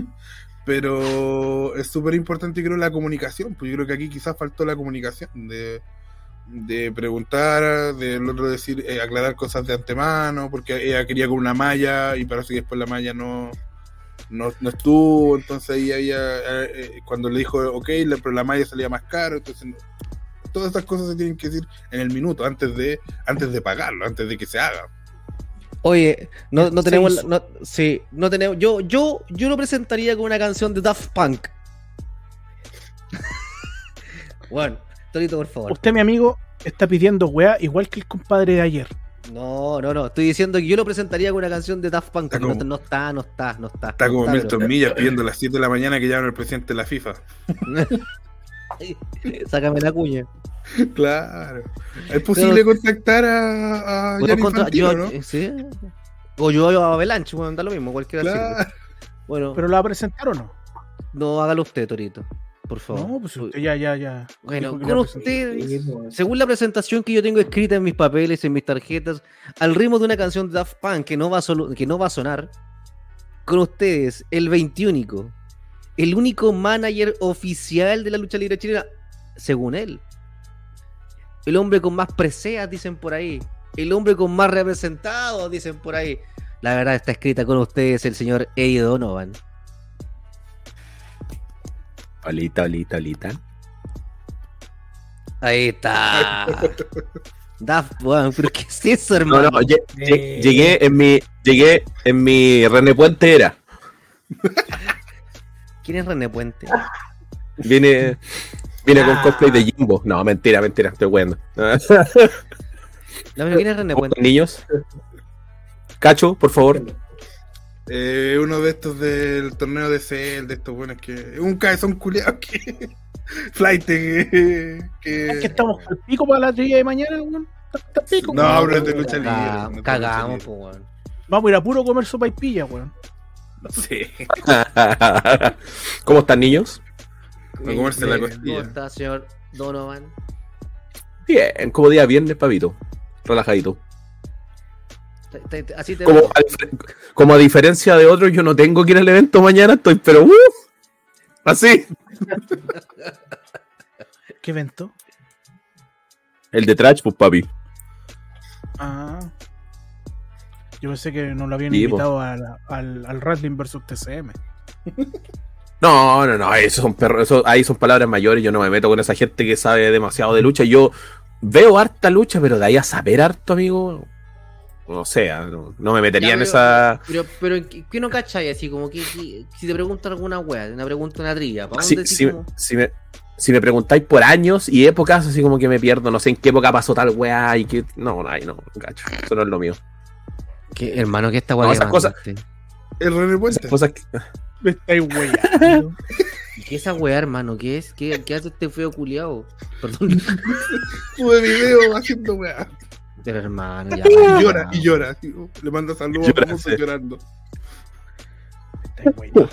[0.64, 3.54] pero es súper importante, creo, la comunicación.
[3.54, 5.82] Pues yo creo que aquí quizás faltó la comunicación, de,
[6.46, 11.54] de preguntar, del otro decir, eh, aclarar cosas de antemano, porque ella quería con una
[11.54, 13.50] malla y parece que después la malla no,
[14.30, 18.44] no, no estuvo, entonces ahí había, eh, eh, cuando le dijo, ok, la, pero la
[18.44, 19.76] malla salía más caro, entonces no-
[20.52, 24.06] todas estas cosas se tienen que decir en el minuto, antes de, antes de pagarlo,
[24.06, 24.88] antes de que se haga.
[25.82, 27.24] Oye, no, no tenemos.
[27.24, 28.56] No, sí, no tenemos.
[28.58, 31.46] Yo, yo, yo lo presentaría con una canción de Daft Punk.
[34.50, 34.78] bueno,
[35.12, 35.72] Torito, por favor.
[35.72, 38.88] Usted, mi amigo, está pidiendo weá igual que el compadre de ayer.
[39.32, 40.06] No, no, no.
[40.06, 42.24] Estoy diciendo que yo lo presentaría con una canción de Daft Punk.
[42.32, 43.90] Está No, como- no está, no está, no está.
[43.90, 46.08] Está no como está, Milton pero- Millas pidiendo a las 7 de la mañana que
[46.08, 47.14] llamen al presidente de la FIFA.
[49.48, 50.24] Sácame la cuña.
[50.94, 51.62] Claro.
[52.10, 55.22] ¿Es posible contactar a, a Bueno, Gianni contra- Infantino, yo- no?
[55.22, 55.52] sí.
[56.38, 58.36] O yo a Avalanche, bueno, da lo mismo, cualquiera sirve.
[58.54, 58.70] Claro.
[59.26, 60.52] Bueno, ¿Pero la va a presentar o no?
[61.14, 62.24] no hágalo usted, Torito.
[62.68, 63.08] Por favor.
[63.08, 64.26] No, pues usted ya, ya, ya.
[64.42, 66.14] Bueno, con ustedes, pues.
[66.16, 69.22] según la presentación que yo tengo escrita en mis papeles, en mis tarjetas,
[69.60, 71.98] al ritmo de una canción de Daft Punk que no va a, solo- que no
[71.98, 72.50] va a sonar,
[73.44, 75.32] con ustedes, el 21,
[75.96, 78.84] el único manager oficial de la lucha libre chilena,
[79.36, 80.00] según él.
[81.44, 83.38] El hombre con más preseas, dicen por ahí.
[83.76, 86.18] El hombre con más representados, dicen por ahí.
[86.62, 89.32] La verdad está escrita con ustedes el señor Eddie Donovan.
[92.26, 93.28] Olita, olita, olita.
[95.40, 96.46] Ahí está.
[97.60, 99.50] Daft Punk, pero ¿qué es eso, No, hermano?
[99.50, 99.82] no, lle-
[100.42, 103.56] llegué en mi, llegué en mi René Puente era.
[105.82, 106.66] ¿Quién es René Puente?
[107.56, 108.18] Vine,
[108.84, 109.22] vine con Ah.
[109.22, 110.02] cosplay de Jimbo.
[110.04, 111.36] No, mentira, mentira, estoy bueno.
[111.56, 111.64] No,
[113.36, 114.20] pero ¿quién es René Puente?
[114.20, 114.66] Niños.
[115.98, 116.82] Cacho, por favor.
[117.88, 121.38] Eh, uno de estos del torneo de CL, de estos buenos que.
[121.40, 122.90] Un cabezón culiado que.
[123.52, 124.80] Flight que.
[125.00, 127.46] que- Es que estamos al pico para la trilla de mañana, weón.
[128.08, 129.82] Pico, No, es de lucha libre.
[129.82, 130.84] Cagamos, pues, weón.
[131.28, 132.92] Vamos a ir a puro comer sopa y pilla, weón.
[133.70, 134.02] Sí.
[136.04, 136.80] ¿Cómo están, niños?
[137.54, 138.60] A comerse la ¿Cómo costilla.
[138.60, 140.04] está, señor Donovan?
[141.26, 142.76] Bien, como día viernes, pavito.
[143.24, 143.76] Relajadito.
[145.48, 146.70] Te- te- Así te Como a, difer-
[147.14, 150.24] como a diferencia de otros, yo no tengo que ir al evento mañana, estoy, pero
[150.24, 150.32] ¡uh!
[151.44, 151.86] así.
[154.42, 154.92] ¿Qué evento?
[156.52, 157.44] El de Trash, pues papi.
[158.78, 159.18] Ah.
[160.80, 164.32] Yo pensé que nos lo habían Sí, invitado a la- al, al Wrestling versus TCM.
[165.78, 168.88] No, no, no, eso son perros, eso, ahí son palabras mayores, yo no me meto
[168.88, 170.90] con esa gente que sabe demasiado de lucha, yo
[171.42, 174.06] veo harta lucha, pero de ahí a saber harto, amigo,
[174.88, 177.00] no sé, ah, no, no me metería Ya, en pero- esa...
[177.06, 178.48] Pero, pero ¿qué, qué no cachai?
[178.50, 181.94] Así como que, que- si te preguntan alguna weá, una pregunta, una trilla, ¿para Si,
[181.96, 182.90] dónde si, así como- si me,
[183.36, 186.36] si me preguntáis por años y épocas, así como que me pierdo, no sé en
[186.36, 187.84] qué época pasó tal weá y que...
[187.96, 189.74] No, no, no, cacho, eso no es lo mío.
[190.74, 192.14] ¿Qué, hermano, ¿qué está No, weá esas cosas-
[192.98, 193.58] El René Puente.
[193.60, 194.02] Esas cosas que-
[194.62, 195.94] Me estáis weyando.
[196.56, 197.58] ¿Y qué es esa weá, hermano?
[197.58, 197.92] ¿Qué es?
[197.92, 199.46] ¿Qué, qué hace este feo culiao?
[199.82, 200.18] Perdón.
[201.16, 202.66] Sube video haciendo weá.
[203.26, 204.04] Pero hermano, ya.
[204.06, 205.10] Y llora, y llora.
[205.10, 206.32] así, oh, Le manda saludos
[206.62, 206.70] sí.
[206.78, 207.18] llorando.
[208.84, 209.50] Estáis weyando.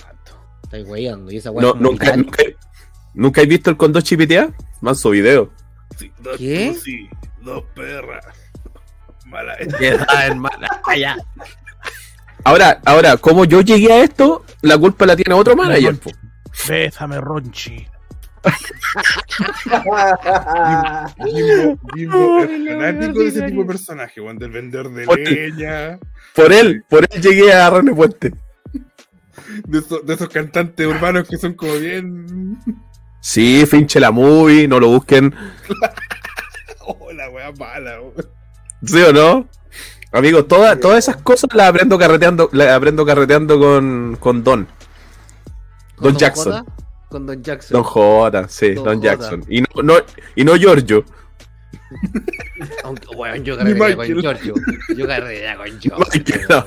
[0.62, 1.32] Estáis weyando.
[1.32, 2.44] Y esa no, nunca, nunca,
[3.16, 4.52] ¿Nunca he visto el con dos chipitea?
[4.82, 5.50] Manso video.
[5.98, 6.76] Sí, dos ¿Qué?
[6.76, 7.10] Sí,
[7.42, 8.24] dos perras.
[9.26, 9.58] Mala
[10.96, 11.18] ya.
[12.44, 15.98] Ahora, ahora, como yo llegué a esto, la culpa la tiene otro manager.
[16.68, 17.88] Bésame, Ronchi.
[21.26, 25.24] Jimbo, Jimbo es fanático de ese tipo de personaje, Juan, del vender de Oye.
[25.50, 26.00] leña,
[26.36, 28.34] Por él, por él llegué a René Puente.
[29.66, 32.58] de esos, de esos cantantes urbanos que son como bien.
[33.22, 35.34] Sí, finche la movie, no lo busquen.
[36.86, 37.98] Oh, la wea mala.
[38.86, 39.48] ¿Sí o no?
[40.12, 44.68] Amigos, todas, todas esas cosas las aprendo carreteando, las aprendo carreteando con, con Don.
[45.96, 46.66] ¿Con Don Jackson.
[47.14, 47.76] Con Don Jackson.
[47.76, 49.02] Don J, sí, Don Don.
[49.04, 49.46] Jackson.
[49.48, 49.94] Y no, no,
[50.36, 51.06] y no Giorgio.
[52.84, 54.06] Aunque, weón, yo carrería con.
[54.08, 54.54] Giorgio.
[54.98, 56.06] Yo carrería con Giorgio.
[56.12, 56.66] Michael, no.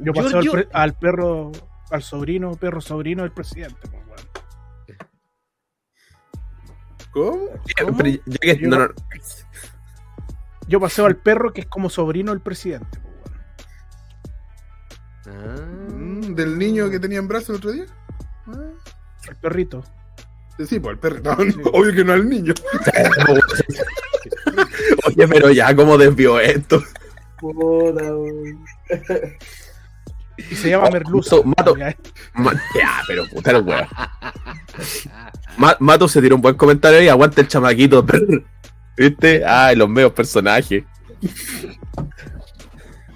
[0.00, 1.52] Yo pasé al, Giorgio- al perro,
[1.90, 3.88] al sobrino, perro sobrino del presidente.
[3.88, 4.98] pues.
[7.10, 7.46] ¿Cómo?
[7.80, 7.96] ¿Cómo?
[7.96, 8.88] Pero ya que- no, no,
[10.68, 12.98] Yo paseo al perro que es como sobrino del presidente.
[13.00, 13.34] pues.
[15.34, 15.83] Ah.
[16.34, 17.84] ¿Del niño que tenía en brazos el otro día?
[18.46, 18.70] Ah,
[19.28, 19.84] El perrito.
[20.68, 21.20] Sí, pues el perro.
[21.22, 22.54] No, no, obvio que no al niño.
[25.06, 26.82] Oye, pero ya, ¿cómo desvió esto?
[27.40, 28.02] Puta.
[30.36, 31.36] Y se llama Oh, Merluza.
[31.44, 31.96] mato- Ya,
[32.34, 33.86] Ma- ya, pero puta el weón.
[35.56, 38.04] Ma- Mato se tiró un buen comentario ahí, aguanta el chamaquito.
[38.96, 39.44] ¿Viste?
[39.44, 40.84] Ay, los medios personajes.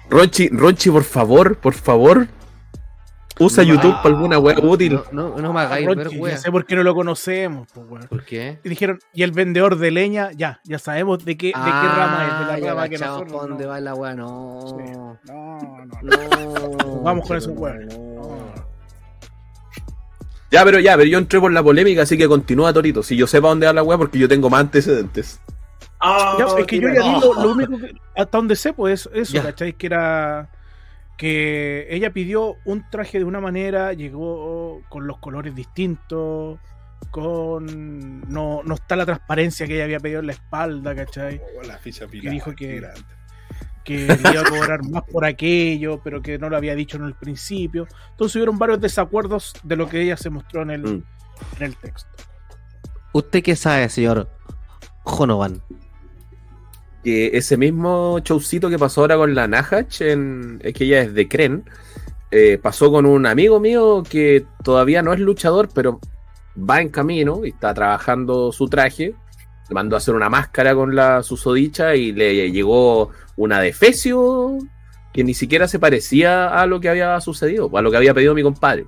[0.09, 2.27] Ronchi, Ronchi, por favor, por favor,
[3.39, 4.99] Usa No, YouTube ah, para alguna wea útil.
[5.11, 6.37] No, no, no me hagáis ver, ya wea.
[6.37, 8.05] sé por qué no lo conocemos, pues.
[8.07, 8.59] ¿Por qué?
[8.63, 12.25] Y dijeron, y el vendedor de leña, ya, ya sabemos de qué, de qué rama
[12.27, 13.41] es, de la Ah, rama que cachamos nosotros.
[13.41, 13.69] pa' dónde no.
[13.69, 14.59] va la wea, no.
[15.25, 16.77] No, no, no.
[16.77, 17.01] No.
[17.03, 17.97] Vamos con weones.
[17.97, 18.29] no.
[20.51, 23.03] Ya, pero ya, pero yo entré por la polémica, así que continúa Torito.
[23.03, 25.39] Si yo sé para dónde va la wea, porque yo tengo más antecedentes.
[26.01, 29.07] Ah, Ya, es que yo ya di lo, lo único que, hasta donde sé, pues
[29.13, 29.43] eso, Ya.
[29.43, 29.73] ¿cachai?
[29.73, 30.49] Que era
[31.19, 36.57] que ella pidió un traje de una manera, llegó con los colores distintos,
[37.11, 41.41] con no, no está la transparencia que ella había pedido en la espalda, ¿cachai?
[41.59, 42.81] Oh, la ficha Que dijo que-
[43.83, 47.15] que iba a cobrar más por aquello, pero que no lo había dicho en el
[47.15, 47.85] principio.
[48.11, 51.03] Entonces hubieron varios desacuerdos de lo que ella se mostró en el, Mm.
[51.57, 52.09] en el texto.
[53.11, 54.29] ¿Usted qué sabe, señor
[55.03, 55.61] Jonovan?
[57.03, 61.13] Que ese mismo showcito que pasó ahora con la Nahach, en, es que ella es
[61.13, 61.63] de Cren,
[62.31, 65.99] eh, pasó con un amigo mío que todavía no es luchador, pero
[66.57, 69.15] va en camino y está trabajando su traje.
[69.69, 74.57] Le mandó a hacer una máscara con la susodicha y le llegó una de Fecio
[75.13, 78.35] que ni siquiera se parecía a lo que había sucedido, a lo que había pedido
[78.35, 78.85] mi compadre.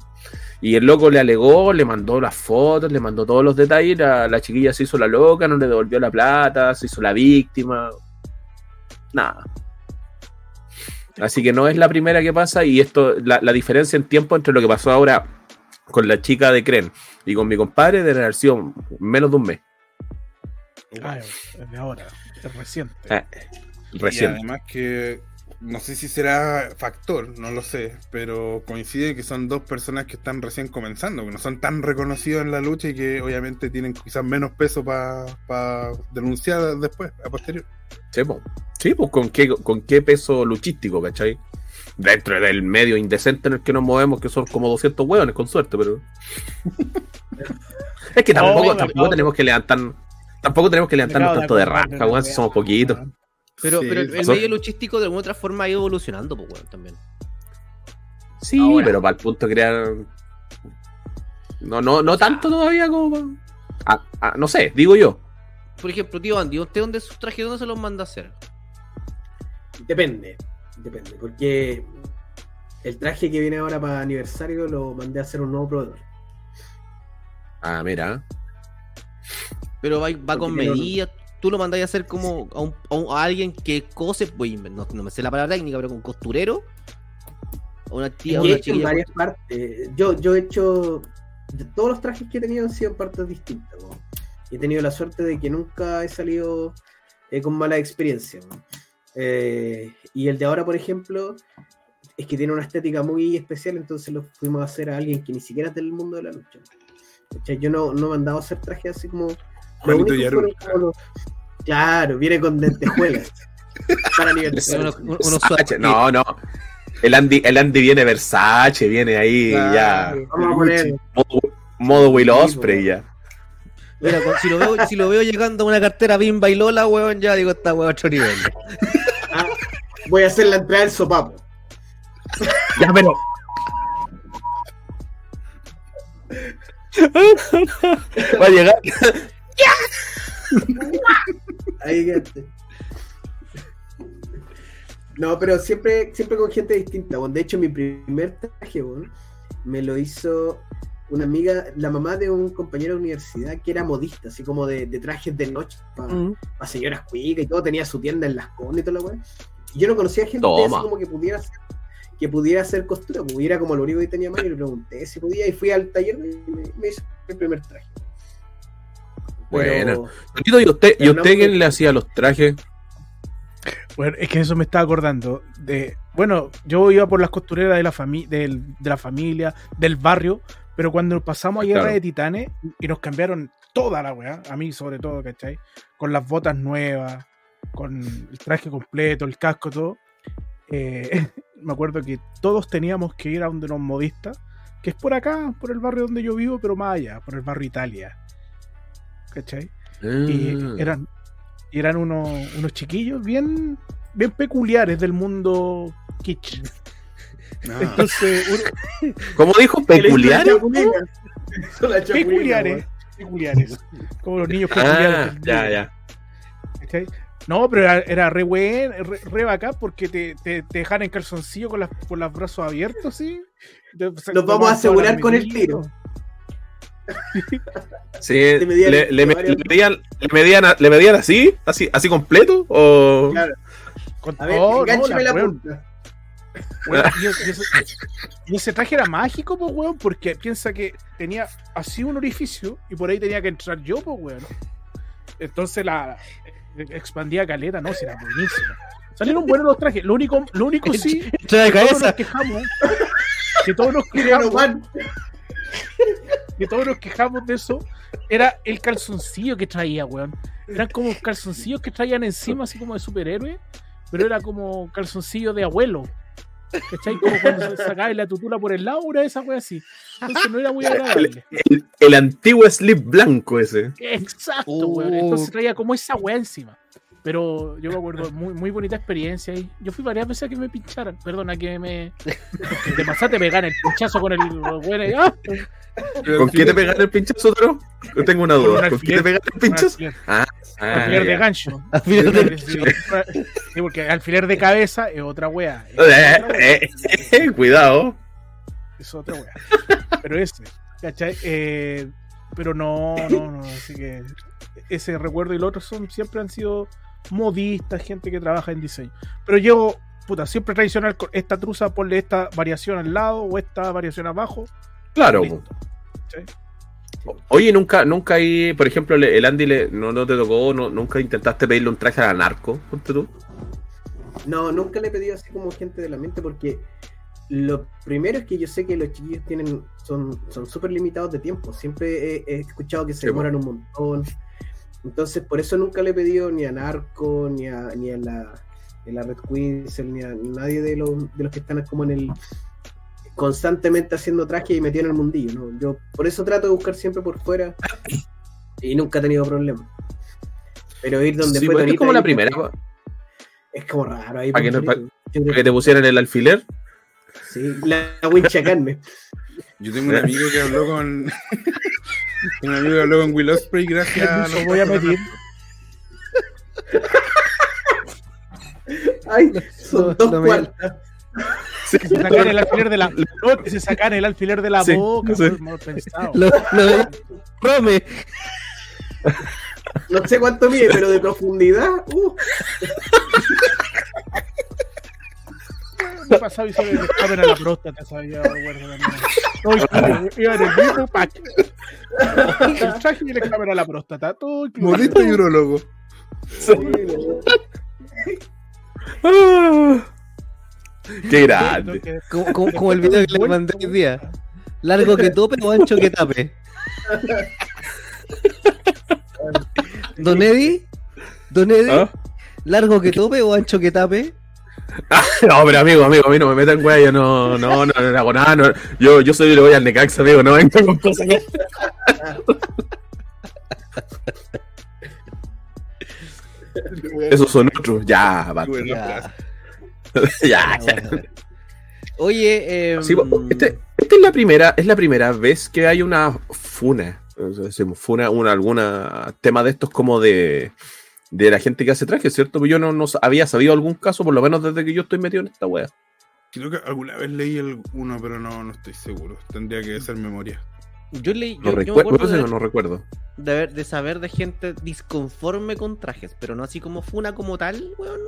[0.62, 3.98] Y el loco le alegó, le mandó las fotos, le mandó todos los detalles.
[3.98, 7.14] La, la chiquilla se hizo la loca, no le devolvió la plata, se hizo la
[7.14, 7.90] víctima.
[9.14, 9.44] Nada.
[11.20, 12.64] Así que no es la primera que pasa.
[12.64, 15.26] Y esto, la, la diferencia en tiempo entre lo que pasó ahora
[15.86, 16.92] con la chica de Cren
[17.26, 19.60] y con mi compadre debe haber sido menos de un mes.
[21.04, 22.08] Ah, es de ahora,
[22.44, 22.94] es reciente.
[23.94, 24.32] Y recién.
[24.32, 25.22] además que
[25.62, 30.16] no sé si será factor, no lo sé, pero coincide que son dos personas que
[30.16, 33.94] están recién comenzando, que no son tan reconocidos en la lucha y que obviamente tienen
[33.94, 37.64] quizás menos peso para denunciar después, a posterior.
[38.12, 38.42] Sí, po.
[38.80, 41.38] Sí, pues ¿con qué, con qué peso luchístico, ¿cachai?
[41.96, 45.48] Dentro del medio indecente en el que nos movemos, que son como 200 hueones, con
[45.48, 46.02] suerte, pero.
[48.16, 49.10] es que tampoco, No, tampoco no.
[49.10, 49.78] tenemos que levantar.
[50.42, 52.98] Tampoco tenemos que levantarnos tanto de de weón, si somos poquitos.
[53.62, 56.68] Pero, Sí, pero el, medio luchístico de alguna otra forma ha ido evolucionando, pues, weón,
[56.68, 56.96] también.
[58.42, 58.86] Sí, Ahora.
[58.86, 59.96] pero para el punto de crear.
[61.60, 63.38] No, no, no tanto todavía como.
[63.86, 65.20] Ah, ah, no sé, digo yo.
[65.80, 68.32] Por ejemplo, tío Andy, ¿usted dónde sus trajes dónde se los manda a hacer?
[69.88, 70.38] Depende,
[70.78, 71.84] depende, porque
[72.84, 76.00] el traje que viene ahora para aniversario lo mandé a hacer un nuevo proveedor.
[77.62, 78.24] Ah, mira.
[79.82, 81.10] Pero va, va con medidas.
[81.42, 84.52] Tú lo mandáis a hacer como a, un- a un- a alguien que cose, pues,
[84.60, 86.64] no, no me sé la palabra técnica, pero con costurero.
[87.90, 89.90] A una tía, a Y he una hecho en varias partes.
[89.96, 91.02] Yo, yo he hecho.
[91.76, 93.82] todos los trajes que he tenido han sido en partes distintas.
[93.84, 93.90] ¿no?
[94.52, 96.74] He tenido la suerte de que nunca he salido
[97.32, 98.40] eh, con mala experiencia.
[98.50, 98.64] ¿no?
[99.16, 101.36] Eh, y el de ahora, por ejemplo,
[102.18, 105.34] es que tiene una estética muy especial, entonces lo fuimos a hacer a alguien que
[105.34, 106.60] ni siquiera es del mundo de la lucha.
[107.34, 107.58] ¿Cachai?
[107.60, 109.28] Yo no, no he mandado a hacer trajes así como.
[109.84, 110.50] Juanito Yarur.
[110.78, 110.96] los-
[111.66, 113.32] Claro, viene con lentejuelas.
[114.18, 116.24] para unos Versace, no, no.
[117.02, 120.14] El Andy, el Andy viene Versace, viene ahí ya.
[120.30, 120.94] Vamos a poner.
[121.16, 121.40] Modo,
[121.80, 122.86] modo Will Osprey po.
[122.88, 123.04] ya.
[124.00, 127.22] Mira, si lo, veo, si lo veo llegando a una cartera Bimba y Lola, weón,
[127.22, 128.36] ya digo, esta weón a otro nivel.
[129.34, 129.46] ah,
[130.10, 131.36] voy a hacer la entrada del sopapo.
[132.80, 133.14] Ya, pero.
[138.42, 138.76] Va a llegar.
[141.82, 142.46] Ahí quedaste.
[145.18, 147.20] No, pero siempre, siempre con gente distinta.
[147.20, 147.34] weón.
[147.34, 149.12] De hecho, mi primer traje weón,
[149.66, 150.60] me lo hizo
[151.10, 154.86] una amiga, la mamá de un compañero de universidad que era modista, así como de,
[154.86, 156.36] de trajes de noche para Mm.
[156.66, 157.62] señoras cuicas y todo.
[157.62, 159.22] Tenía su tienda en Las Condes y toda la weá.
[159.76, 160.78] Y yo no conocía gente Toma.
[160.78, 161.52] así como que pudiera hacer,
[162.20, 163.24] que pudiera hacer costura.
[163.24, 165.90] Pudiera como lo único que tenía más y le pregunté si podía y fui al
[165.92, 167.88] taller y me, me hizo el primer traje.
[169.52, 170.06] Bueno.
[170.46, 172.56] ¿Y usted, ¿y usted quién le hacía los trajes?
[173.98, 175.44] Bueno, es que eso me estaba acordando.
[175.60, 179.98] De, bueno, yo iba por las costureras de la, fami del- de la familia, del
[179.98, 180.42] barrio,
[180.76, 181.94] pero cuando pasamos a Guerra Claro.
[181.96, 182.48] de Titanes
[182.80, 185.58] y nos cambiaron toda la weá, a mí sobre todo, ¿cachai?
[185.98, 187.24] Con las botas nuevas,
[187.74, 189.98] con el traje completo, el casco, todo.
[190.72, 191.10] eh,
[191.62, 194.40] me acuerdo que todos teníamos que ir a donde los modistas,
[194.82, 197.42] que es por acá, por el barrio donde yo vivo, pero más allá, por el
[197.42, 198.18] barrio Italia.
[199.34, 199.72] ¿Cachai?
[200.04, 200.76] Y Ah.
[200.78, 201.08] eran,
[201.72, 202.28] y eran unos,
[202.58, 203.78] unos chiquillos bien,
[204.14, 205.94] bien peculiares del mundo
[206.24, 206.62] kitsch.
[207.64, 208.48] Entonces,
[209.02, 209.84] uno- ¿Cómo dijo?
[209.88, 210.92] Peculiares, weón.
[213.18, 213.80] peculiares.
[214.24, 215.10] Como los niños peculiares.
[215.16, 215.92] Ah, del ya, ya.
[216.80, 217.06] ¿cachai?
[217.48, 221.10] No, pero era, era re buen, re, re bacán porque te, te, te dejan en
[221.10, 223.42] calzoncillo con, las, con los brazos abiertos, ¿sí?
[224.34, 225.82] Nos vamos a asegurar con el tiro.
[228.20, 232.66] Sí, Te medían- le, le varios- le medían, le, medían, le así, así, así completo,
[232.70, 233.56] o Claro.
[234.20, 235.84] Con A ver, todo, no, la weón, punta.
[236.88, 237.64] weón, y, y ese,
[238.46, 242.96] y ese traje era mágico, pues, weón, porque piensa que tenía así un orificio y
[242.96, 244.46] por ahí tenía que entrar yo, pues, weón.
[245.40, 246.18] Entonces la
[246.78, 248.68] eh, expandía caleta, no, si era buenísimo.
[249.16, 250.04] Salieron buenos los trajes.
[250.04, 252.64] Lo único, lo único sí, que todos nos quejamos,
[253.66, 254.54] que todos nos quejamos.
[256.62, 257.80] Que todos nos quejamos de eso,
[258.30, 260.36] era el calzoncillo que traía, weón.
[260.68, 263.60] Eran como calzoncillos que traían encima, así como de superhéroe,
[264.12, 266.04] pero era como calzoncillo de abuelo.
[266.72, 267.18] ¿Cachai?
[267.18, 269.82] Como cuando se sacaba la tutula por el lado, una de esas weas así.
[270.22, 271.44] Entonces no era muy agradable.
[271.50, 273.92] el, el antiguo slip blanco ese.
[273.98, 274.98] Exacto, Uh.
[275.00, 275.14] weón.
[275.16, 276.78] Entonces traía como esa wea encima.
[277.24, 279.70] Pero yo me acuerdo, muy, muy bonita experiencia ahí.
[279.80, 281.18] Yo fui varias veces a que me pincharan.
[281.24, 282.12] Perdona que me.
[282.26, 284.40] que te pasaste pegar el pinchazo con el.
[285.16, 285.34] ¡Ah!
[286.38, 287.80] ¿Con qué te pegaron el pinchazo, otro?
[288.16, 288.90] Yo tengo una duda.
[288.90, 289.86] ¿Con qué te pegaron el pinchazo?
[289.86, 290.46] alfiler, Ah,
[290.80, 291.38] alfiler de ya.
[291.38, 291.84] gancho.
[291.92, 292.80] Alfiler de Sí,
[293.74, 295.86] sí, porque alfiler de cabeza es otra wea.
[295.90, 296.60] Es Eh, otra wea.
[296.60, 296.90] eh,
[297.34, 298.16] eh, cuidado.
[298.98, 299.54] Es otra wea.
[300.24, 300.64] Pero ese,
[301.02, 301.38] ¿cachai?
[301.44, 302.10] Eh,
[302.56, 303.60] pero no, no, no.
[303.60, 304.24] Así que
[304.90, 306.88] ese recuerdo y los otros son, siempre han sido
[307.30, 309.12] modistas, gente que trabaja en diseño.
[309.46, 309.96] Pero yo,
[310.28, 314.66] puta, siempre tradicional con esta truza, ponle esta variación al lado o esta variación abajo.
[315.14, 315.44] Claro.
[317.50, 321.20] Oye, nunca, nunca hay, por ejemplo, el Andy le, no, no te tocó, no, nunca
[321.20, 323.28] intentaste pedirle un traje a la narco, ponte tú.
[324.48, 326.80] No, nunca le he pedido así como gente de la mente porque
[327.50, 331.40] lo primero es que yo sé que los chiquillos tienen son son súper limitados de
[331.40, 331.74] tiempo.
[331.74, 334.24] Siempre he, he escuchado que se Sí, demoran un montón.
[335.04, 338.54] Entonces, por eso nunca le he pedido ni a Narco, ni a, ni a la,
[339.06, 342.04] ni a la Red Queensel, ni a nadie de los, de los que están como
[342.04, 342.32] en el
[343.36, 345.60] constantemente haciendo traje y metido en el mundillo.
[345.60, 345.80] ¿no?
[345.80, 347.76] Yo por eso trato de buscar siempre por fuera
[348.82, 349.88] y nunca he tenido problemas.
[351.02, 352.72] Pero ir donde Sí, fue pues, es como la primera, pa-
[353.74, 354.52] Es como raro ahí.
[354.52, 356.64] ¿Para que no- por pa- Yo creo para que te pusieran el alfiler.
[357.50, 359.00] Sí, la wincha carne.
[359.82, 361.32] Yo tengo un amigo que habló con.
[362.62, 365.18] tengo un amigo que habló con Will Osprey gracias a Lo voy a medir.
[369.30, 370.94] Ay, son No, dos no me- cuartas.
[371.92, 373.12] Que se sacan el alfiler de la.
[373.66, 375.50] se sacan el alfiler de la Sí, boca, sí.
[375.50, 376.32] pues, mal pensado.
[376.36, 377.10] Lo, lo,
[377.62, 378.04] Rome.
[380.10, 381.90] No sé cuánto mide, pero de profundidad.
[382.14, 382.36] Uh,
[386.30, 388.32] Me pasaba y se le escapen a la próstata, ¿sabes?
[388.32, 390.30] Ya, recuerdo también.
[390.38, 391.32] Iba en el mismo pack.
[392.82, 394.34] El traje y el escapen a la próstata.
[394.34, 394.92] Todo incluido.
[394.92, 395.82] Modista y urologo.
[401.30, 401.94] Qué grande.
[401.94, 404.32] Entonces, Como, como- como el video que le mandé hoy día.
[404.82, 406.52] Largo que tope o ancho que tape.
[410.18, 410.88] Don Eddie.
[411.50, 411.92] Don Eddie.
[411.92, 412.10] ¿Ah?
[412.66, 414.34] Largo que tope o ancho que tape.
[415.48, 418.18] No, pero amigo, amigo, a mí no me metan güey, yo no, no, no, no
[418.20, 418.56] hago nada.
[418.56, 418.72] no.
[419.00, 421.42] yo, yo soy le voy al Necaxa, amigo, no vengo con cosas que.
[427.30, 428.06] Esos son otros.
[428.06, 428.66] Ya, va.
[428.66, 429.34] Bueno, Ya.
[430.42, 431.02] ya, ya.
[431.10, 431.22] bueno.
[432.18, 433.16] Oye, eh, Sí,
[433.50, 437.24] este, esta es la primera, es la primera vez que hay una funa.
[437.36, 440.72] decimos, Funa, una, alguna tema de estos como de,
[441.32, 442.60] de la gente que hace trajes, ¿cierto?
[442.60, 445.18] Pues yo no, no había sabido algún caso, por lo menos desde que yo estoy
[445.20, 445.88] metido en esta wea.
[446.52, 449.38] Creo que alguna vez leí el- uno, pero no, no estoy seguro.
[449.52, 450.62] Tendría que ser memoria.
[451.14, 451.58] yo leí.
[451.58, 453.04] No, Yo, yo me acuerdo de, no, no recuerdo.
[453.38, 457.58] de haber- de saber de gente disconforme con trajes, pero no así como Funa como
[457.58, 458.20] tal, weón.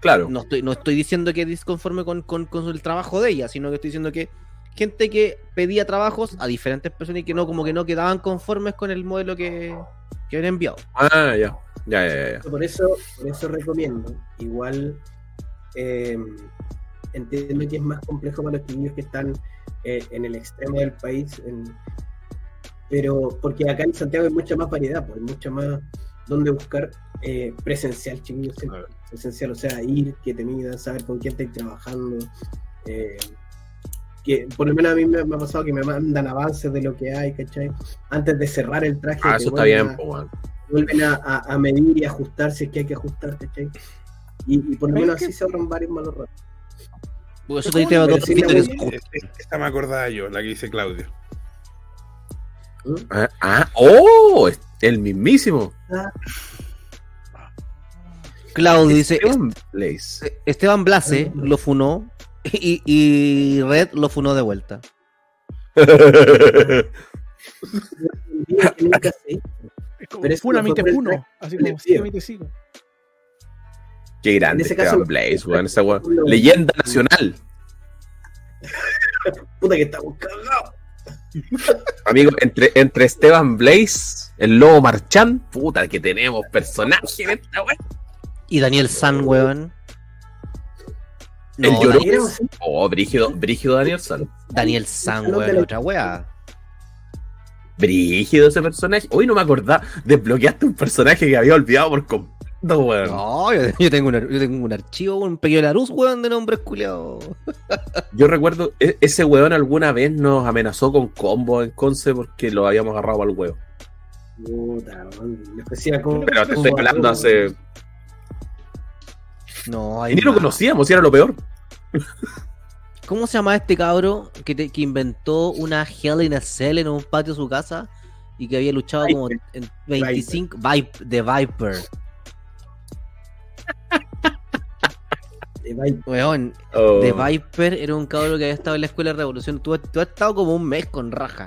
[0.00, 0.28] Claro.
[0.30, 3.68] No estoy, no estoy diciendo que disconforme con, con, con el trabajo de ella, sino
[3.70, 4.28] que estoy diciendo que
[4.76, 8.74] gente que pedía trabajos a diferentes personas y que no, como que no quedaban conformes
[8.74, 9.76] con el modelo que,
[10.30, 10.76] que habían enviado.
[10.94, 11.56] Ah, ya.
[11.88, 12.40] Ya, ya, ya, ya.
[12.50, 14.14] Por eso, por eso recomiendo.
[14.38, 14.98] Igual
[15.74, 16.18] eh,
[17.12, 19.32] entiendo que es más complejo para los niños que están
[19.84, 21.40] eh, en el extremo del país.
[21.46, 21.64] en-
[22.90, 25.78] pero porque acá en Santiago hay mucha más variedad, pues hay mucha más
[26.26, 26.90] donde buscar
[27.22, 28.56] eh, presencial, chiquillos.
[29.10, 32.18] Presencial, o sea, ir, que te midan, saber con quién estáis trabajando.
[34.28, 36.82] Que por lo menos a mí me, me ha pasado que me mandan avances de
[36.82, 37.70] lo que hay, ¿cachai?
[38.10, 39.20] Antes de cerrar el traje.
[39.24, 40.28] Ah, eso está vuelven bien, a-
[40.70, 43.70] vuelven a, a- a medir y ajustar si es que hay que ajustar, ¿cachai?
[44.46, 46.44] Y, y por lo menos que- así se ahorran varios malos ratos.
[47.46, 48.34] Porque eso te Pero todo sí,
[49.38, 51.06] Esta me acordaba yo, la que dice Claudio.
[53.08, 54.50] Ah, ah, oh,
[54.82, 55.72] el mismísimo.
[58.52, 60.26] Claudio dice, Esteban Blaze.
[60.26, 62.10] "Est- Esteban Blase lo funó
[62.44, 64.80] y, y Red lo funó de vuelta.
[69.98, 71.10] Es como Pero eso Funa no fue te por el funo.
[71.10, 71.78] track Así como
[72.20, 72.50] sigo.
[74.22, 75.66] Qué grande En ese Esteban caso- Blaze, weón.
[75.66, 76.02] Esa weón.
[76.26, 77.34] Leyenda nacional.
[79.60, 80.74] Puta que estamos cagados.
[82.06, 87.76] Amigo, entre, entre Esteban Blaze, el lobo Marchán, puta que tenemos personajes en esta weón.
[88.48, 89.72] Y Daniel San, weón.
[91.58, 91.98] El No, llorón.
[91.98, 92.20] Daniel,
[92.60, 94.28] Oh, Brígido, Brígido Daniel San.
[94.50, 96.26] Daniel San, weón, pero- otra weá.
[97.76, 99.06] Brígido ese personaje.
[99.10, 99.82] Hoy no me acordaba.
[100.04, 103.06] Desbloqueaste un personaje que había olvidado por completo, weón.
[103.10, 106.58] No, yo, yo tengo un, yo tengo un archivo, un pequeño Larus, weón, de nombres
[106.60, 107.24] culiados.
[108.12, 112.66] Yo recuerdo, e- ese weón alguna vez nos amenazó con combo en Conce porque lo
[112.66, 113.56] habíamos agarrado al huevo.
[114.44, 115.38] Puta, man.
[116.26, 117.54] Pero te estoy hablando hace.
[119.70, 121.34] No, Y ni lo conocíamos, y era lo peor.
[123.06, 126.88] ¿Cómo se llama este cabro que, te- que inventó una Hell in a Cell en
[126.88, 127.88] un patio de su casa
[128.38, 129.40] y que había luchado como en
[129.86, 131.76] 25 Vip- de Viper?
[135.62, 136.02] de Viper.
[136.06, 137.00] Weón, Oh.
[137.00, 139.58] de Viper era un cabro que había estado en la escuela de revolución.
[139.60, 141.46] Tú, tú has estado como un mes con raja.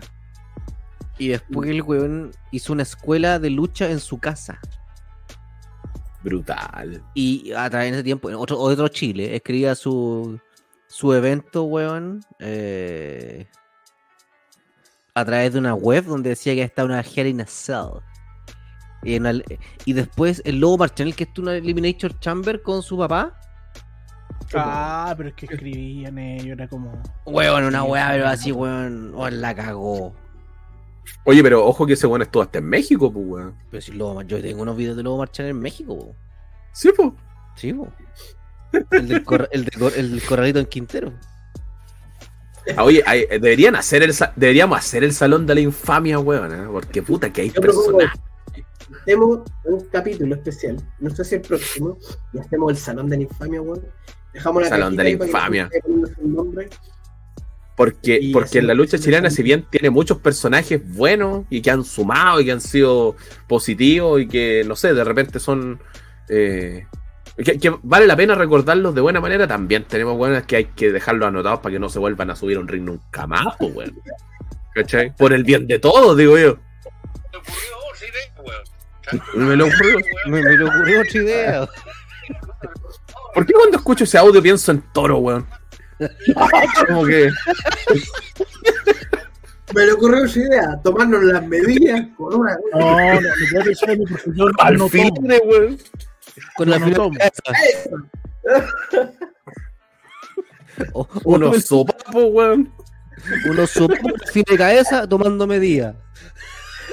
[1.18, 4.60] Y después el weón hizo una escuela de lucha en su casa.
[6.24, 7.04] Brutal.
[7.14, 10.40] Y a través de ese tiempo, en otro, otro Chile, escribía su,
[10.88, 13.48] su evento, weón, eh,
[15.14, 18.02] a través de una web donde decía que estaba una Hell in a Cell.
[19.04, 19.44] Y, en el-
[19.86, 23.38] y después el Lobo Marchanel, que en una Eliminator Chamber con su papá.
[24.54, 27.02] Ah, pero es que escribían ellos, era como.
[27.26, 30.14] Weón, una weá, pero así, weón, weón, la cagó.
[31.24, 33.56] Oye, pero ojo que ese weón estuvo hasta en México, pues, weón.
[33.70, 36.16] Pero si Lobo yo tengo unos videos de Lobo Marchanel en México, po.
[36.74, 37.10] Sí, pues.
[37.56, 37.88] Sí, po.
[38.92, 41.14] El del, corra- el del cor- el del corralito en Quintero.
[42.78, 46.68] Ah, Oye, hay- deberían hacer el, deberíamos hacer el salón de la infamia, weón, ¿eh?
[46.72, 48.20] porque puta que hay personajes.
[49.02, 51.98] Hacemos un capítulo especial, no sé si el próximo,
[52.34, 53.82] y hacemos el Salón de la Infamia, weón.
[54.34, 56.70] Dejamos la Salón de la para que
[57.76, 61.72] Porque, Y porque en la lucha chilena, si bien tiene muchos personajes buenos y que
[61.72, 63.16] han sumado y que han sido
[63.48, 65.80] positivos y que, no sé, de repente son.
[66.30, 66.86] eh,
[67.44, 70.92] que, que vale la pena recordarlos de buena manera, también tenemos buenas que hay que
[70.92, 73.74] dejarlos anotados para que no se vuelvan a subir a un ring nunca más, pues,
[73.74, 73.96] weón.
[74.76, 75.16] ¿Cachai?
[75.16, 76.58] Por el bien de todos, digo yo.
[79.34, 79.98] Me lo ocurrió.
[80.28, 81.70] Me, me le ocurrió otra idea.
[83.34, 85.48] ¿Por qué cuando escucho ese audio pienso en toro, weón?
[86.88, 87.30] Como que.
[89.76, 92.58] Me le ocurrió esa idea, tomarnos las medidas con una.
[92.74, 95.12] No, no, no puedo porque yo Al no fin,
[95.46, 95.78] weón.
[96.58, 97.18] Con la no tomo.
[100.94, 102.74] O- Unos sopapos, weón.
[103.50, 105.96] unos sopapos fin de cabeza tomando medidas.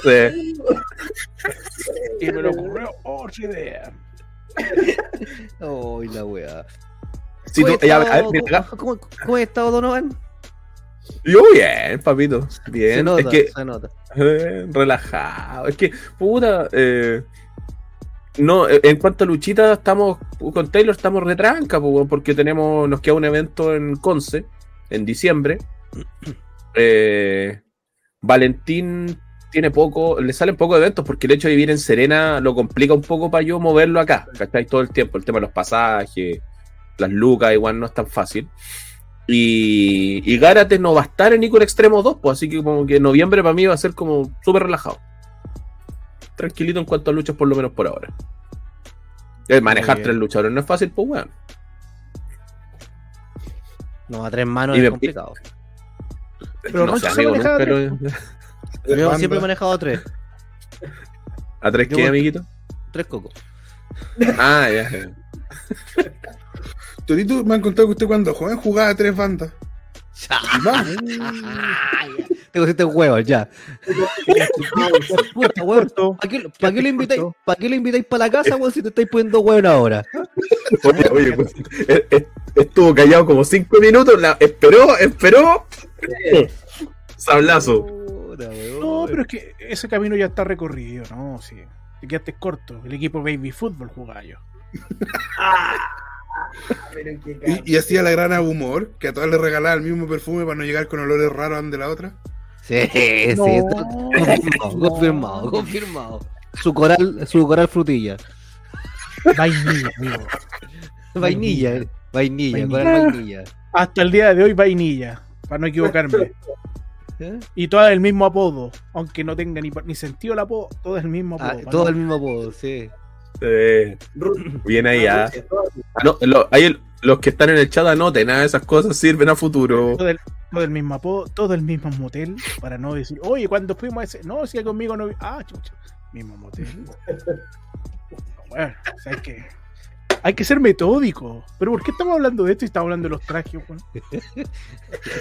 [0.03, 0.55] Sí.
[2.21, 3.93] Y me le ocurrió otra idea.
[5.61, 6.67] Ay, la weá.
[7.59, 10.17] Si ¿Cómo tú- ya, a ver, estado- mira, ¿Cómo, cómo has estado, Donovan?
[11.25, 12.47] Yo bien, papito.
[12.71, 12.95] Bien.
[12.99, 13.89] Se nota, es que se nota.
[14.15, 15.67] eh, relajado.
[15.69, 17.23] Es que, puta, eh,
[18.39, 23.01] no, eh, en cuanto a Luchita, estamos con Taylor estamos retranca, weón, porque tenemos, nos
[23.01, 24.45] queda un evento en Conce,
[24.91, 25.59] en diciembre.
[26.75, 27.61] Eh,
[28.21, 29.19] Valentín
[29.51, 32.93] tiene poco, le salen pocos eventos porque el hecho de vivir en Serena lo complica
[32.95, 34.67] un poco para yo moverlo acá, ¿cachai?
[34.67, 36.39] Todo el tiempo, el tema de los pasajes,
[36.99, 38.49] las lucas, igual no es tan fácil.
[39.27, 42.87] Y, y Gárate no va a estar en Icon Extremo 2, pues así que como
[42.87, 44.99] que noviembre para mí va a ser como súper relajado.
[46.37, 48.13] Tranquilito en cuanto a luchas, por lo menos por ahora.
[49.49, 51.31] Eh, manejar tres luchadores no es fácil, pues weón.
[54.09, 55.35] No, a tres manos Y es me- complicado.
[56.63, 57.99] Pero no sé, amigo, nunca lo-
[58.97, 60.01] Yo siempre he manejado a tres.
[61.61, 62.41] ¿A tres Yo qué, amiguito?
[62.93, 63.33] Tres cocos.
[64.39, 64.89] Ah, ya.
[67.09, 69.51] Torito me han contado que usted cuando joven jugaba a tres bandas.
[72.53, 73.49] Te pusiste huevos, ya.
[76.59, 77.23] ¿Para qué, lo invitáis?
[77.47, 80.05] ¿Para qué lo invitáis para la casa, weón, si te estáis poniendo weón ahora?
[80.85, 81.55] Oye, oye, pues,
[81.89, 85.67] eh, eh, estuvo callado como cinco minutos, la- esperó, esperó.
[87.17, 87.87] Sablazo.
[88.81, 91.41] No, pero es que ese camino ya está recorrido, ¿no?
[91.41, 91.57] Sí.
[92.01, 92.81] Te quedaste corto.
[92.85, 94.37] El equipo Baby Fútbol jugaba yo.
[96.95, 97.61] Pero qué cabrón.
[97.65, 100.57] Y, y hacía la gran humor, que a todas les regalaba el mismo perfume para
[100.57, 102.15] no llegar con olores raros de la otra.
[102.63, 104.81] Sí, sí, No, confirmado, no.
[104.91, 106.21] confirmado, confirmado.
[106.55, 108.17] Su coral, su coral frutilla.
[109.37, 110.27] Vainilla, amigo.
[111.15, 112.69] Vainilla, eh, vainilla, Vainilla.
[112.69, 113.45] con el vainilla.
[113.73, 115.23] Hasta el día de hoy, vainilla.
[115.49, 116.33] Para no equivocarme.
[117.21, 117.41] ¿Eh?
[117.55, 118.71] Y todo el mismo apodo.
[118.95, 121.59] Aunque no tenga ni, ni sentido el apodo, todo es el mismo Ah, apodo.
[121.61, 122.89] para todo no- el mismo apodo, sí.
[123.41, 123.97] Eh,
[124.65, 125.41] bien ahí, Ah, ah.
[125.95, 128.97] Ah, no, lo- ahí el- los que están en el chat anoten, nada esas cosas
[128.97, 129.95] sirven a futuro.
[129.97, 130.19] todo el,
[130.51, 132.35] todo el mismo apodo, todo el mismo motel.
[132.61, 134.23] Para no decir, oye, cuando fuimos a ese.
[134.25, 135.07] No, si conmigo no.
[135.07, 135.15] vi-".
[135.21, 135.73] Ah, chucha.
[136.13, 136.67] Mismo motel.
[138.49, 139.45] Bueno, o sea, hay que.
[140.23, 141.45] Hay que ser metódico.
[141.59, 143.81] Pero ¿por qué estamos hablando de esto y estamos hablando de los trajes, weón?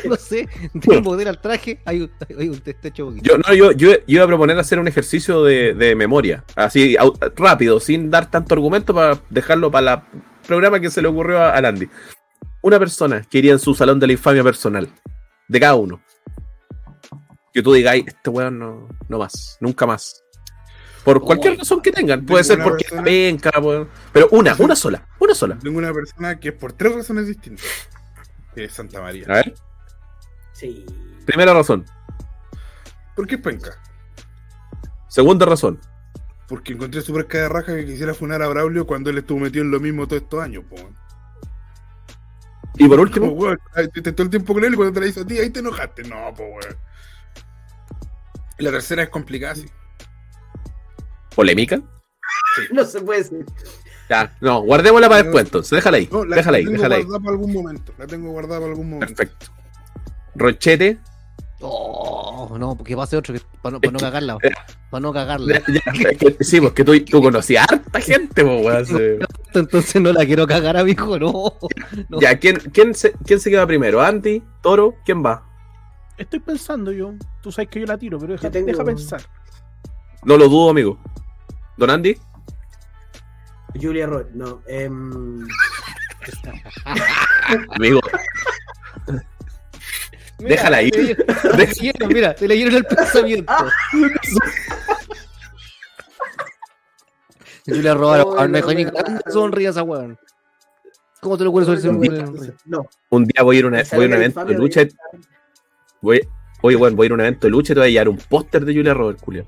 [0.08, 3.14] No sé, de modelo al traje, hay un, hay un techo.
[3.22, 6.96] Yo, no, yo, yo, yo iba a proponer hacer un ejercicio de, de memoria, así
[7.36, 10.02] rápido, sin dar tanto argumento para dejarlo para el
[10.48, 11.90] programa que se le ocurrió a, a Landy.
[12.62, 14.90] Una persona que iría en su salón de la infamia personal,
[15.48, 16.02] de cada uno.
[17.54, 20.24] Que tú digas, "Ay, este weón no, no más, nunca más.
[21.08, 22.26] Por cualquier razón que tengan.
[22.26, 23.88] Puede ser porque persona- venga, weón.
[24.12, 25.58] Pero una, una sola, una sola.
[25.58, 27.66] Tengo una persona que es por tres razones distintas.
[28.54, 29.26] Que es Santa María.
[29.30, 29.56] A ver,
[30.52, 30.86] Sí.
[31.26, 31.86] primera razón.
[33.16, 33.80] ¿Por qué es penca?
[35.08, 35.80] Segunda razón.
[36.50, 39.72] Porque encontré súper de raja que quisiera funar a Braulio cuando él estuvo metido en
[39.72, 40.76] lo mismo todos estos años, po.
[42.76, 45.00] Y por último, weón, ay, te- te- todo el tiempo con él y cuando te
[45.00, 46.04] la hizo a ti, ahí te enojaste.
[46.04, 46.78] No, po, weón.
[48.60, 49.70] Y la tercera es complicada, sí.
[51.38, 51.80] Polémica.
[52.74, 53.46] No se puede decir.
[54.10, 55.72] Ya, no, guardémosla para después entonces.
[55.72, 57.04] Déjala ahí, No, la, déjala ahí, la tengo déjala ahí.
[57.04, 57.94] guardada para algún momento.
[57.98, 59.16] La tengo guardada para algún momento.
[59.16, 59.46] Perfecto.
[60.36, 60.98] Ronchete.
[61.60, 64.38] Oh, no, porque pase otro que, para, no, para no cagarla.
[64.90, 65.54] Para no cagarla.
[65.68, 68.96] Ya, ya, es que- sí, porque tú, tú conocías a harta gente, po, weón, sí.
[69.54, 71.32] Entonces no la quiero cagar a mi hijo, no.
[72.10, 72.20] no.
[72.22, 74.02] Ya, ¿quién, quién, se, ¿quién se queda primero?
[74.02, 74.42] ¿Andy?
[74.62, 74.96] ¿Toro?
[75.06, 75.44] ¿Quién va?
[76.18, 77.14] Estoy pensando yo.
[77.42, 79.22] Tú sabes que yo la tiro, pero deja, tengo- deja pensar.
[80.24, 81.00] No lo dudo, amigo.
[81.78, 82.18] ¿Don Andy?
[83.80, 84.62] Julia Roy, no.
[84.68, 85.48] em,
[87.76, 88.00] Amigo,
[90.40, 93.54] Mira, déjala te leyeron- te leyeron, mira, te leyeron el pensamiento.
[97.66, 97.94] Julia
[98.26, 98.92] Oh, no no, dejó ni no,
[99.32, 100.18] sonríe esa weón.
[101.22, 102.56] ¿Cómo te lo sobre ese no, weón?
[102.66, 102.86] no.
[103.10, 104.82] un día voy a ir a, una- Esa voy a un evento de lucha.
[106.02, 106.28] Voy,
[106.62, 108.10] oye, bueno, voy a ir a un evento de lucha y te voy a llevar
[108.10, 109.46] un póster de Julia Robert, Julio.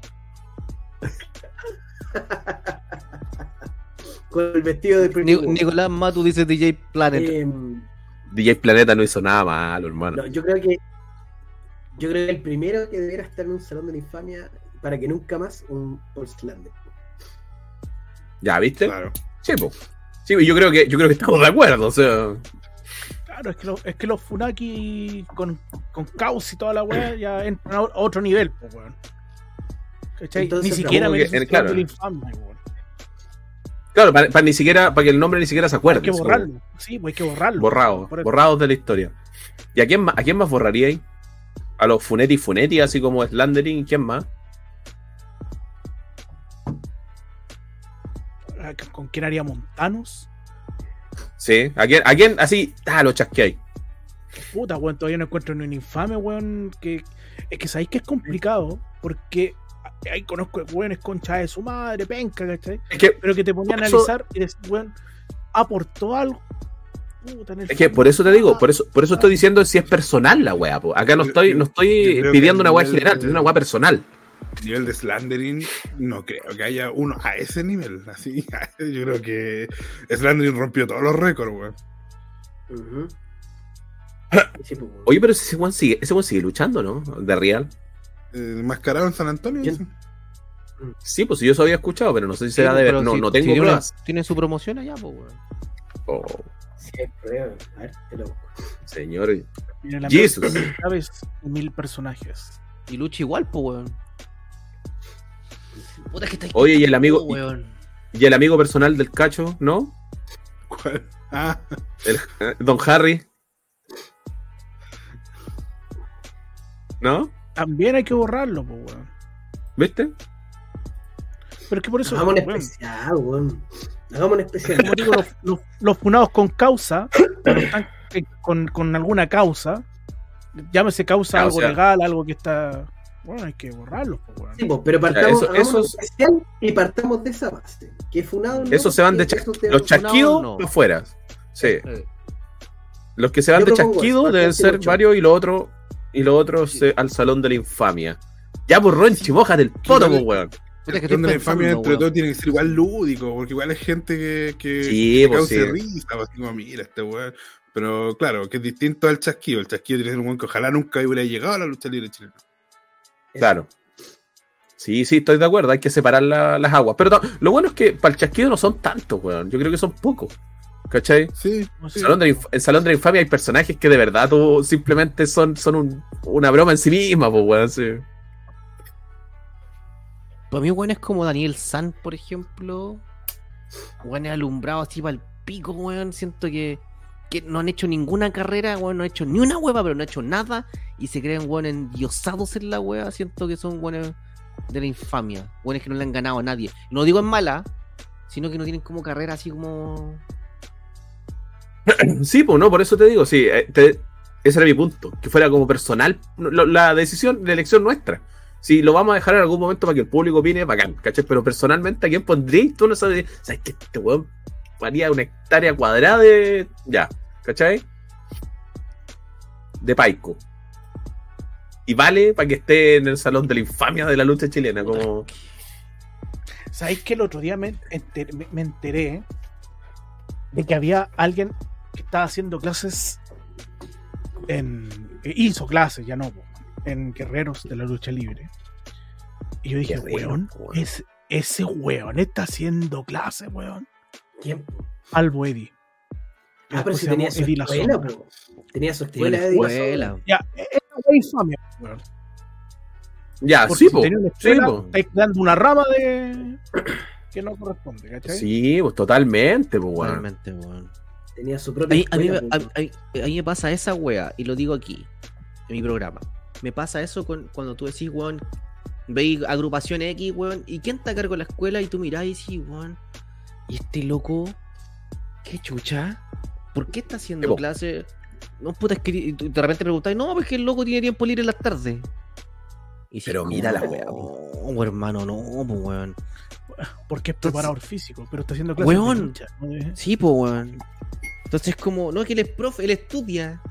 [4.30, 5.36] Con el vestido de Ni-.
[5.38, 7.28] Nicolás Matu dice DJ Planet.
[7.30, 7.82] Em,
[8.32, 10.18] DJ Planeta no hizo nada malo, hermano.
[10.18, 10.78] no, yo creo que
[11.98, 14.50] yo creo que el primero que debiera estar en un salón de la infamia
[14.82, 16.72] para que nunca más un Paul Slander.
[18.42, 18.86] ¿Ya viste?
[18.88, 19.12] Claro.
[19.42, 19.54] Sí,
[20.46, 22.36] yo creo que yo creo que estamos de acuerdo, o sea.
[23.26, 25.60] Claro, es que, lo- es que los Funaki con,
[25.92, 28.76] con caos y toda la weá ya entran a otro nivel, pues.
[30.20, 31.72] Entonces, Ni siquiera que- eh, claro.
[31.72, 31.88] weón.
[33.94, 36.00] Claro, para, para ni siquiera, para que el nombre ni siquiera se acuerde.
[36.00, 36.62] Hay que como borrarlo.
[36.78, 37.60] Sí, pues hay que borrarlo.
[37.62, 39.12] Borrado, borrados de la historia.
[39.74, 41.02] ¿Y a quién más, a quién más borraría ahí?
[41.78, 44.26] A los Funetti Funetti, así como Slandering, ¿quién más?
[48.62, 50.30] Ah, ¿Con quién haría Montanos?
[51.38, 52.74] Sí, ¿a quién, a quién así?
[52.86, 53.56] Ah, lo chasqueáis.
[54.54, 56.72] Puta, weón, todavía no encuentro ni un infame, weón.
[56.82, 57.04] Que,
[57.50, 59.56] es que sabéis que es complicado, porque
[60.12, 62.80] ahí conozco weones concha de su madre, penca, ¿cachai?
[62.90, 64.94] Es que, Pero que te ponía a analizar y decir, weón,
[65.54, 66.42] aportó algo.
[67.26, 69.32] Puta, en el es que por eso te digo, ah, por eso, por eso estoy
[69.32, 70.98] diciendo si es personal la wea, po.
[70.98, 74.04] Acá no estoy, yo- no estoy pidiendo una wea el- general, es una wea personal.
[74.64, 75.64] Nivel de slandering,
[76.00, 78.02] no creo que haya uno a ese nivel.
[78.08, 78.46] Así,
[78.80, 79.68] yo creo que
[80.10, 81.76] slandering rompió todos los récords, weón.
[84.32, 84.80] Pues.
[85.06, 87.02] Oye, pero ese weón sigue, ese weón sigue luchando, ¿no?
[87.20, 87.68] De real.
[88.34, 89.62] Eh, mascarado en San Antonio.
[89.62, 89.86] Dice.
[91.04, 92.92] Sí, pues yo eso había escuchado, pero no sé si será de ver.
[92.94, 93.94] pero No, si- no si tengo tiene, una- pruebas.
[94.06, 95.40] tiene su promoción allá, pues, weón.
[96.06, 96.24] Oh,
[96.78, 96.92] Sí.
[97.02, 97.58] A ver,
[98.10, 98.40] te lo busco.
[98.86, 99.30] señor.
[99.84, 100.54] Mira, Jesus.
[101.44, 102.60] mil personajes.
[102.90, 103.96] Y lucha igual, pues, weón.
[106.12, 107.66] Puta, que está Oye, y el amigo- weón.
[108.14, 109.94] Y el amigo personal del cacho, ¿no?
[110.70, 111.08] ¿Cuál?
[111.32, 111.60] Ah,
[112.06, 113.22] El, eh, Don Harry.
[117.02, 117.30] ¿No?
[117.60, 119.10] También hay que borrarlo, pues, weón.
[119.78, 120.12] ¿Viste?
[121.70, 123.64] Pero es que por eso, Hagamos un especial, weón.
[124.12, 124.78] Hagamos un especial.
[124.82, 127.08] como digo, los, los, los funados con causa,
[127.44, 129.84] cuando están eh, con, con alguna causa,
[130.74, 132.86] llámese causa o algo legal, algo que está.
[133.24, 134.56] Bueno, hay que borrarlo, pues, weón.
[134.58, 137.94] Sí, pues, pero partamos, eso- hagamos un esos- especial y partamos de esa base.
[138.12, 140.58] Que funado no, Esos se van de de- Los chasquidos no.
[140.64, 141.04] afuera.
[141.54, 141.68] Sí.
[141.68, 142.06] Eh,
[143.16, 145.66] Los que se van Yo de chasquido deben ser varios y los otros
[146.14, 148.20] y los otros se- al salón de la infamia.
[148.68, 150.50] Ya por Ronchi, moja del poto, pues, weón.
[150.88, 152.00] El que ton de la infamia pensando, entre weón.
[152.00, 155.40] todo tiene que ser igual lúdico, porque igual hay gente que, que, Sí, que pues,
[155.42, 155.72] cause sí.
[155.72, 157.34] risa, pues, así como, mira este weón.
[157.74, 159.60] Pero claro, que es distinto al chasquido.
[159.60, 161.90] El chasquido tiene que ser un weón que ojalá nunca hubiera llegado a la lucha
[161.90, 162.34] libre chilena.
[163.34, 163.68] Claro.
[164.76, 166.96] Sí, sí, estoy de acuerdo, hay que separar la- las aguas.
[166.98, 169.50] Pero lo bueno es que para el chasquido no son tantos, weón.
[169.52, 170.34] Yo creo que son pocos.
[170.90, 171.30] ¿Cachai?
[171.36, 173.98] Sí, En Salón de la Inf- en Salón de la Infamia hay personajes que de
[173.98, 177.70] verdad tú simplemente son, son un- una broma en sí misma, pues, weón.
[177.70, 177.84] sí.
[180.50, 183.00] Para mí, weón, es como Daniel San, por ejemplo.
[184.04, 186.12] Weón, es alumbrado así para el pico, weón.
[186.12, 186.80] Siento que,
[187.30, 188.98] que no han hecho ninguna carrera, weón.
[188.98, 190.66] No han hecho ni una hueva, pero no han hecho nada.
[190.98, 193.12] Y se creen, weón, endiosados en la hueva.
[193.12, 194.16] Siento que son, weón,
[194.70, 195.52] de la infamia.
[195.64, 196.72] Weón, que no le han ganado a nadie.
[196.90, 197.64] No digo en mala,
[198.28, 200.18] sino que no tienen como carrera así como.
[202.24, 203.68] Sí, pues no, por eso te digo, sí, eh,
[204.44, 208.22] ese era mi punto, que fuera como personal la decisión, la elección nuestra.
[208.62, 211.24] Si lo vamos a dejar en algún momento para que el público opine, bacán, ¿cachai?
[211.26, 212.88] Pero personalmente, ¿a quién pondrías tú?
[212.88, 214.28] No sabes, ¿sabes que este weón
[214.82, 216.68] haría una hectárea cuadrada de.
[216.86, 217.08] Ya,
[217.44, 217.82] ¿cachai?
[219.82, 220.38] De Paico.
[221.86, 224.84] Y vale para que esté en el salón de la infamia de la lucha chilena,
[224.84, 225.26] como.
[226.72, 227.76] ¿Sabéis que el otro día me-
[228.52, 229.24] me enteré
[230.52, 231.54] de que había alguien
[231.94, 233.20] que estaba haciendo clases
[234.48, 234.90] en.
[235.24, 236.42] que hizo clases, ya no, po,
[236.86, 238.50] en Guerreros de la Lucha Libre.
[239.64, 240.78] Y yo dije, Guerrero, weón, weón.
[240.78, 243.88] es- ese weón está haciendo clases, weón.
[244.42, 244.66] ¿Quién?
[245.12, 245.70] Albo Eddy.
[246.72, 248.28] Ah, pero si tenía su Eddie La escuela, po.
[248.72, 250.16] Tenía su escuela Eddie La escuela.
[250.28, 252.02] Ya, es una wea infamia, weón.
[253.42, 254.02] Ya, Porque sí, si po.
[254.02, 254.86] tenía una Sí, escuela, po.
[254.86, 256.58] estáis dando una rama de.
[257.30, 258.38] Que no corresponde, ¿cachai?
[258.38, 260.10] Sí, pues totalmente, pues, weón.
[260.10, 260.90] Realmente, weón.
[261.36, 262.42] Tenía su A propia mí, a, mí, escuela.
[262.50, 262.72] me- a, po.
[263.20, 265.06] a- a mí me pasa esa wea, y lo digo aquí,
[265.70, 266.20] en mi programa.
[266.62, 268.42] Me pasa eso con, cuando tú decís, weón,
[269.08, 272.26] veis agrupación X, weón, y quién está a cargo de la escuela, y tú mirás
[272.26, 272.98] y decís, weón,
[273.70, 274.50] y este loco,
[275.46, 276.22] qué chucha,
[276.76, 277.56] ¿por qué está haciendo Evo.
[277.56, 278.06] clase?
[278.60, 281.42] No, puta, es que de repente preguntáis, no, pues que el loco tiene tiempo libre
[281.42, 282.00] en las tardes.
[283.12, 286.16] Y Pero como, mira la wea, No, hermano, no, pues, weón.
[287.08, 289.18] Porque es preparador físico, pero está haciendo clases Weón.
[289.18, 289.46] de lucha.
[289.60, 289.68] ¿no?
[289.68, 290.78] De- Sí, pues, weón.
[291.46, 293.62] Entonces, como, no, que él es profe, él estudia.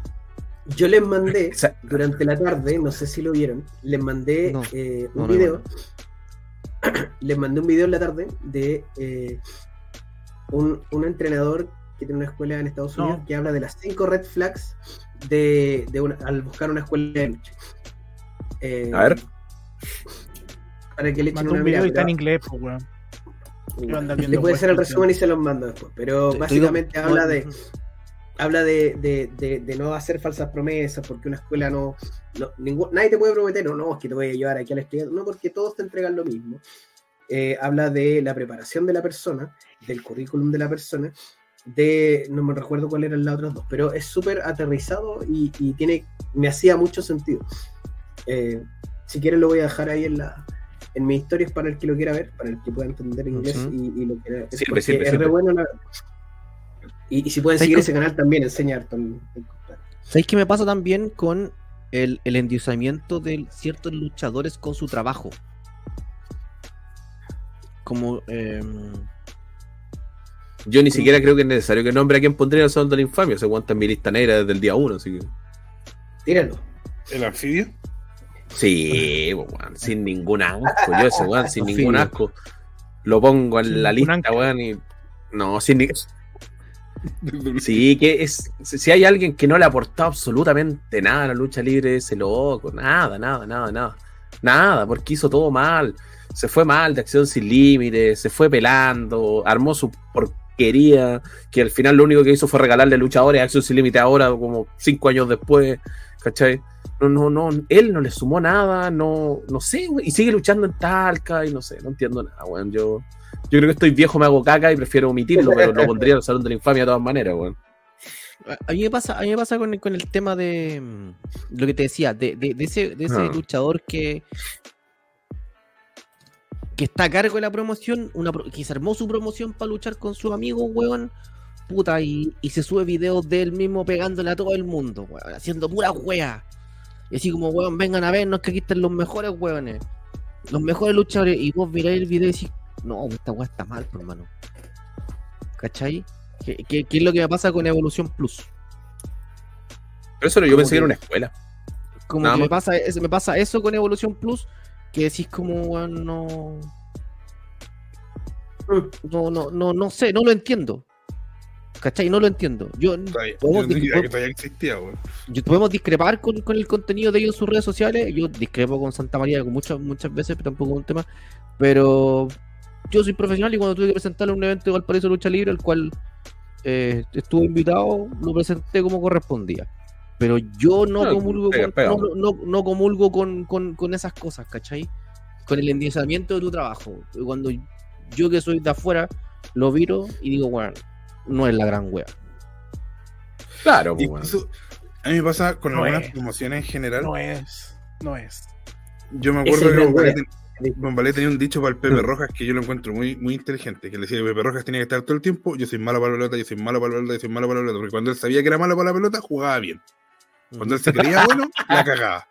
[0.77, 1.51] Yo les mandé
[1.85, 5.63] durante la tarde, no sé si lo vieron, les mandé No, eh, un no, video.
[7.21, 9.41] les mandé un video en la tarde de eh,
[10.53, 11.69] un, un entrenador
[11.99, 13.05] que tiene una escuela en Estados No.
[13.07, 14.77] Unidos que habla de las cinco red flags
[15.29, 17.53] de, de una- al buscar una escuela de lucha.
[18.61, 19.21] Eh, A ver.
[20.97, 21.87] Para que le echen una un video mirada.
[21.87, 22.87] y está en inglés, pues, weón.
[23.81, 25.93] Le puede hacer el resumen y se los mando después.
[25.95, 27.47] Pero te básicamente habla de
[28.41, 31.97] habla de, de, de, de no hacer falsas promesas, porque una escuela no,
[32.39, 34.73] no ningún- nadie te puede prometer, no, no, es que te voy a llevar aquí
[34.73, 36.61] al estudiante, no, porque todos te entregan lo mismo.
[37.29, 39.57] Eh, habla de la preparación de la persona,
[39.89, 41.13] del currículum de la persona,
[41.65, 45.73] de, no me recuerdo cuál eran las otras dos, pero es súper aterrizado y, y
[45.73, 47.41] tiene, me hacía mucho sentido.
[48.27, 48.63] Eh,
[49.07, 50.47] si quieren lo voy a dejar ahí en la
[50.99, 53.69] en mis historias para el que lo quiera ver, para el que pueda entender inglés
[53.73, 55.25] y, y lo quiera es Sirve, porque sirve, es sirve.
[55.25, 55.81] re bueno la verdad.
[57.11, 59.79] Y, y si pueden ¿Sabes seguir ese canal también, enseña harto el- el compadre.
[60.03, 61.53] ¿Sabéis qué me pasa también con
[61.91, 65.31] el, el endiosamiento de ciertos luchadores con su trabajo?
[67.85, 68.23] Como.
[68.27, 68.93] em,
[70.67, 72.97] Yo ni siquiera creo que es necesario que nombre a quien pondría el salón de
[72.97, 73.39] la infamia.
[73.39, 75.27] Se aguanta en mi lista negra desde el día uno, así que.
[76.25, 76.59] Tíralo.
[77.11, 77.69] ¿El anfibio?
[78.55, 80.93] Sí, weón, sin ningún asco.
[81.01, 82.33] Yo ese weón, sin ningún asco.
[83.05, 84.77] Lo pongo en Sin la ningún lista, weón, y.
[85.33, 85.89] No, sin ni-
[87.61, 88.51] Sí, que es.
[88.63, 92.17] Si hay alguien que no le ha aportado absolutamente nada a la lucha libre, ese
[92.17, 92.73] loco.
[92.73, 93.97] Nada, nada, nada, nada.
[94.43, 95.95] Nada, porque hizo todo mal.
[96.35, 101.71] Se fue mal de acción sin límites, se fue pelando, armó su porquería, que al
[101.71, 105.09] final lo único que hizo fue regalarle luchadores a acción sin límite ahora, como cinco
[105.09, 105.79] años después,
[106.23, 106.61] ¿cachai?
[107.01, 110.77] No, no, no, él no le sumó nada, no, no sé, y sigue luchando en
[110.79, 112.73] Talca y no sé, no entiendo nada, weón.
[112.73, 113.01] Yo,
[113.45, 116.17] yo creo que estoy viejo, me hago caca y prefiero omitirlo, pero lo pondría en
[116.17, 117.57] el Salón de la Infamia de todas maneras, weón.
[118.67, 121.57] a mí me pasa, a mí me pasa con, el- con el tema de mm,
[121.59, 123.31] lo que te decía, de, de- de ese, de ese Ah.
[123.33, 124.25] luchador que.
[126.77, 129.97] que está a cargo de la promoción, una, que se armó su promoción para luchar
[129.99, 131.11] con sus amigos, weón.
[131.69, 135.35] Puta, y, y se sube videos de él mismo pegándole a todo el mundo, weón,
[135.35, 136.45] haciendo pura wea.
[137.11, 139.81] Y así como, weón, vengan a vernos que aquí están los mejores weones.
[140.51, 141.37] Los mejores luchadores.
[141.39, 142.51] Y vos miráis el video y decís,
[142.85, 144.27] no, esta wea está mal, pues, hermano.
[145.57, 146.05] ¿Cachai?
[146.45, 148.45] ¿Qué, qué, qué es lo que me pasa con Evolución Plus?
[150.21, 151.33] Pero eso yo Como pensé que era una escuela.
[152.07, 154.47] Como Nada que me pasa, es- me pasa eso con Evolución Plus,
[154.93, 156.59] que decís como, weón, no...
[159.11, 160.85] no, no, no, no sé, no lo entiendo.
[161.81, 162.11] ¿Cachai?
[162.11, 162.69] No lo entiendo.
[162.79, 164.77] Yo, Todavía- podemos, yo no dis- sabía que todavía existía,
[165.29, 168.13] yo- podemos discrepar con, con el contenido de ellos en sus redes sociales.
[168.15, 171.07] Yo discrepo con Santa María muchas, muchas veces, pero tampoco es un tema.
[171.59, 172.29] Pero
[172.91, 175.59] yo soy profesional y cuando tuve que presentarle un evento de Valparaíso Lucha Libre, al
[175.59, 175.91] cual
[176.65, 179.69] eh, estuve invitado, lo presenté como correspondía.
[180.19, 181.89] Pero yo no comulgo, pega, con, pega.
[181.91, 184.89] no, no- no comulgo con, con- con esas cosas, ¿cachai?
[185.47, 186.97] Con el endiosamiento de tu trabajo.
[187.25, 187.51] Cuando
[188.17, 189.09] yo que soy de afuera,
[189.55, 190.73] lo viro y digo, bueno,
[191.29, 192.07] no es la gran wea.
[193.63, 194.25] Claro, pues, weón.
[194.25, 194.49] Incluso,
[195.05, 196.13] a mí me pasa con No algunas es.
[196.13, 197.03] promociones en general.
[197.05, 197.77] No es.
[198.03, 198.45] No es.
[199.13, 199.77] Yo me acuerdo que
[200.77, 203.35] Bombalé, ten- tenía un dicho para el Pepe Rojas que yo lo encuentro muy, muy
[203.35, 203.91] inteligente.
[203.91, 205.57] Que le decía que Pepe Rojas tenía que estar todo el tiempo.
[205.57, 207.47] Yo soy malo para la pelota, yo soy malo para la pelota, yo soy malo
[207.49, 207.79] para la pelota.
[207.79, 209.81] Porque cuando él sabía que era malo para la pelota, jugaba bien.
[210.57, 212.29] Cuando él se creía bueno, la cagaba.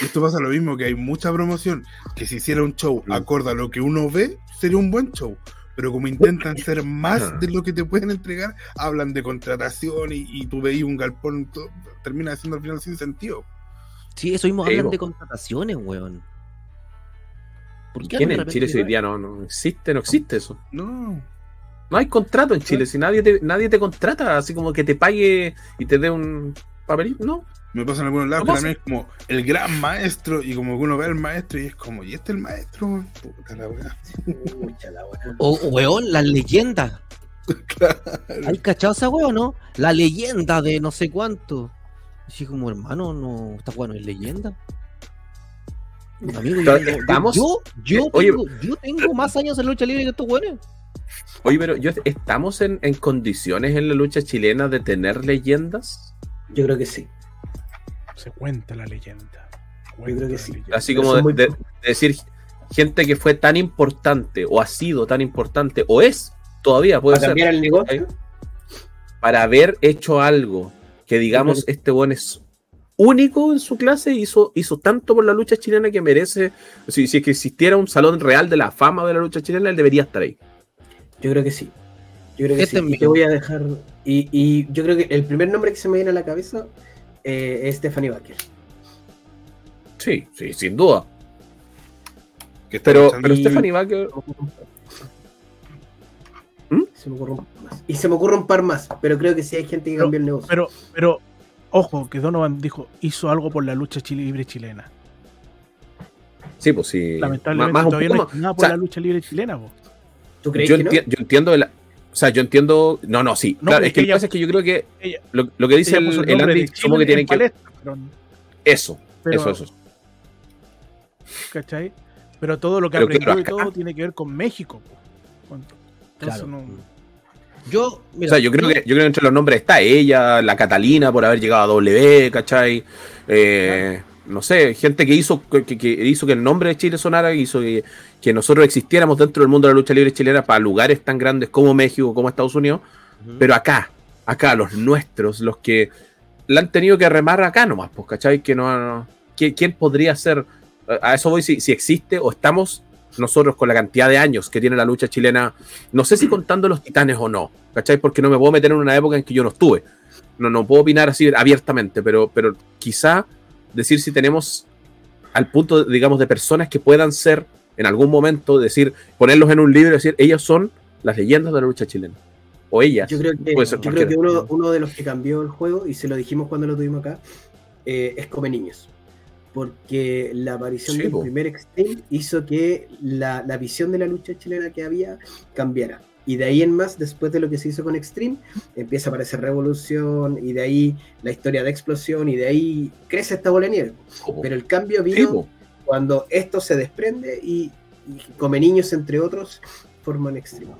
[0.00, 1.84] Y esto pasa lo mismo, que hay mucha promoción,
[2.14, 5.36] que si hiciera un show acorde a lo que uno ve, sería un buen show.
[5.80, 10.26] Pero como intentan ser más de lo que te pueden entregar, hablan de contratación y,
[10.28, 11.70] y tú veis un galpón, todo-
[12.04, 13.44] termina siendo al final sin sentido.
[14.14, 16.22] Sí, eso mismo hablan de contrataciones, weón.
[17.94, 19.94] ¿Por qué ¿Quién en Chile se hoy día no, no existe?
[19.94, 20.58] No existe eso.
[20.70, 21.18] No.
[21.90, 22.84] No hay contrato en Chile.
[22.84, 26.52] Si nadie te, nadie te contrata, así como que te pague y te dé un
[26.90, 27.44] papelito, no.
[27.72, 30.76] Me pasa en algunos lados que ¿Cómo también es como el gran maestro, y como
[30.76, 33.04] que uno ve al maestro y es como, ¿y este es el maestro?
[33.22, 33.96] Puta la weá.
[35.38, 36.92] O, weón, las leyendas.
[38.46, 39.54] ¿Hay cachado esa weón, no?
[39.76, 41.70] La leyenda de no sé cuánto.
[42.26, 43.54] Así como, hermano, no.
[43.56, 44.56] Esta weón no es leyenda.
[46.36, 49.66] Amigo, yo, Pero tengo- estamos- yo, yo, eh, oye- tengo, yo tengo más años en
[49.66, 50.58] lucha libre que estos weones.
[51.44, 56.14] Oye, pero yo, ¿estamos en, en condiciones en la lucha chilena de tener leyendas?
[56.54, 57.06] Yo creo que sí.
[58.16, 59.48] Se cuenta la leyenda.
[59.98, 60.62] Yo creo que sí.
[60.72, 61.56] Así como son de, muy de- de
[61.88, 62.16] decir
[62.72, 66.32] gente que fue tan importante o ha sido tan importante o es
[66.62, 68.06] todavía puede Para ser cambiar el negocio.
[69.20, 70.72] para haber hecho algo
[71.06, 72.40] que digamos este buen es
[72.96, 76.52] único en su clase hizo hizo tanto por la lucha chilena que merece
[76.86, 79.68] si, si es que existiera un salón real de la fama de la lucha chilena
[79.70, 80.38] él debería estar ahí
[81.20, 81.70] Yo creo que sí.
[82.40, 82.86] Yo creo que Este sí.
[82.88, 83.62] Y te voy a dejar.
[84.02, 86.66] Y, y yo creo que el primer nombre que se me viene a la cabeza
[87.22, 88.34] eh, es Stephanie Baker.
[89.98, 91.04] sí sí sin duda
[92.70, 94.08] Que pero pero Stephanie Baker
[96.70, 96.82] ¿Mm?
[96.94, 97.84] Se me ocurre un par más.
[97.88, 100.04] Y se me ocurre un par más, pero creo que sí hay gente que Pero-
[100.06, 100.46] cambió el negocio.
[100.48, 101.18] Pero, pero,
[101.70, 104.90] ojo, que Donovan dijo, hizo algo por la lucha chile- libre chilena.
[106.58, 108.34] sí pues sí Lamentablemente más- más un todavía poco no más.
[108.34, 109.70] hay nada O por sea, la lucha libre chilena, po.
[110.42, 110.90] ¿Tú crees yo, que no?
[110.90, 111.66] enti- yo entiendo el-
[112.12, 114.14] o sea yo entiendo no no sí No, claro, porque es que lo que ella-
[114.16, 116.66] pasa es que yo creo que ella- lo, lo que dice Ella el, el Andy
[116.82, 117.96] como que tienen en que palestra, pero-
[118.64, 119.74] eso pero- eso eso
[121.52, 121.92] ¿cachai?
[122.40, 124.80] Pero todo lo que Pero aprendió claro, y todo tiene que ver con México.
[125.50, 126.46] Entonces Claro.
[126.46, 126.90] no-
[127.70, 130.40] Yo, mira, o sea, yo creo que yo creo que entre los nombres está ella,
[130.40, 132.82] la Catalina por haber llegado a W, ¿cachai?
[133.28, 137.36] Eh, No sé, gente que hizo que, hizo que el nombre de Chile sonara, que
[137.36, 137.82] hizo que,
[138.20, 141.48] que nosotros existiéramos dentro del mundo de la lucha libre chilena para lugares tan grandes
[141.48, 142.80] como México, como Estados Unidos,
[143.38, 143.90] pero acá,
[144.26, 145.88] acá, los nuestros, los que
[146.46, 148.42] la han tenido que remar acá nomás, pues, ¿cachai?
[148.42, 149.06] Que no, no-
[149.36, 150.44] ¿quién, quién podría ser?
[151.02, 152.82] A eso voy, si, si existe o estamos
[153.18, 155.54] nosotros con la cantidad de años que tiene la lucha chilena,
[155.92, 157.96] no sé si contando los titanes o no, ¿cachai?
[157.96, 159.82] Porque no me puedo meter en una época en que yo no estuve.
[160.38, 163.26] No, no puedo opinar así abiertamente, pero, pero quizá
[163.74, 164.66] decir si tenemos
[165.32, 169.72] al punto, digamos, de personas que puedan ser en algún momento, decir, ponerlos en un
[169.72, 170.70] libro y decir, ellos son
[171.02, 172.14] las leyendas de la lucha chilena.
[172.68, 173.08] O ellas.
[173.10, 175.94] Yo creo que, yo creo que uno, uno de los que cambió el juego, y
[175.94, 177.18] se lo dijimos cuando lo tuvimos acá,
[177.86, 178.88] eh, es Come Niños.
[179.52, 181.22] Porque la aparición Sí, del po.
[181.22, 185.18] primer Extreme hizo que la, la visión de la lucha chilena que había
[185.54, 186.00] cambiara.
[186.26, 188.36] Y de ahí en más, después de lo que se hizo con Extreme,
[188.76, 193.34] empieza a aparecer Revolución, y de ahí la historia de Explosión, y de ahí crece
[193.34, 193.92] esta bola de nieve.
[194.42, 195.46] Pero el cambio vino
[195.84, 197.70] cuando esto se desprende y,
[198.06, 199.60] y Come Niños, entre otros,
[200.02, 200.72] forman Extreme.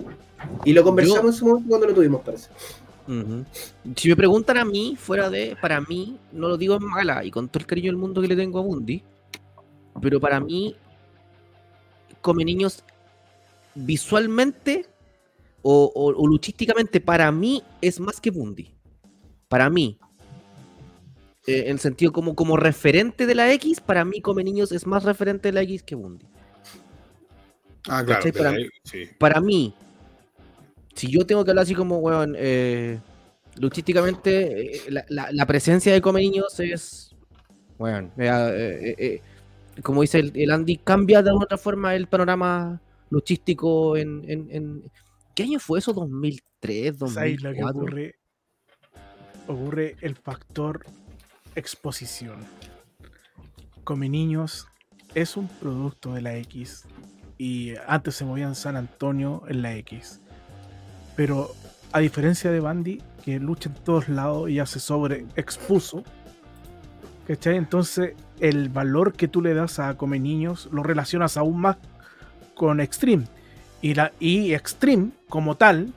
[0.64, 2.50] Y lo conversamos en su momento cuando lo tuvimos, parece.
[3.96, 7.30] Si me preguntan a mí, fuera de, para mí, no lo digo en mala y
[7.32, 9.02] con todo el cariño del mundo que le tengo a Bundy,
[10.00, 10.76] pero para mí,
[12.20, 12.84] Come Niños,
[13.74, 14.86] visualmente
[15.62, 18.70] o, o- o luchísticamente, para mí es más que Bundy.
[19.48, 19.98] Para mí.
[21.46, 24.86] Eh, en el sentido como, como referente de la X, para mí Come Niños es
[24.86, 26.26] más referente de la X que Bundy.
[27.88, 28.32] Ah, claro.
[28.32, 29.08] Para, ahí, sí.
[29.18, 29.74] para mí,
[30.94, 33.00] si yo tengo que hablar así como, weón, eh,
[33.56, 37.16] luchísticamente, eh, la, la- la presencia de Come Niños es,
[37.78, 39.20] weón, eh,
[39.82, 44.90] como dice el, el Andy, cambia de otra forma el panorama luchístico en, en, en-
[45.40, 45.94] ¿Qué año fue eso?
[45.94, 47.08] ¿2003?
[47.08, 47.80] ¿Sabes lo que 2004?
[47.80, 48.14] ocurre?
[49.46, 50.84] Ocurre el factor
[51.54, 52.44] exposición.
[53.82, 54.68] Come Niños
[55.14, 56.84] es un producto de la X
[57.38, 60.20] y antes se movía en San Antonio en la X.
[61.16, 61.54] Pero
[61.92, 66.04] a diferencia de Bandy, que lucha en todos lados y ya se sobre expuso,
[67.26, 67.56] ¿cachai?
[67.56, 71.78] Entonces el valor que tú le das a Come Niños lo relacionas aún más
[72.54, 73.24] con Extreme.
[73.80, 75.92] Y, la, y Extreme, como tal,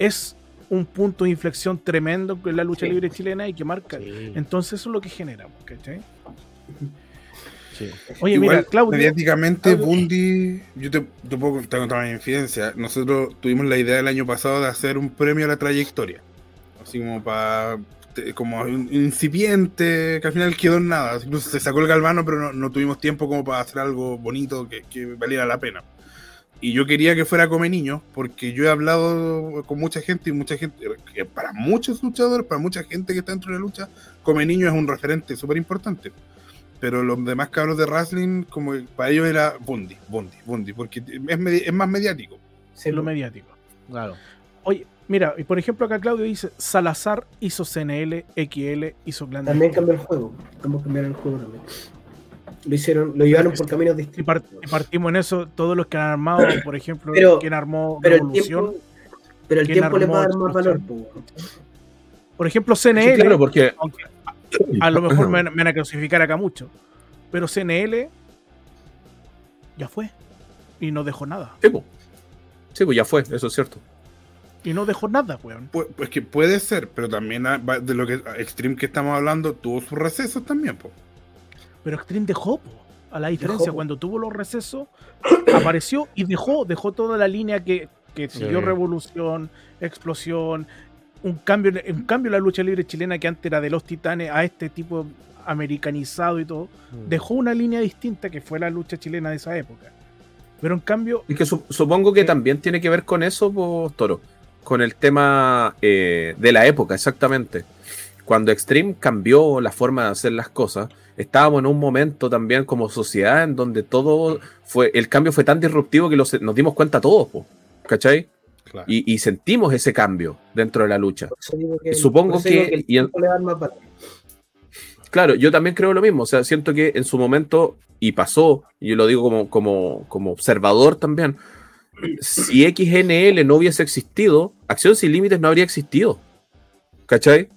[0.00, 0.34] es
[0.70, 2.92] un punto de inflexión tremendo en la lucha Sí.
[2.92, 3.98] libre chilena y que marca.
[3.98, 6.00] Sí, Entonces eso es lo que genera, ¿cachai?
[7.78, 7.90] sí.
[8.20, 12.72] Oye, Igual, mira, Claudio, mediáticamente, Claudio- Bundy, yo te, te puedo contar mi infidencia.
[12.76, 16.20] Nosotros tuvimos la idea el año pasado de hacer un premio a la trayectoria.
[16.82, 17.78] Así como para.
[18.34, 21.20] como un incipiente, que al final quedó en nada.
[21.24, 24.68] Incluso se sacó el galvano, pero no, no tuvimos tiempo como para hacer algo bonito
[24.68, 25.84] que, que valiera la pena.
[26.60, 30.32] Y yo quería que fuera Come Niños, porque yo he hablado con mucha gente y
[30.32, 30.76] mucha gente,
[31.14, 33.88] que para muchos luchadores, para mucha gente que está dentro de la lucha,
[34.24, 36.10] Come Niños es un referente súper importante.
[36.80, 41.00] Pero los demás cabros de wrestling, como que para ellos era Bundy, Bundy, Bundy, porque
[41.00, 42.38] es, medi- es más mediático.
[42.74, 43.48] Sí, lo mediático.
[43.88, 44.14] Claro.
[44.64, 49.44] Oye, mira, y por ejemplo acá Claudio dice, Salazar hizo CNL, XL, hizo Clandestino.
[49.44, 50.32] También cambió el juego.
[50.52, 51.62] Estamos cambiando el juego también.
[52.64, 54.24] Lo hicieron, lo llevaron por caminos Y, distintos.
[54.24, 57.98] par- y partimos en eso, todos los que han armado, por ejemplo, Pero- quien armó
[58.02, 58.70] Pero el Revolución.
[58.70, 58.84] tiempo,
[59.48, 60.80] pero el ¿Quién tiempo le va a dar más valor.
[62.36, 64.04] Por ejemplo, Sí, CNL, claro, porque aunque
[64.80, 66.68] a lo mejor me, van- me van a crucificar acá mucho,
[67.32, 68.08] pero CNL
[69.76, 70.10] ya fue
[70.80, 71.54] y no dejó nada.
[71.62, 71.84] Sí, pues.
[72.74, 73.78] Sí, pues ya fue, eso es cierto.
[74.64, 75.68] Y no dejó nada, weón.
[75.72, 77.44] Pues, pues que puede ser, pero también
[77.82, 80.90] de lo que Extreme que estamos hablando tuvo sus recesos también, po.
[81.84, 82.70] Pero Extreme dejó, po.
[83.10, 84.86] A la diferencia, Dejó, cuando tuvo los recesos,
[85.54, 88.64] apareció y dejó, dejó toda la línea que, que siguió Sí.
[88.66, 89.48] Revolución,
[89.80, 90.66] Explosión,
[91.22, 93.82] un cambio, en- un cambio en la lucha libre chilena que antes era de los
[93.84, 95.06] titanes a este tipo
[95.46, 96.68] americanizado y todo,
[97.08, 99.86] dejó una línea distinta que fue la lucha chilena de esa época.
[100.60, 103.94] Pero en cambio, Y que su- supongo que también tiene que ver con eso, pues,
[103.96, 104.20] Toro.
[104.64, 107.64] Con el tema eh, de la época, exactamente.
[108.26, 112.88] Cuando Extreme cambió la forma de hacer las cosas, estábamos en un momento también como
[112.88, 114.90] sociedad en donde todo fue.
[114.94, 117.46] El cambio fue tan disruptivo que los- nos dimos cuenta todos, po,
[117.86, 118.28] ¿cachai?
[118.64, 118.84] Claro.
[118.90, 121.28] Y, y sentimos ese cambio dentro de la lucha.
[121.82, 123.72] Que- Supongo que- y en- valor.
[125.10, 126.22] Claro, yo también creo lo mismo.
[126.24, 130.04] O sea, siento que en su momento, y pasó, y yo lo digo como, como,
[130.08, 131.36] como observador también,
[132.20, 136.20] si XNL no hubiese existido, Acción Sin Límites no habría existido.
[137.06, 137.48] ¿Cachai?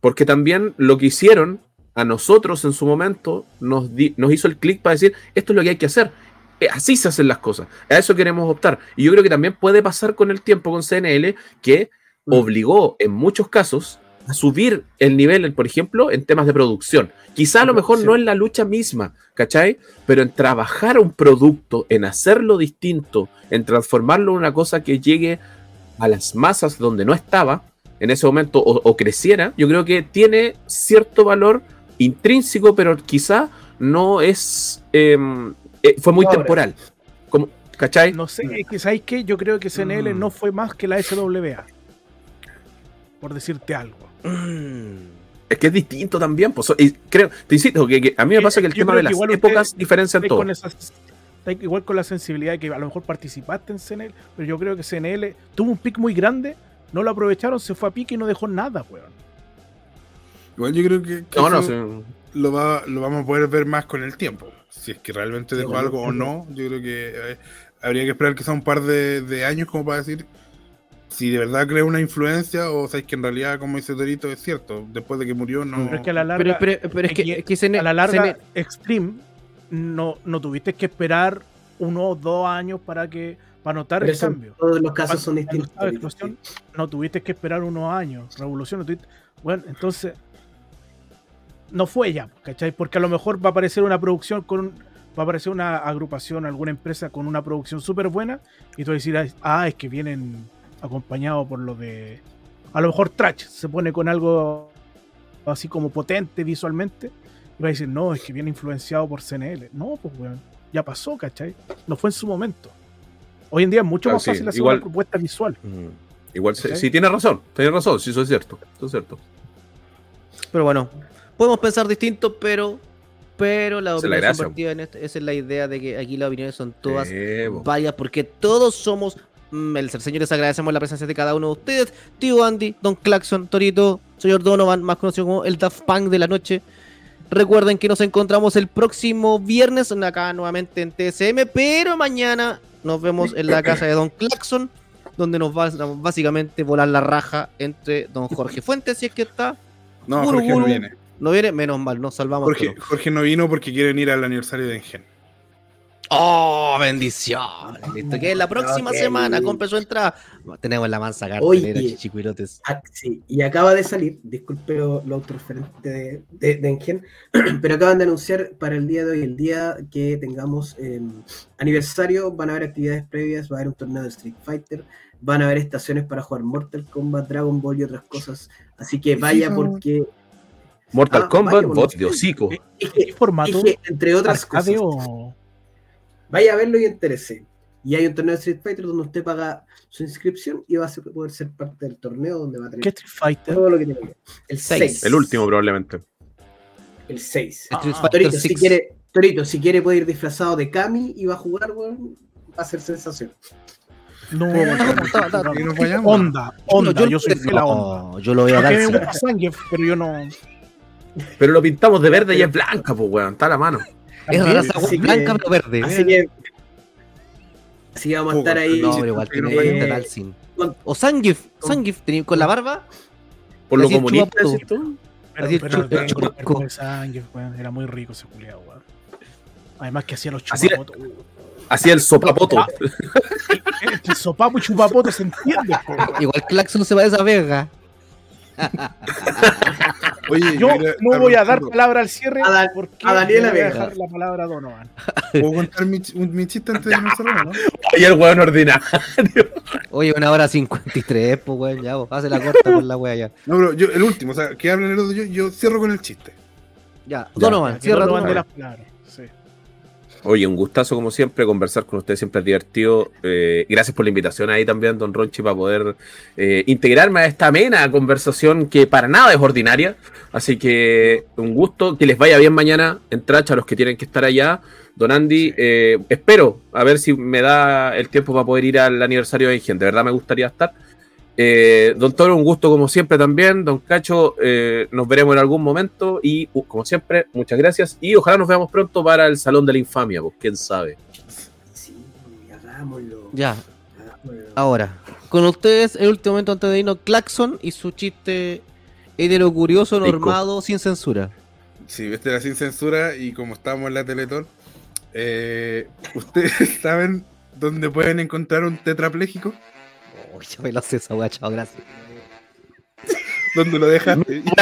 [0.00, 1.60] Porque también lo que hicieron
[1.96, 5.56] a nosotros en su momento nos, di- nos hizo el clic para decir, esto es
[5.56, 6.12] lo que hay que hacer.
[6.60, 7.66] Eh, Así se hacen las cosas.
[7.90, 8.78] A eso queremos optar.
[8.94, 11.90] Y yo creo que también puede pasar con el tiempo con CNL, que
[12.26, 13.98] obligó en muchos casos
[14.28, 17.12] a subir el nivel, por ejemplo, en temas de producción.
[17.34, 19.78] Quizá a lo mejor no en la lucha misma, ¿cachai?
[20.06, 25.38] Pero en trabajar un producto, en hacerlo distinto, en transformarlo en una cosa que llegue
[25.98, 27.62] a las masas donde no estaba
[28.00, 31.62] en ese momento o, o creciera, yo creo que tiene cierto valor
[31.98, 33.48] intrínseco, pero quizá
[33.78, 34.82] no es...
[34.92, 36.74] em, eh, fue muy temporal.
[37.28, 38.12] Como, ¿Cachai?
[38.12, 39.22] no sé, es que ¿sabes qué?
[39.24, 40.18] Yo creo que CNL Mm.
[40.18, 41.64] no fue más que la SWA.
[43.20, 43.96] Por decirte algo.
[45.48, 46.52] Es que es distinto también.
[46.52, 48.96] Pues, y creo, te insisto, que, que a mí me pasa que el Yo tema
[48.96, 50.38] de las épocas diferencian todo.
[50.38, 50.92] con esas-
[51.38, 54.58] estáis igual con la sensibilidad de que a lo mejor participaste en CNL, pero yo
[54.58, 56.56] creo que CNL tuvo un pic muy grande,
[56.92, 59.10] no lo aprovecharon, se fue a pique y no dejó nada, weón.
[60.56, 62.38] Igual yo creo que, que No, no, eso sí.
[62.40, 64.50] lo, va, lo vamos a poder ver más con el tiempo.
[64.70, 67.36] Si es que realmente dejó algo o no, yo creo que eh,
[67.82, 70.26] habría que esperar quizá un par de, de años como para decir
[71.08, 74.40] si de verdad crea una influencia o sabes que en realidad, como dice Torito, es
[74.42, 74.86] cierto.
[74.92, 75.84] Después de que murió, no.
[75.86, 77.78] Pero es que a la larga, Pero, pero, pero es que, que- es que CN
[77.78, 79.12] a la larga CN Extreme
[79.70, 81.42] no, no tuviste que esperar
[81.78, 84.54] uno o dos años para que para notar Pero el eso cambio.
[84.58, 85.70] todos los casos son distintos.
[86.76, 88.36] no tuviste que esperar unos años.
[88.38, 89.06] Revolución, no tuviste-
[89.42, 90.12] Bueno, entonces.
[91.70, 92.72] No fue ya, ¿cachai?
[92.72, 94.72] Porque a lo mejor va a aparecer una producción con.
[95.18, 98.40] Va a aparecer una agrupación, alguna empresa con una producción súper buena.
[98.76, 100.48] Y tú vas a decir, ah, es que vienen
[100.82, 102.20] acompañados por lo de.
[102.72, 104.70] A lo mejor Trash se pone con algo
[105.46, 107.10] así como potente visualmente.
[107.58, 109.70] Y va a decir, no, es que viene influenciado por CNL.
[109.72, 110.40] No, pues, weón.
[110.72, 111.54] Ya pasó, ¿cachai?
[111.86, 112.70] No fue en su momento.
[113.48, 115.56] Hoy en día es mucho Claro, más sí, fácil hacer igual- una propuesta visual.
[115.62, 115.86] Mm.
[116.34, 116.76] Igual, sí, ¿Cachai?
[116.76, 119.18] sí, tiene razón, tiene razón, sí, eso es cierto, eso es cierto.
[120.52, 120.90] Pero bueno,
[121.36, 122.78] podemos pensar distinto, pero
[123.36, 124.44] Pero la es opinión gracia.
[124.44, 127.08] compartida en este- esa es la idea de que aquí las opiniones son todas
[127.64, 129.16] varias, porque todos somos
[129.50, 130.00] Melzer.
[130.00, 131.94] Señores, agradecemos la presencia de cada uno de ustedes.
[132.18, 136.26] Tío Andy, Don Claxon, Torito, señor Donovan, más conocido como el Daft Punk de la
[136.26, 136.62] noche.
[137.30, 143.34] Recuerden que nos encontramos el próximo viernes acá nuevamente en TSM, pero mañana nos vemos
[143.36, 144.68] en la casa de Don Claxon,
[145.16, 149.22] donde nos va a básicamente volar la raja entre Don Jorge Fuentes, si es que
[149.22, 149.56] está.
[150.06, 150.92] No, Jorge no viene.
[151.18, 152.46] No viene, menos mal, nos salvamos.
[152.46, 152.74] Jorge.
[152.78, 155.16] Jorge no vino porque quieren ir al aniversario de Engen.
[156.10, 157.78] ¡Oh, bendición!
[157.94, 160.14] Listo, que la próxima semana compre su entrada.
[160.60, 161.62] Tenemos la mansa Oye.
[161.62, 162.60] cartelera, chichicuilotes.
[162.66, 167.04] Ah, sí, y acaba de salir, disculpe lo, lo autorreferente de, de, de Engen,
[167.60, 171.00] pero acaban de anunciar para el día de hoy, el día que tengamos eh,
[171.58, 174.84] aniversario, van a haber actividades previas, va a haber un torneo de Street Fighter,
[175.20, 178.48] van a haber estaciones para jugar Mortal Kombat, Dragon Ball y otras cosas.
[178.76, 180.04] Así que vaya porque,
[180.92, 182.48] Mortal Ah, Kombat, vaya, bot de hocico.
[182.78, 183.58] es que- ¿Qué formato?
[183.58, 185.34] es que, entre otras ¿Arcade cosas, o.?
[186.28, 187.44] vaya a verlo y interese.
[187.84, 190.88] Y hay un torneo de Street Fighter donde usted paga su inscripción y va a
[190.88, 193.54] ser- poder ser parte del torneo donde va a ¿Qué tener Street Fighter?
[193.54, 194.16] todo lo que tiene que ver.
[194.48, 194.80] El Seis.
[194.80, 195.04] 6.
[195.04, 196.02] El último, probablemente.
[197.08, 197.68] El 6.
[197.70, 198.58] Ah, Street ah, Fighter Torito, si 6.
[198.60, 202.16] quiere, Torito, si quiere puede ir disfrazado de Kami y va a jugar, weón,
[202.58, 203.32] va a ser sensación.
[204.32, 204.46] No.
[206.04, 208.02] Onda, onda, No, yo, soy fiel a onda.
[208.12, 208.74] No, yo lo voy a dar.
[209.70, 210.12] pero yo no.
[211.38, 213.32] Pero lo pintamos de verde y es blanca, pues, weón.
[213.32, 213.78] Está a la mano.
[214.28, 215.82] Es raza que- blanca pero verde.
[215.84, 216.28] Así que,
[217.94, 218.80] así que vamos a estar ahí.
[218.80, 220.04] No, pero igual que tiene
[220.56, 222.82] con- O Zangief tenía- con la barba.
[223.68, 224.50] Por lo comunista, chupapo.
[224.52, 224.96] ¿decís tú?
[225.34, 225.90] Pero, el el
[227.34, 227.60] el.
[227.60, 228.82] Era muy rico ese culiado, weón.
[229.78, 230.96] Además que hacía los chupapotos.
[231.68, 232.64] Hacía el sopapoto.
[233.82, 235.76] Entre sopapo y chupapoto se entiende.
[236.20, 237.68] Igual Claxon se parece a Vega.
[240.28, 243.50] Oye, Yo mira, no voy a dar palabra al cierre A Dan- porque a Daniela
[243.50, 243.74] voy a Vega.
[243.74, 244.88] dejar la palabra a Donovan.
[245.32, 247.58] ¿Puedo contar mi, chiste antes de irnos cerrando, no?
[247.96, 248.82] Y el weón ordinario.
[249.90, 253.30] Oye, una hora 53, pues, weón, ya, vos, hace la corta con la wea ya.
[253.46, 255.92] No, pero yo, el último, o sea, que hablen el otro, yo, yo cierro con
[255.92, 256.32] el chiste.
[257.06, 258.86] Ya, Donovan, Que cierra Donovan de las palabras.
[260.28, 263.12] Oye, un gustazo como siempre, conversar con ustedes siempre es divertido.
[263.22, 265.94] Eh, gracias por la invitación ahí también, don Ronchi, para poder
[266.36, 269.96] eh, integrarme a esta amena conversación que para nada es ordinaria.
[270.32, 273.96] Así que un gusto, que les vaya bien mañana en Tracha a los que tienen
[273.96, 274.62] que estar allá.
[274.96, 279.00] Don Andy, eh, espero a ver si me da el tiempo para poder ir al
[279.00, 279.78] aniversario de Ingen.
[279.78, 280.72] De verdad me gustaría estar.
[281.36, 283.64] Eh, don Toro, un gusto como siempre también.
[283.64, 286.20] Don Cacho, eh, nos veremos en algún momento.
[286.22, 287.98] Y uh, como siempre, muchas gracias.
[288.00, 290.96] Y ojalá nos veamos pronto para el Salón de la Infamia, pues quién sabe.
[291.72, 291.96] Sí,
[292.52, 293.30] hagámoslo.
[293.32, 293.56] Ya,
[294.00, 294.44] hagámoslo.
[294.54, 294.98] ahora,
[295.28, 298.62] con ustedes, el último momento antes de irnos, Claxon y su chiste
[299.18, 300.12] hetero curioso, Rico.
[300.12, 301.30] normado, sin censura.
[301.86, 304.46] Sí, este era sin censura y como estamos en la Teletón,
[305.12, 309.52] eh, ¿ustedes saben dónde pueden encontrar un tetrapléjico?
[310.36, 311.82] Uy, yo me lo sé esa weá, chao, gracias.
[313.54, 314.42] ¿Dónde lo dejaste?